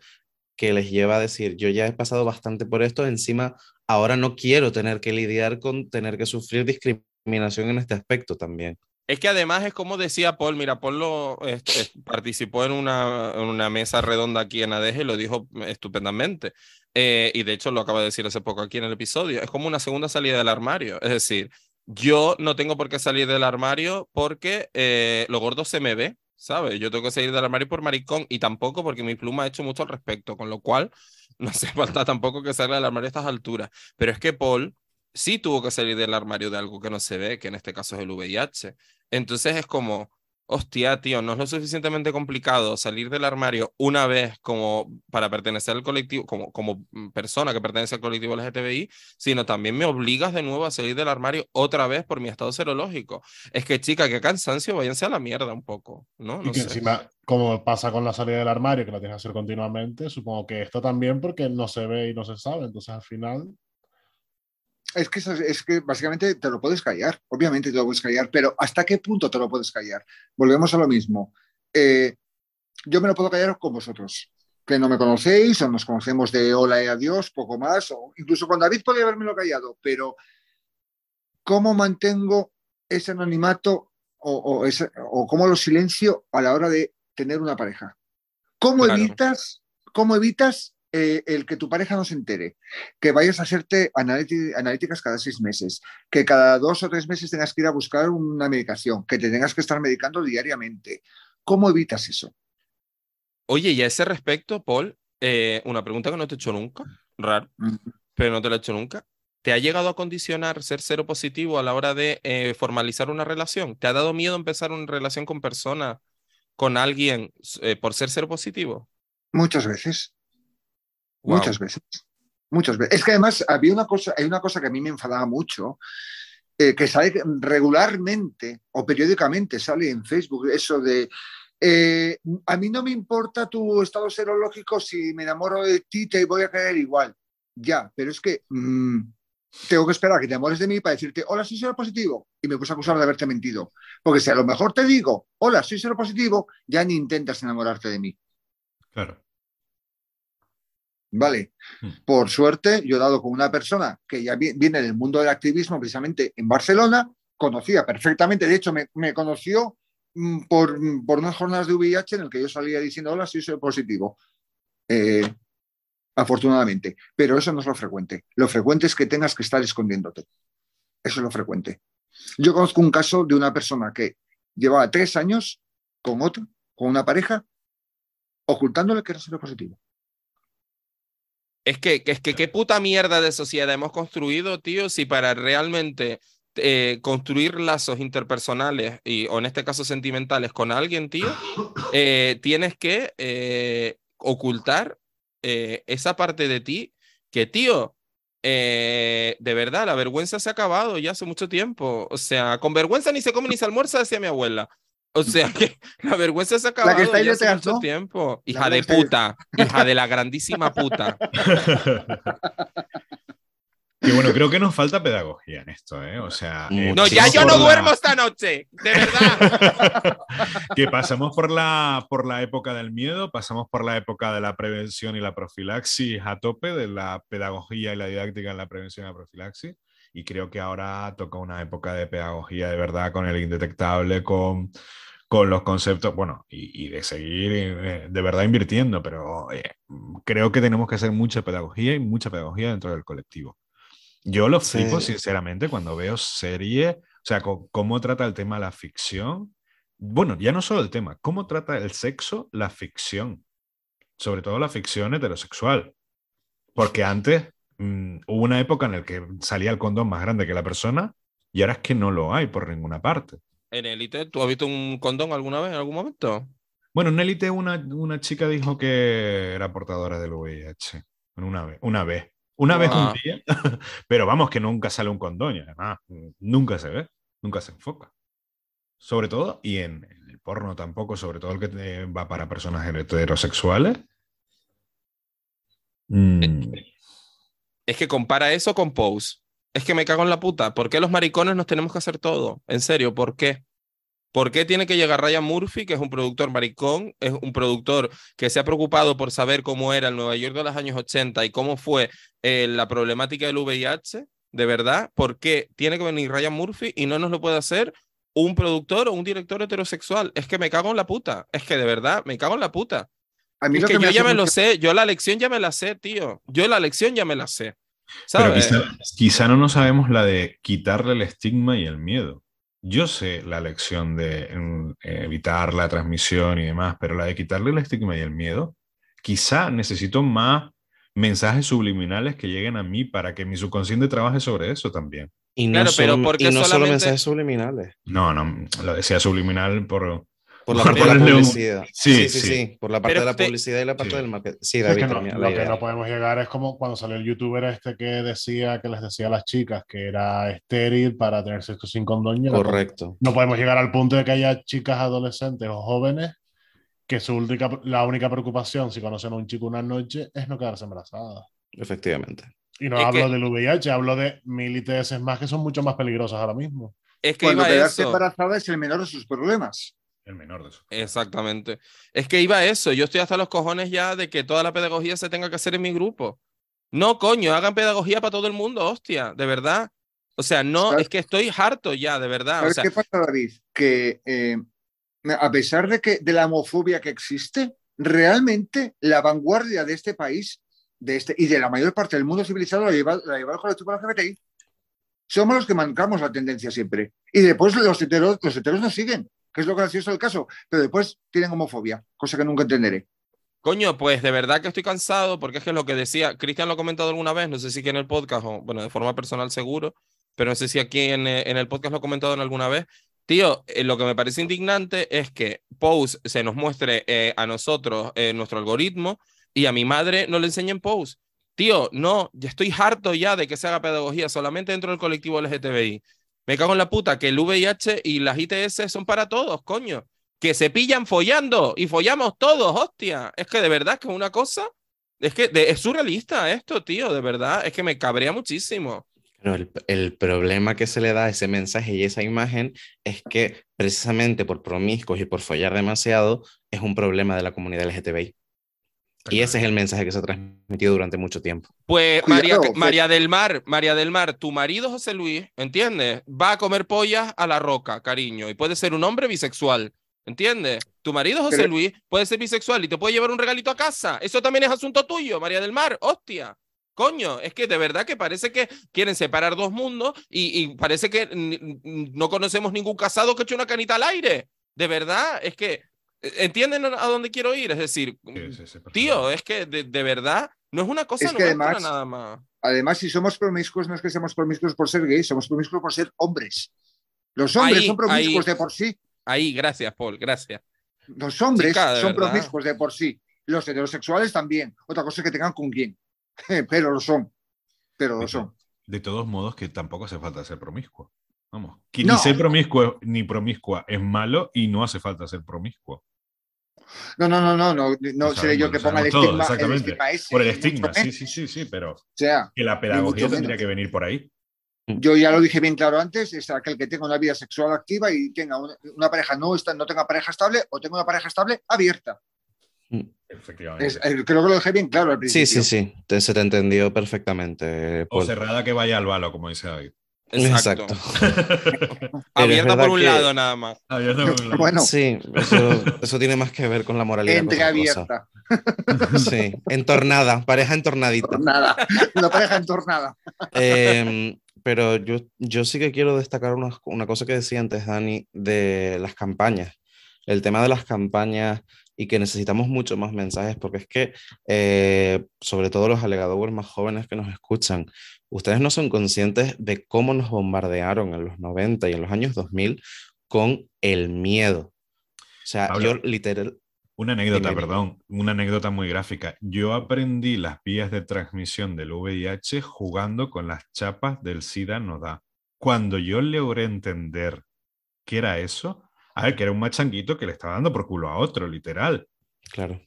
[0.55, 3.55] que les lleva a decir, yo ya he pasado bastante por esto, encima
[3.87, 8.77] ahora no quiero tener que lidiar con tener que sufrir discriminación en este aspecto también.
[9.05, 13.41] Es que además es como decía Paul, mira, Paul lo, este, participó en una, en
[13.41, 16.53] una, mesa redonda aquí en ADG y lo dijo estupendamente.
[16.93, 19.41] Eh, y de hecho lo acaba de decir hace poco aquí en el episodio.
[19.41, 21.01] Es como una segunda salida del armario.
[21.01, 21.51] Es decir,
[21.85, 26.17] yo no tengo por qué salir del armario porque eh, lo gordo se me ve
[26.43, 26.77] ¿sabes?
[26.79, 29.63] Yo tengo que salir del armario por maricón y tampoco porque mi pluma ha hecho
[29.63, 30.91] mucho al respecto, con lo cual
[31.39, 33.69] no hace falta tampoco que salga del armario a estas alturas.
[33.95, 34.75] Pero es que Paul
[35.13, 37.73] sí tuvo que salir del armario de algo que no se ve, que en este
[37.73, 38.75] caso es el VIH.
[39.11, 40.09] Entonces es como,
[40.45, 45.75] hostia, tío, no es lo suficientemente complicado salir del armario una vez como para pertenecer
[45.75, 46.83] al colectivo, como, como
[47.13, 51.07] persona que pertenece al colectivo LGTBI, sino también me obligas de nuevo a salir del
[51.07, 53.21] armario otra vez por mi estado serológico.
[53.51, 56.41] Es que, chica, qué cansancio, váyanse a la mierda un poco, ¿no?
[56.43, 59.33] y que encima, como pasa con la salida del armario, que la tienes que hacer
[59.33, 63.01] continuamente, supongo que esto también porque no se ve y no se sabe, entonces al
[63.01, 63.47] final
[64.95, 68.55] es que, es que básicamente te lo puedes callar, obviamente te lo puedes callar, pero
[68.57, 70.05] ¿hasta qué punto te lo puedes callar?
[70.35, 71.33] Volvemos a lo mismo.
[71.73, 72.15] Eh,
[72.85, 74.31] yo me lo puedo callar con vosotros,
[74.65, 78.47] que no me conocéis o nos conocemos de hola y adiós, poco más, o incluso
[78.47, 80.15] con David podría haberme callado, pero
[81.43, 82.51] ¿cómo mantengo
[82.87, 84.65] ese anonimato o,
[85.11, 87.97] o, cómo lo silencio a la hora de tener una pareja?
[88.59, 89.61] ¿Cómo evitas,
[89.91, 92.55] cómo evitas eh, el que tu pareja no se entere,
[92.99, 97.51] que vayas a hacerte analíticas cada seis meses, que cada dos o tres meses tengas
[97.51, 101.01] que ir a buscar una medicación, que te tengas que estar medicando diariamente.
[101.43, 102.35] ¿Cómo evitas eso?
[103.47, 106.83] Oye, y a ese respecto, Paul, eh, una pregunta que no te he hecho nunca,
[107.17, 107.49] raro,
[108.13, 109.03] pero no te la he hecho nunca.
[109.41, 113.25] ¿Te ha llegado a condicionar ser cero positivo a la hora de eh, formalizar una
[113.25, 113.75] relación?
[113.75, 116.01] ¿Te ha dado miedo empezar una relación con persona,
[116.55, 117.33] con alguien,
[117.81, 118.87] por ser cero positivo?
[119.33, 120.13] Muchas veces.
[121.23, 121.83] Muchas veces.
[122.49, 122.95] Muchas veces.
[122.95, 125.79] Es que además había una cosa, hay una cosa que a mí me enfadaba mucho,
[126.57, 131.09] eh, que sale regularmente o periódicamente, sale en Facebook, eso de
[131.65, 136.25] eh, a mí no me importa tu estado serológico si me enamoro de ti, te
[136.25, 137.15] voy a caer igual.
[137.55, 138.99] Ya, pero es que mm,
[139.69, 142.49] tengo que esperar a que te enamores de mí para decirte, hola, soy positivo y
[142.49, 143.71] me puse a acusar de haberte mentido.
[144.01, 147.99] Porque si a lo mejor te digo, hola, soy positivo ya ni intentas enamorarte de
[147.99, 148.17] mí.
[148.91, 149.23] Claro.
[151.13, 151.53] ¿Vale?
[151.81, 151.89] Hmm.
[152.05, 155.79] Por suerte, yo he dado con una persona que ya viene del mundo del activismo,
[155.79, 159.77] precisamente en Barcelona, conocía perfectamente, de hecho, me, conoció
[160.15, 163.41] mm, por, por, unas jornadas de VIH en el que yo salía diciendo, hola, sí
[163.41, 164.17] soy positivo.
[164.87, 165.33] Eh,
[166.15, 166.95] afortunadamente.
[167.15, 168.25] Pero eso no es lo frecuente.
[168.35, 170.25] Lo frecuente es que tengas que estar escondiéndote.
[171.03, 171.81] Eso es lo frecuente.
[172.37, 174.17] Yo conozco un caso de una persona que
[174.55, 175.61] llevaba tres años
[176.01, 177.45] con otro, con una pareja,
[178.45, 179.79] ocultándole que era positivo.
[181.65, 186.19] Es que, es que qué puta mierda de sociedad hemos construido, tío, si para realmente
[186.55, 191.27] eh, construir lazos interpersonales y, o en este caso sentimentales con alguien, tío,
[191.93, 194.97] eh, tienes que eh, ocultar
[195.41, 196.93] esa parte de ti
[197.29, 197.97] que, tío,
[198.41, 202.07] de verdad, la vergüenza se ha acabado ya hace mucho tiempo.
[202.09, 204.69] O sea, con vergüenza ni se come ni se almuerza, decía mi abuela.
[205.13, 208.41] O sea que la vergüenza se ha acabado ya hace mucho tiempo.
[208.45, 211.17] Hija de puta, hija de la grandísima puta.
[214.05, 216.19] Y bueno, creo que nos falta pedagogía en esto, ¿eh?
[216.19, 216.67] O sea.
[216.71, 220.17] Eh, no, ya yo no duermo esta noche, de verdad.
[220.75, 224.57] que pasamos por la, por la época del miedo, pasamos por la época de la
[224.57, 229.05] prevención y la profilaxis a tope, de la pedagogía y la didáctica en la prevención
[229.05, 229.75] y la profilaxis
[230.13, 234.71] y creo que ahora toca una época de pedagogía de verdad con el indetectable, con,
[235.27, 239.63] con los conceptos, bueno, y, de seguir eh, de verdad invirtiendo, pero eh,
[240.23, 243.57] creo que tenemos que hacer mucha pedagogía y mucha pedagogía dentro del colectivo.
[244.23, 249.53] Yo lo flipo, sinceramente, cuando veo serie, o sea, cómo trata el tema la ficción.
[249.97, 253.43] Bueno, ya no solo el tema, cómo trata el sexo la ficción.
[254.17, 255.93] Sobre todo la ficción heterosexual.
[256.73, 260.53] Porque antes mm, hubo una época en la que salía el condón más grande que
[260.53, 261.13] la persona
[261.51, 263.37] y ahora es que no lo hay por ninguna parte.
[263.71, 266.47] En Elite, ¿tú has visto un condón alguna vez, en algún momento?
[266.93, 271.03] Bueno, en Elite una, una chica dijo que era portadora del VIH.
[271.37, 271.79] Una vez.
[271.81, 272.31] Una vez.
[272.55, 273.41] Una vez un día.
[274.07, 275.97] Pero vamos, que nunca sale un condón, además.
[276.39, 277.07] Nunca se ve,
[277.41, 278.11] nunca se enfoca.
[278.97, 283.99] Sobre todo, y en, el porno tampoco, sobre todo el que va para personas heterosexuales.
[286.09, 286.73] Mm.
[287.85, 289.37] Es que compara eso con Pose.
[289.73, 290.73] Es que me cago en la puta.
[290.73, 292.61] ¿Por qué los maricones nos tenemos que hacer todo?
[292.67, 293.63] En serio, ¿por qué?
[294.31, 298.09] ¿Por qué tiene que llegar Ryan Murphy, que es un productor maricón, es un productor
[298.35, 301.45] que se ha preocupado por saber cómo era el Nueva York de los años 80
[301.45, 302.09] y cómo fue
[302.41, 304.25] eh, la problemática del VIH?
[304.51, 305.11] ¿De verdad?
[305.13, 307.93] ¿Por qué tiene que venir Ryan Murphy y no nos lo puede hacer
[308.33, 310.31] un productor o un director heterosexual?
[310.33, 311.47] Es que me cago en la puta.
[311.51, 313.09] Es que de verdad, me cago en la puta.
[313.63, 315.71] A mí es que, yo ya me lo sé, yo la lección ya me la
[315.71, 316.41] sé, tío.
[316.47, 317.75] Yo la lección ya me la sé.
[318.31, 318.53] Pero
[319.15, 322.43] quizá no nos sabemos la de quitarle el estigma y el miedo.
[322.81, 324.49] Yo sé la lección de
[325.01, 328.75] evitar la transmisión y demás, pero la de quitarle el estigma y el miedo,
[329.21, 330.71] quizá necesito más
[331.15, 335.31] mensajes subliminales que lleguen a mí para que mi subconsciente trabaje sobre eso también.
[335.55, 337.95] Y no, pero porque no solo mensajes subliminales.
[338.03, 340.25] No, no, lo decía subliminal por,
[340.65, 341.85] por la parte de la publicidad.
[341.93, 344.57] Sí, sí, sí, Por la parte de la publicidad y la parte del marketing.
[344.61, 345.05] Sí, David.
[345.05, 348.89] lo que no podemos llegar es como cuando salió el youtuber este que decía, que
[348.89, 352.45] les decía a las chicas que era estéril para tener sexo sin condón.
[352.47, 353.17] Correcto.
[353.19, 356.31] No podemos llegar al punto de que haya chicas adolescentes o jóvenes
[357.05, 360.57] que su única, la única preocupación si conocen a un chico una noche es no
[360.57, 361.45] quedarse embarazada.
[361.71, 362.45] Efectivamente.
[362.79, 366.39] Y no hablo del VIH, hablo de mil ITS más que son mucho más peligrosas
[366.39, 366.95] ahora mismo.
[367.21, 370.81] Es que Cuando quedarse embarazada es el menor de sus problemas el menor de eso.
[370.89, 371.79] Exactamente.
[372.13, 372.93] Es que iba a eso.
[372.93, 375.75] Yo estoy hasta los cojones ya de que toda la pedagogía se tenga que hacer
[375.75, 376.39] en mi grupo.
[376.91, 379.89] No, coño, hagan pedagogía para todo el mundo, hostia, de verdad.
[380.35, 382.71] O sea, no, es que estoy harto ya, de verdad.
[382.81, 383.51] qué pasa, David?
[383.73, 384.57] Que eh,
[385.39, 390.61] a pesar de, que, de la homofobia que existe, realmente la vanguardia de este país
[390.99, 393.59] de este, y de la mayor parte del mundo civilizado la lleva, la lleva el
[393.59, 394.37] colectivo LGBTI.
[395.27, 397.13] Somos los que mancamos la tendencia siempre.
[397.31, 400.81] Y después los heteros, los heteros nos siguen que es lo gracioso del caso, pero
[400.81, 403.07] después tienen homofobia, cosa que nunca entenderé.
[403.61, 406.73] Coño, pues de verdad que estoy cansado, porque es que lo que decía, Cristian lo
[406.73, 409.15] ha comentado alguna vez, no sé si aquí en el podcast o, bueno, de forma
[409.15, 409.95] personal seguro,
[410.35, 412.85] pero no sé si aquí en, eh, el podcast lo ha comentado en alguna vez.
[413.25, 417.47] Tío, eh, lo que me parece indignante es que Pose se nos muestre eh, a
[417.47, 419.19] nosotros nuestro algoritmo
[419.53, 421.15] y a mi madre no le enseñen Pose.
[421.55, 425.39] Tío, no, ya estoy harto ya de que se haga pedagogía solamente dentro del colectivo
[425.39, 426.03] LGTBI.
[426.45, 430.05] Me cago en la puta que el VIH y las ITS son para todos, coño.
[430.39, 433.31] Que se pillan follando y follamos todos, hostia.
[433.37, 434.67] Es que de verdad que es una cosa.
[435.19, 437.65] Es que es surrealista esto, tío, de verdad.
[437.65, 439.07] Es que me cabrea muchísimo.
[439.41, 443.23] Pero el, el, problema que se le da a ese mensaje y esa imagen es
[443.29, 448.35] que precisamente por promiscuos y por follar demasiado es un problema de la comunidad LGTBI.
[449.29, 451.69] Y ese es el mensaje que se ha transmitido durante mucho tiempo.
[451.85, 456.23] Pues María, María del Mar, María del Mar, tu marido José Luis, ¿entiendes?
[456.27, 459.93] Va a comer pollas a la roca, cariño, y puede ser un hombre bisexual,
[460.25, 460.83] ¿entiendes?
[461.01, 464.17] Tu marido José Luis puede ser bisexual y te puede llevar un regalito a casa.
[464.21, 466.57] Eso también es asunto tuyo, María del Mar, hostia.
[466.93, 471.09] Coño, es que de verdad que parece que quieren separar dos mundos y, y parece
[471.09, 474.47] que no conocemos ningún casado que eche una canita al aire.
[474.75, 475.81] De verdad, es que
[476.23, 477.71] ¿Entienden a dónde quiero ir?
[477.71, 478.17] Es decir,
[478.93, 482.39] tío, es que de, verdad no es una cosa es nada más.
[482.61, 485.91] Además, si somos promiscuos, no es que seamos promiscuos por ser gays, somos promiscuos por
[485.91, 486.71] ser hombres.
[487.35, 488.97] Los hombres son promiscuos de por sí.
[489.25, 490.61] Ahí, gracias, Paul, gracias.
[491.07, 493.19] Los hombres son promiscuos de por sí.
[493.45, 494.73] Los heterosexuales también.
[494.87, 495.97] Otra cosa es que tengan con quién.
[496.69, 497.29] Pero lo son.
[497.97, 498.55] Pero lo son.
[498.85, 501.11] De todos modos, que tampoco hace falta ser promiscuo.
[501.51, 501.81] Vamos.
[501.91, 506.03] Que ni ser promiscuo ni promiscua es malo y no hace falta ser promiscuo.
[507.17, 509.45] No, no, no, no, no, no seré yo que ponga el estigma,
[510.29, 514.03] Por el estigma, sí, sí, sí, sí, pero que la pedagogía tendría que venir por
[514.03, 514.29] ahí.
[514.85, 518.11] Yo ya lo dije bien claro antes, es aquel que tenga una vida sexual activa
[518.11, 522.19] y tenga una, pareja, no, no tenga pareja estable o tenga una pareja estable abierta.
[522.89, 523.03] Mm.
[523.29, 523.99] Efectivamente.
[524.01, 525.47] creo que lo dejé bien claro al principio.
[525.47, 528.05] Sí, sí, sí, se te entendió perfectamente.
[528.09, 529.91] O cerrada que vaya al balo, como dice David.
[530.33, 530.87] Exacto.
[532.33, 533.77] Abierta por un lado nada más.
[533.87, 534.57] Abierta por un lado.
[534.57, 535.19] Bueno, sí,
[536.01, 537.37] eso, tiene más que ver con la moralidad.
[537.37, 538.27] Entreabierta.
[539.17, 541.37] Sí, entornada, pareja entornadita.
[541.39, 541.75] Nada,
[542.13, 543.15] una pareja entornada.
[543.53, 548.27] Em, pero yo, yo sí que quiero destacar una, una cosa que decía antes, Dani,
[548.33, 549.73] de las campañas.
[550.25, 551.61] El tema de las campañas
[551.95, 554.13] y que necesitamos mucho más mensajes, porque es que,
[554.47, 557.85] eh, sobre todo los alegadores más jóvenes que nos escuchan,
[558.33, 562.33] ustedes no son conscientes de cómo nos bombardearon en los 90 y en los años
[562.33, 562.81] 2000
[563.27, 564.73] con el miedo.
[565.19, 566.57] O sea, yo literal...
[566.95, 569.35] Una anécdota, perdón, una anécdota muy gráfica.
[569.41, 574.99] Yo aprendí las vías de transmisión del VIH jugando con las chapas del SIDA no
[574.99, 575.23] da.
[575.57, 577.43] Cuando yo logré entender
[578.05, 578.83] qué era eso,
[579.15, 582.07] a ver, que era un machanguito que le estaba dando por culo a otro, literal.
[582.51, 582.79] Claro.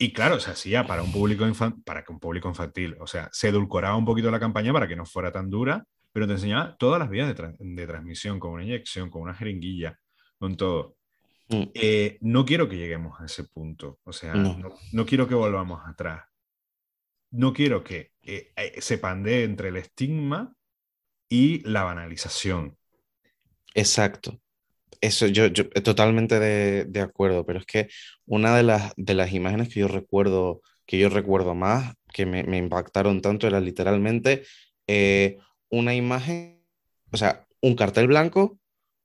[0.00, 1.44] Y claro, se hacía para un público
[1.84, 4.94] para que un público infantil, o sea, se edulcoraba un poquito la campaña para que
[4.94, 9.10] no fuera tan dura, pero te enseñaba todas las vías de, transmisión, con una inyección,
[9.10, 9.98] con una jeringuilla,
[10.38, 10.96] con todo.
[11.48, 11.62] Mm.
[11.74, 16.24] Eh, no quiero que lleguemos a ese punto, o sea, no, quiero que volvamos atrás.
[17.30, 20.54] No quiero que eh, eh, se pandee entre el estigma
[21.28, 22.78] y la banalización.
[23.74, 24.40] Exacto.
[25.00, 27.88] Eso, yo, yo totalmente de, de, acuerdo, pero es que
[28.26, 32.42] una de las, de las imágenes que yo recuerdo, que yo recuerdo más, que me,
[32.44, 34.44] me impactaron tanto, era literalmente
[34.86, 35.38] eh,
[35.70, 36.64] una imagen,
[37.12, 38.58] o sea, un cartel blanco,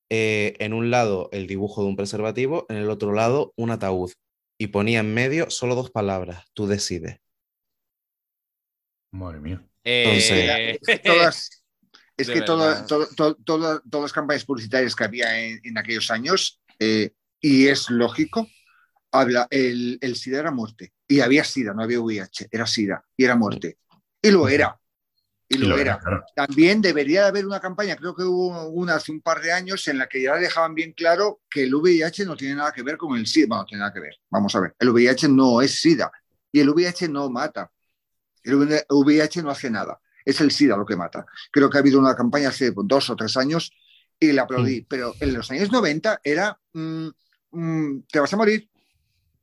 [0.09, 4.11] eh, en un lado el dibujo de un preservativo, en el otro lado un ataúd,
[4.57, 7.17] y ponía en medio solo dos palabras, tú decides.
[9.11, 9.67] Madre mía.
[9.83, 11.62] Entonces, todas,
[12.17, 12.85] es que todas
[13.91, 18.47] las campañas publicitarias que había en, aquellos años, eh, y es lógico,
[19.11, 20.93] habla, el, el, SIDA era muerte.
[21.07, 23.77] Y había SIDA, no había VIH, era SIDA y era muerte.
[24.21, 24.79] Y lo era.
[25.49, 25.99] Y lo, era.
[26.35, 29.99] También debería haber una campaña, creo que hubo una hace un par de años, en
[29.99, 33.17] la que ya dejaban bien claro que el VIH no tiene nada que ver con
[33.17, 33.47] el SIDA.
[33.47, 34.15] Bueno, no tiene nada que ver.
[34.29, 34.75] Vamos a ver.
[34.79, 36.11] El VIH no es SIDA.
[36.51, 37.71] Y el VIH no mata.
[38.43, 41.25] El VIH no hace nada es el SIDA lo que mata.
[41.51, 43.71] Creo que ha habido una campaña hace dos o tres años
[44.19, 44.85] y la aplaudí, mm.
[44.87, 47.07] pero en los años 90 era, mm,
[47.51, 48.69] mm, te vas a morir,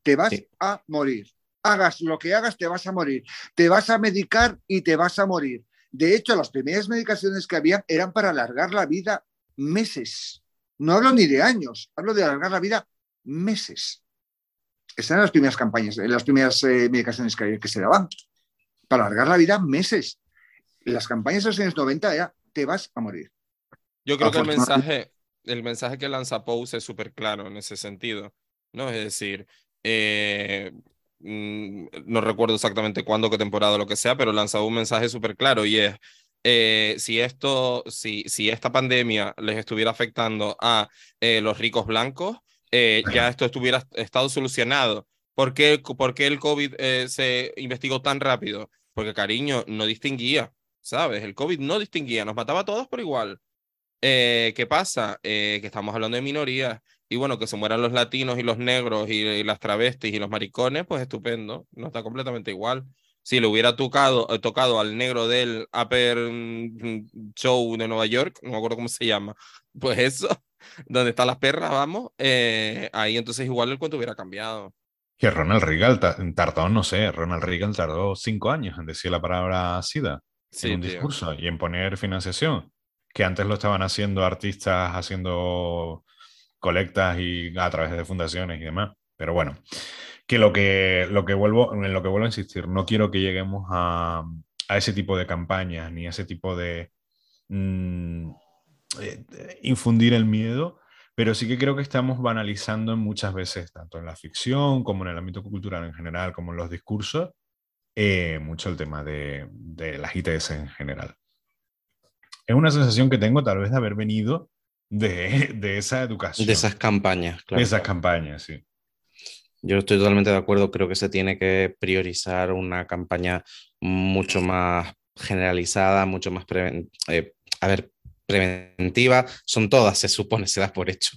[0.02, 1.26] te vas a morir.
[1.62, 3.22] Hagas lo que hagas, te vas a morir.
[3.54, 5.64] Te vas a medicar y te vas a morir.
[5.92, 9.24] De hecho, las primeras medicaciones que había eran para alargar la vida
[9.56, 10.42] meses.
[10.78, 12.88] No hablo ni de años, hablo de alargar la vida
[13.24, 14.02] meses.
[14.96, 18.08] Estas eran las primeras campañas, las primeras eh, medicaciones que, que se daban.
[18.88, 20.18] Para alargar la vida meses
[20.84, 23.30] las campañas de los años 90 ya te vas a morir.
[24.04, 25.12] Yo creo que el mensaje,
[25.44, 28.34] el mensaje que lanza Pose es súper claro en ese sentido,
[28.72, 28.88] ¿no?
[28.88, 29.46] Es decir,
[29.82, 30.72] eh,
[31.20, 35.36] mm, no recuerdo exactamente cuándo, qué temporada, lo que sea, pero lanzaba un mensaje súper
[35.36, 35.96] claro y es,
[36.44, 40.88] eh, si esto, si, si esta pandemia les estuviera afectando a
[41.20, 42.38] eh, los ricos blancos,
[42.72, 45.08] ya esto estuviera estado solucionado.
[45.34, 46.76] ¿Por qué, por qué el COVID
[47.08, 48.70] se investigó tan rápido?
[48.94, 50.52] Porque cariño no distinguía.
[50.80, 51.22] ¿Sabes?
[51.24, 53.40] El COVID no distinguía, nos mataba a todos por igual.
[54.02, 55.18] Eh, ¿Qué pasa?
[55.22, 58.56] Eh, que estamos hablando de minorías y bueno, que se mueran los latinos y los
[58.56, 62.84] negros y, las travestis y los maricones, pues estupendo, no está completamente igual.
[63.22, 68.38] Si le hubiera tocado, eh, tocado al negro del Upper mm, Show de Nueva York,
[68.42, 69.34] no me acuerdo cómo se llama,
[69.78, 70.28] pues eso,
[70.86, 72.10] donde están las perras, vamos,
[72.92, 74.72] ahí entonces igual el cuento hubiera cambiado.
[75.18, 79.82] Que Ronald Reagan tardó, no sé, Ronald Reagan tardó cinco años en decir la palabra
[79.82, 80.22] SIDA
[80.62, 82.72] en un discurso y en poner financiación,
[83.12, 86.04] que antes lo estaban haciendo artistas haciendo
[86.58, 88.92] colectas y a través de fundaciones y demás.
[89.16, 89.56] Pero bueno,
[90.26, 93.20] que lo que, lo que vuelvo, en lo que vuelvo a insistir, no quiero que
[93.20, 94.24] lleguemos a,
[94.68, 96.92] a ese tipo de campañas ni a ese tipo de
[97.48, 98.30] mm,
[99.00, 99.24] eh,
[99.62, 100.78] infundir el miedo,
[101.14, 105.10] pero sí que creo que estamos banalizando muchas veces, tanto en la ficción como en
[105.10, 107.30] el ámbito cultural en general, como en los discursos,
[107.94, 111.14] eh, mucho el tema de, de, las ITS en general.
[112.46, 114.50] Es una sensación que tengo tal vez de haber venido
[114.88, 116.46] de, de esa educación.
[116.46, 117.58] De esas campañas, claro.
[117.60, 118.64] De esas campañas, sí.
[119.62, 123.44] Yo estoy totalmente de acuerdo, creo que se tiene que priorizar una campaña
[123.80, 126.46] mucho más generalizada, mucho más,
[127.08, 127.90] eh, a ver,
[128.26, 131.16] preventiva, son todas, se supone, se da por hecho,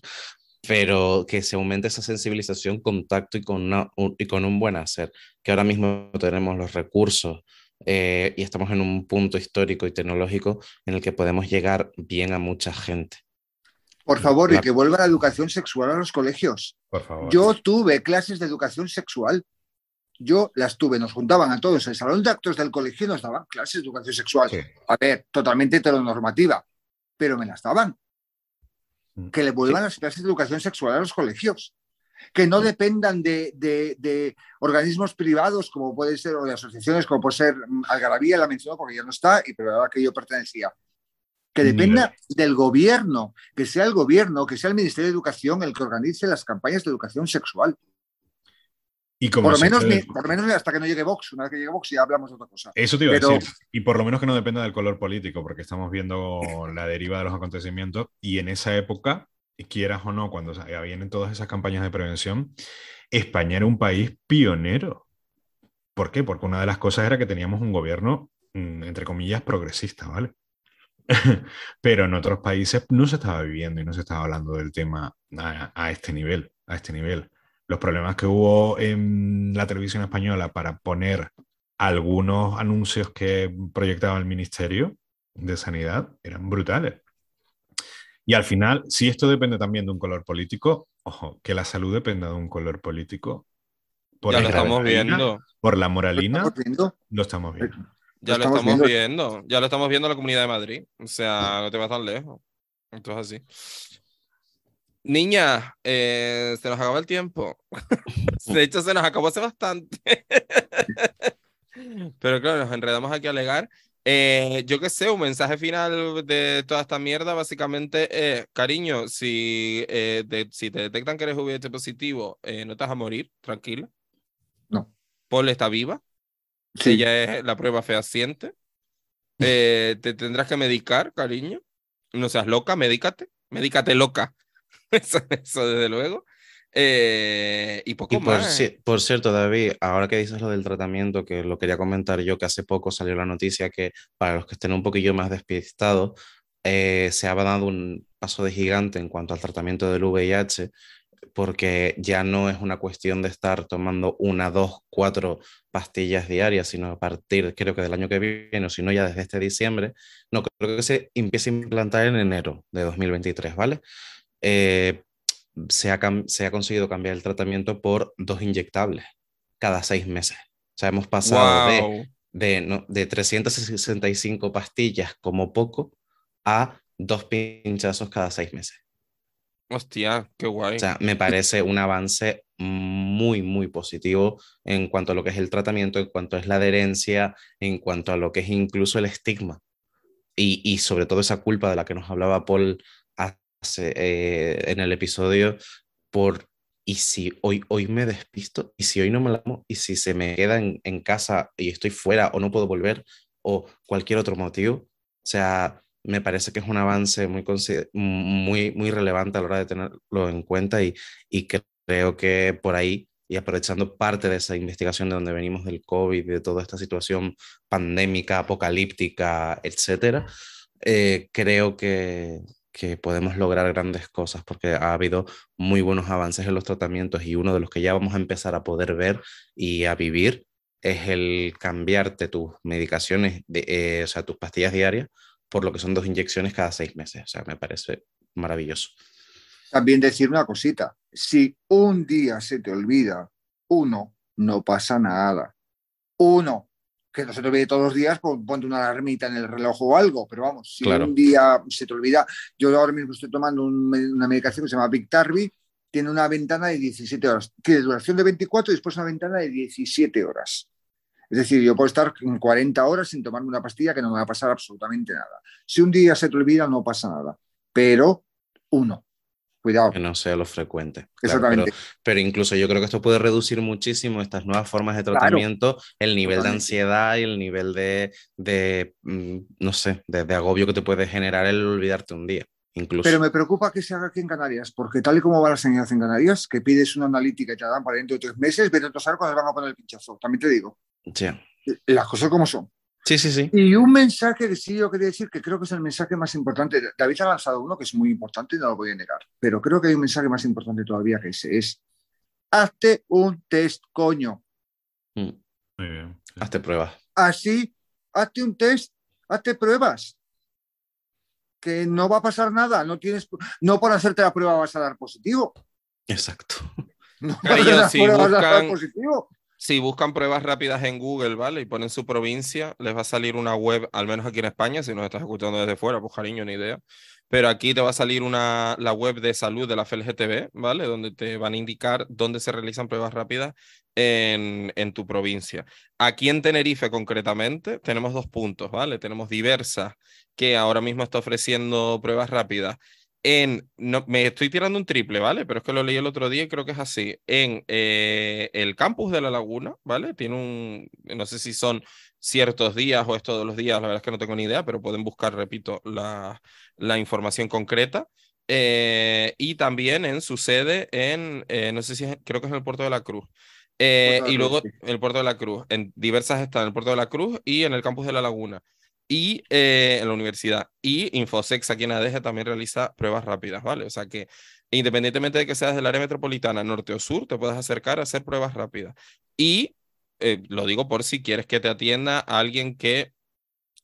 [0.68, 5.11] pero que se aumente esa sensibilización, contacto y con, un, y con un buen hacer,
[5.41, 7.41] que ahora mismo tenemos los recursos
[7.85, 12.34] eh, y estamos en un punto histórico y tecnológico en el que podemos llegar bien
[12.34, 13.18] a mucha gente.
[14.06, 16.77] Por favor, y que vuelva la educación sexual a los colegios.
[16.90, 17.31] Por favor.
[17.31, 19.44] Yo tuve clases de educación sexual.
[20.19, 23.10] Yo las tuve, nos juntaban a todos en el salón de actos del colegio y
[23.10, 24.49] nos daban clases de educación sexual.
[24.88, 26.65] A ver, totalmente heteronormativa,
[27.18, 27.98] pero me las daban.
[29.15, 29.30] Mm.
[29.30, 31.73] que le vuelvan las clases de educación sexual a los colegios.
[32.34, 37.56] que no dependan de, organismos privados como puede ser, o de asociaciones como puede ser
[37.56, 40.73] mm, Algarabía, la mencionó porque ya no está, y pero ahora que yo pertenecía.
[41.53, 45.73] Que dependa del gobierno, que sea el gobierno, que sea el Ministerio de Educación el
[45.73, 47.77] que organice las campañas de educación sexual.
[49.25, 51.31] Y por, lo menos, por lo menos hasta que no llegue Vox.
[51.33, 52.71] Una vez que llegue Vox ya hablamos de otra cosa.
[52.75, 53.41] Eso te iba a decir.
[53.71, 56.41] Y por lo menos que no dependa del color político, porque estamos viendo
[56.73, 58.07] la deriva de los acontecimientos.
[58.19, 59.29] Y en esa época,
[59.69, 62.53] quieras o no, cuando vienen todas esas campañas de prevención,
[63.11, 65.07] España era un país pionero.
[65.93, 66.23] ¿Por qué?
[66.23, 70.33] Porque una de las cosas era que teníamos un gobierno, mm, entre comillas, progresista, ¿vale?
[71.81, 75.15] Pero en otros países no se estaba viviendo y no se estaba hablando del tema
[75.37, 77.29] a, este nivel, a este nivel.
[77.68, 81.31] Los problemas que hubo en la televisión española para poner
[81.77, 84.95] algunos anuncios que proyectaba el Ministerio
[85.34, 87.02] de Sanidad eran brutales.
[88.26, 91.94] Y al final, si esto depende también de un color político, ojo, que la salud
[91.94, 93.45] dependa de un color político.
[94.19, 95.40] Por ya lo estamos viendo.
[95.60, 96.44] Por la moralina,
[97.10, 97.76] ¿Lo estamos viendo?
[98.22, 99.44] Ya lo, estamos, viendo.
[99.48, 100.84] Ya lo estamos viendo en la Comunidad de Madrid.
[100.98, 102.40] O sea, no te vas tan lejos.
[102.90, 103.93] Entonces así.
[105.03, 107.57] Niña, eh, se nos acaba el tiempo.
[108.45, 109.99] de hecho, se nos acabó hace bastante.
[112.19, 113.69] Pero claro, nos enredamos aquí a alegar.
[114.05, 119.85] Eh, yo qué sé, un mensaje final de toda esta mierda, básicamente es, cariño, si,
[119.89, 123.89] eh, si te detectan que eres VIH positivo, no te vas a morir, tranquila.
[124.69, 124.91] No.
[125.27, 126.01] Paul está viva.
[126.75, 126.91] Sí.
[126.91, 128.55] Ella es la prueba fehaciente.
[129.38, 131.61] te tendrás que medicar, cariño.
[132.13, 133.30] No seas loca, médicate.
[133.49, 134.34] Médicate loca.
[134.94, 136.26] Eso, eso desde luego.
[136.76, 138.61] Eh, y poco por, más.
[138.84, 142.45] por cierto, David, ahora que dices lo del tratamiento, que lo quería comentar yo, que
[142.45, 146.20] hace poco salió la noticia que para los que estén un poquillo más despistados,
[146.64, 150.72] eh, se ha dado un paso de gigante en cuanto al tratamiento del VIH,
[151.34, 155.40] porque ya no es una cuestión de estar tomando una, dos, cuatro
[155.72, 159.07] pastillas diarias, sino a partir, creo que del año que viene, o si no ya
[159.07, 159.94] desde este diciembre,
[160.32, 163.82] no, creo que se empieza a implantar en enero de 2023, ¿vale?
[164.44, 165.02] Eh,
[165.70, 169.06] se, ha, se ha conseguido cambiar el tratamiento por dos inyectables
[169.57, 170.38] cada seis meses.
[170.38, 175.94] O sea, hemos pasado de, de, no, de 365 pastillas como poco
[176.44, 178.80] a dos pinchazos cada seis meses.
[179.70, 180.76] Hostia, qué guay.
[180.76, 185.38] O sea, me parece un avance muy, muy positivo en cuanto a lo que es
[185.38, 189.06] el tratamiento, en cuanto es la adherencia, en cuanto a lo que es incluso el
[189.06, 189.61] estigma.
[190.36, 192.84] Y, y sobre todo esa culpa de la que nos hablaba Paul
[193.80, 195.57] eh, en el episodio
[196.11, 196.45] por
[196.85, 199.95] y si hoy, hoy me despisto, y si hoy no me la amo, y si
[199.95, 203.06] se me queda en, en, casa y estoy fuera o no puedo volver,
[203.41, 204.76] o cualquier otro motivo.
[204.76, 204.90] O
[205.26, 207.44] sea, me parece que es un avance muy,
[207.94, 210.94] muy, muy relevante a la hora de tenerlo en cuenta y,
[211.30, 215.81] y creo que por ahí, y aprovechando parte de esa investigación de donde venimos del
[215.85, 217.35] COVID, de toda esta situación
[217.69, 220.26] pandémica, apocalíptica, etcétera,
[220.81, 222.41] eh, creo que,
[222.73, 225.25] que podemos lograr grandes cosas porque ha habido
[225.57, 228.55] muy buenos avances en los tratamientos y uno de los que ya vamos a empezar
[228.55, 229.21] a poder ver
[229.55, 230.47] y a vivir
[230.81, 235.07] es el cambiarte tus medicaciones, de, eh, o sea, tus pastillas diarias,
[235.47, 237.23] por lo que son dos inyecciones cada seis meses.
[237.23, 238.89] O sea, me parece maravilloso.
[239.71, 243.29] También decir una cosita, si un día se te olvida
[243.69, 245.55] uno, no pasa nada.
[246.17, 246.69] Uno,
[247.14, 249.81] que no se te olvide todos los días, pues ponte una alarmita en el reloj
[249.81, 252.26] o algo, pero vamos, si un día se te olvida,
[252.57, 255.52] yo ahora mismo estoy tomando una medicación que se llama Victarvi,
[255.91, 259.49] tiene una ventana de 17 horas, tiene duración de 24 y después una ventana de
[259.49, 260.68] 17 horas.
[261.30, 264.22] Es decir, yo puedo estar 40 horas sin tomarme una pastilla que no me va
[264.22, 265.41] a pasar absolutamente nada.
[265.65, 267.38] Si un día se te olvida, no pasa nada.
[267.72, 268.26] Pero
[268.72, 269.06] uno,
[269.64, 269.91] Cuidado.
[269.91, 271.07] Que no sea lo frecuente.
[271.22, 271.72] Exactamente.
[272.03, 276.18] pero, incluso yo creo que esto puede reducir muchísimo estas nuevas formas de tratamiento, el
[276.18, 280.81] nivel de ansiedad y el nivel de, de mm, no sé, de, agobio que te
[280.81, 282.44] puede generar el olvidarte un día.
[282.73, 283.03] Incluso.
[283.03, 285.57] Pero me preocupa que se haga aquí en Canarias, porque tal y como va la
[285.57, 288.38] sanidad en Canarias, que pides una analítica y te la dan para dentro de tres
[288.38, 290.18] meses, vete a tosar cuando van a poner el pinchazo.
[290.19, 290.77] También te digo.
[291.15, 291.27] Sí.
[291.85, 292.69] Las cosas como son.
[293.05, 293.49] Sí, sí, sí.
[293.51, 296.34] Y un mensaje que sí yo quería decir, que creo que es el mensaje más
[296.35, 296.81] importante.
[296.97, 299.61] David ha lanzado uno que es muy importante y no lo voy a negar, pero
[299.61, 301.81] creo que hay un mensaje más importante todavía que ese, es
[302.49, 304.41] hazte un test, coño.
[305.15, 305.31] Mm.
[305.77, 306.21] Muy bien.
[306.39, 306.93] Hazte pruebas.
[307.13, 307.75] Así,
[308.13, 308.93] hazte un test,
[309.27, 310.17] hazte pruebas.
[311.59, 313.27] Que no va a pasar nada, no tienes,
[313.61, 315.53] no por hacerte la prueba vas a dar positivo.
[316.07, 316.55] Exacto.
[317.19, 319.30] No vas a dar positivo
[319.64, 321.61] si buscan pruebas rápidas en Google, ¿vale?
[321.61, 324.84] Y ponen su provincia, les va a salir una web, al menos aquí en España,
[324.84, 326.80] si nos estás escuchando desde fuera, pues cariño, ni idea.
[327.30, 330.85] pero aquí te va a salir una, la web de salud de la FLGTB, ¿vale?
[330.85, 333.53] Donde te van a indicar dónde se realizan pruebas rápidas
[333.95, 335.65] en, en tu provincia.
[335.98, 338.99] Aquí en Tenerife concretamente tenemos dos puntos, ¿vale?
[338.99, 339.94] Tenemos diversas
[340.35, 342.77] que ahora mismo está ofreciendo pruebas rápidas
[343.23, 345.45] en, no, me estoy tirando un triple, ¿vale?
[345.45, 347.17] Pero es que lo leí el otro día y creo que es así.
[347.25, 350.13] En eh, el campus de La Laguna, ¿vale?
[350.13, 351.81] Tiene un, no sé si son
[352.19, 354.65] ciertos días o es todos los días, la verdad es que no tengo ni idea,
[354.65, 356.41] pero pueden buscar, repito, la,
[356.75, 358.07] la información concreta.
[358.49, 362.57] Eh, y también en su sede en, eh, no sé si creo que es en
[362.57, 363.25] el Puerto de la Cruz.
[363.79, 367.07] y luego el Puerto de la Cruz, en diversas están en el Puerto de la
[367.07, 368.61] Cruz y en el campus de La Laguna
[369.07, 370.69] y eh, en la universidad.
[370.81, 373.85] Y Infosex aquí en ADG también realiza pruebas rápidas, ¿vale?
[373.85, 374.27] O sea que
[374.71, 378.23] independientemente de que seas del área metropolitana, norte o sur, te puedes acercar a hacer
[378.23, 378.95] pruebas rápidas.
[379.38, 379.75] Y
[380.19, 383.13] eh, lo digo por si quieres que te atienda alguien que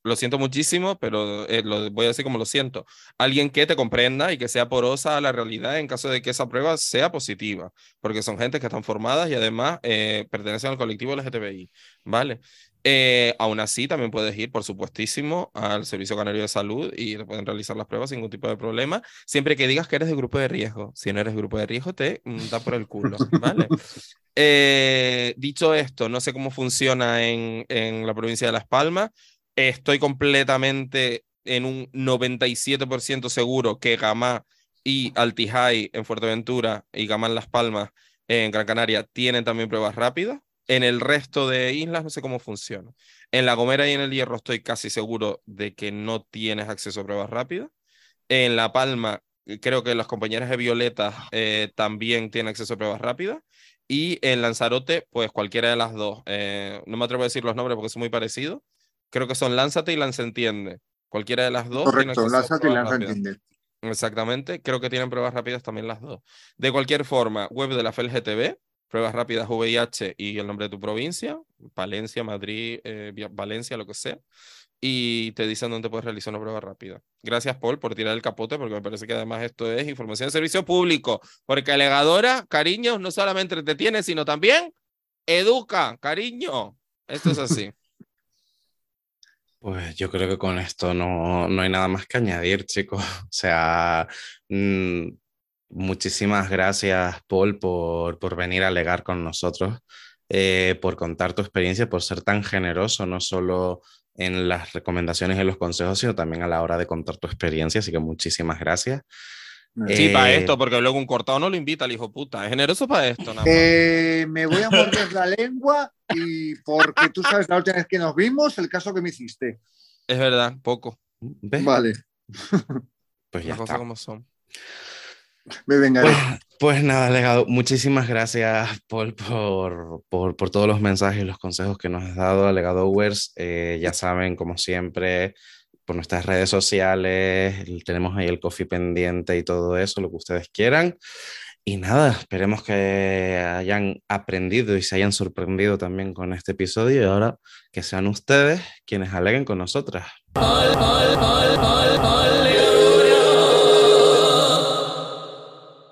[0.02, 2.86] lo siento muchísimo, pero eh, lo voy a decir como lo siento.
[3.18, 6.30] Alguien que te comprenda y que sea porosa a la realidad en caso de que
[6.30, 11.14] esa prueba sea positiva, porque son gente que están formadas y además pertenecen al colectivo
[11.14, 11.70] LGTBI,
[12.04, 12.40] ¿vale?
[12.84, 17.24] Eh, aún así, también puedes ir, por supuestísimo, al Servicio Canario de Salud y te
[17.24, 20.16] pueden realizar las pruebas sin ningún tipo de problema, siempre que digas que eres de
[20.16, 20.92] grupo de riesgo.
[20.94, 23.68] Si no eres grupo de riesgo, te mm, da por el culo, ¿vale?
[25.36, 29.10] dicho esto, no sé cómo funciona en, en la provincia de Las Palmas,
[29.56, 34.44] Estoy completamente en un 97% seguro que Gamá
[34.84, 37.90] y Altijay en Fuerteventura y Gamá en Las Palmas
[38.28, 40.40] en Gran Canaria tienen también pruebas rápidas.
[40.70, 42.92] En el resto de islas no sé cómo funciona.
[43.32, 47.00] En La Gomera y en el Hierro estoy casi seguro de que no tienes acceso
[47.00, 47.70] a pruebas rápidas.
[48.28, 49.20] En La Palma
[49.60, 53.38] creo que las compañeras de Violeta eh, también tienen acceso a pruebas rápidas.
[53.88, 56.22] Y en Lanzarote, pues cualquiera de las dos.
[56.26, 58.60] Eh, no me atrevo a decir los nombres porque son muy parecidos,
[59.10, 60.78] creo que son Lánzate y Entiende.
[61.08, 61.82] Cualquiera de las dos.
[61.82, 63.40] Correcto, Lánzate y Entiende.
[63.82, 66.20] Exactamente, creo que tienen pruebas rápidas también las dos.
[66.56, 68.56] De cualquier forma, web de la FLGTB,
[68.90, 71.38] pruebas rápidas VIH y el nombre de tu provincia,
[71.74, 74.18] Valencia, Madrid, eh, Valencia, lo que sea,
[74.80, 77.00] y te dicen dónde puedes realizar una prueba rápida.
[77.22, 80.32] Gracias, Paul, por tirar el capote, porque me parece que además esto es información de
[80.32, 84.72] servicio público, porque alegadora, cariño, no solamente te tiene, sino también
[85.26, 86.76] educa, cariño.
[87.06, 87.70] Esto es así.
[89.62, 93.04] Pues yo creo que con esto no, no hay nada más que añadir, chicos.
[93.04, 94.08] O sea,
[94.48, 95.08] mm,
[95.70, 99.78] muchísimas gracias, Paul, por, por venir a alegar con nosotros,
[100.28, 103.82] eh, por contar tu experiencia, por ser tan generoso, no solo
[104.14, 107.78] en las recomendaciones y los consejos, sino también a la hora de contar tu experiencia.
[107.78, 109.02] Así que muchísimas gracias.
[109.86, 112.44] Sí, para eh, esto, porque luego un cortado no lo invita al hijo puta.
[112.44, 117.22] Es generoso para esto, nada eh, me voy a morder la lengua y porque tú
[117.22, 119.60] sabes la última vez que nos vimos, el caso que me hiciste.
[120.08, 120.98] Es verdad, poco.
[121.20, 121.92] Vale.
[123.30, 123.78] Pues ya está.
[123.78, 124.26] como son.
[125.66, 126.02] Me venga.
[126.02, 126.16] Pues,
[126.58, 127.46] pues, nada, legado.
[127.46, 132.16] Muchísimas gracias por, por, por, por, todos los mensajes y los consejos que nos has
[132.16, 133.32] dado, legado Wers.
[133.36, 135.34] Eh, ya saben, como siempre,
[135.84, 140.48] por nuestras redes sociales, tenemos ahí el coffee pendiente y todo eso, lo que ustedes
[140.48, 140.96] quieran.
[141.64, 147.04] Y nada, esperemos que hayan aprendido y se hayan sorprendido también con este episodio y
[147.04, 147.36] ahora
[147.70, 150.06] que sean ustedes quienes aleguen con nosotras.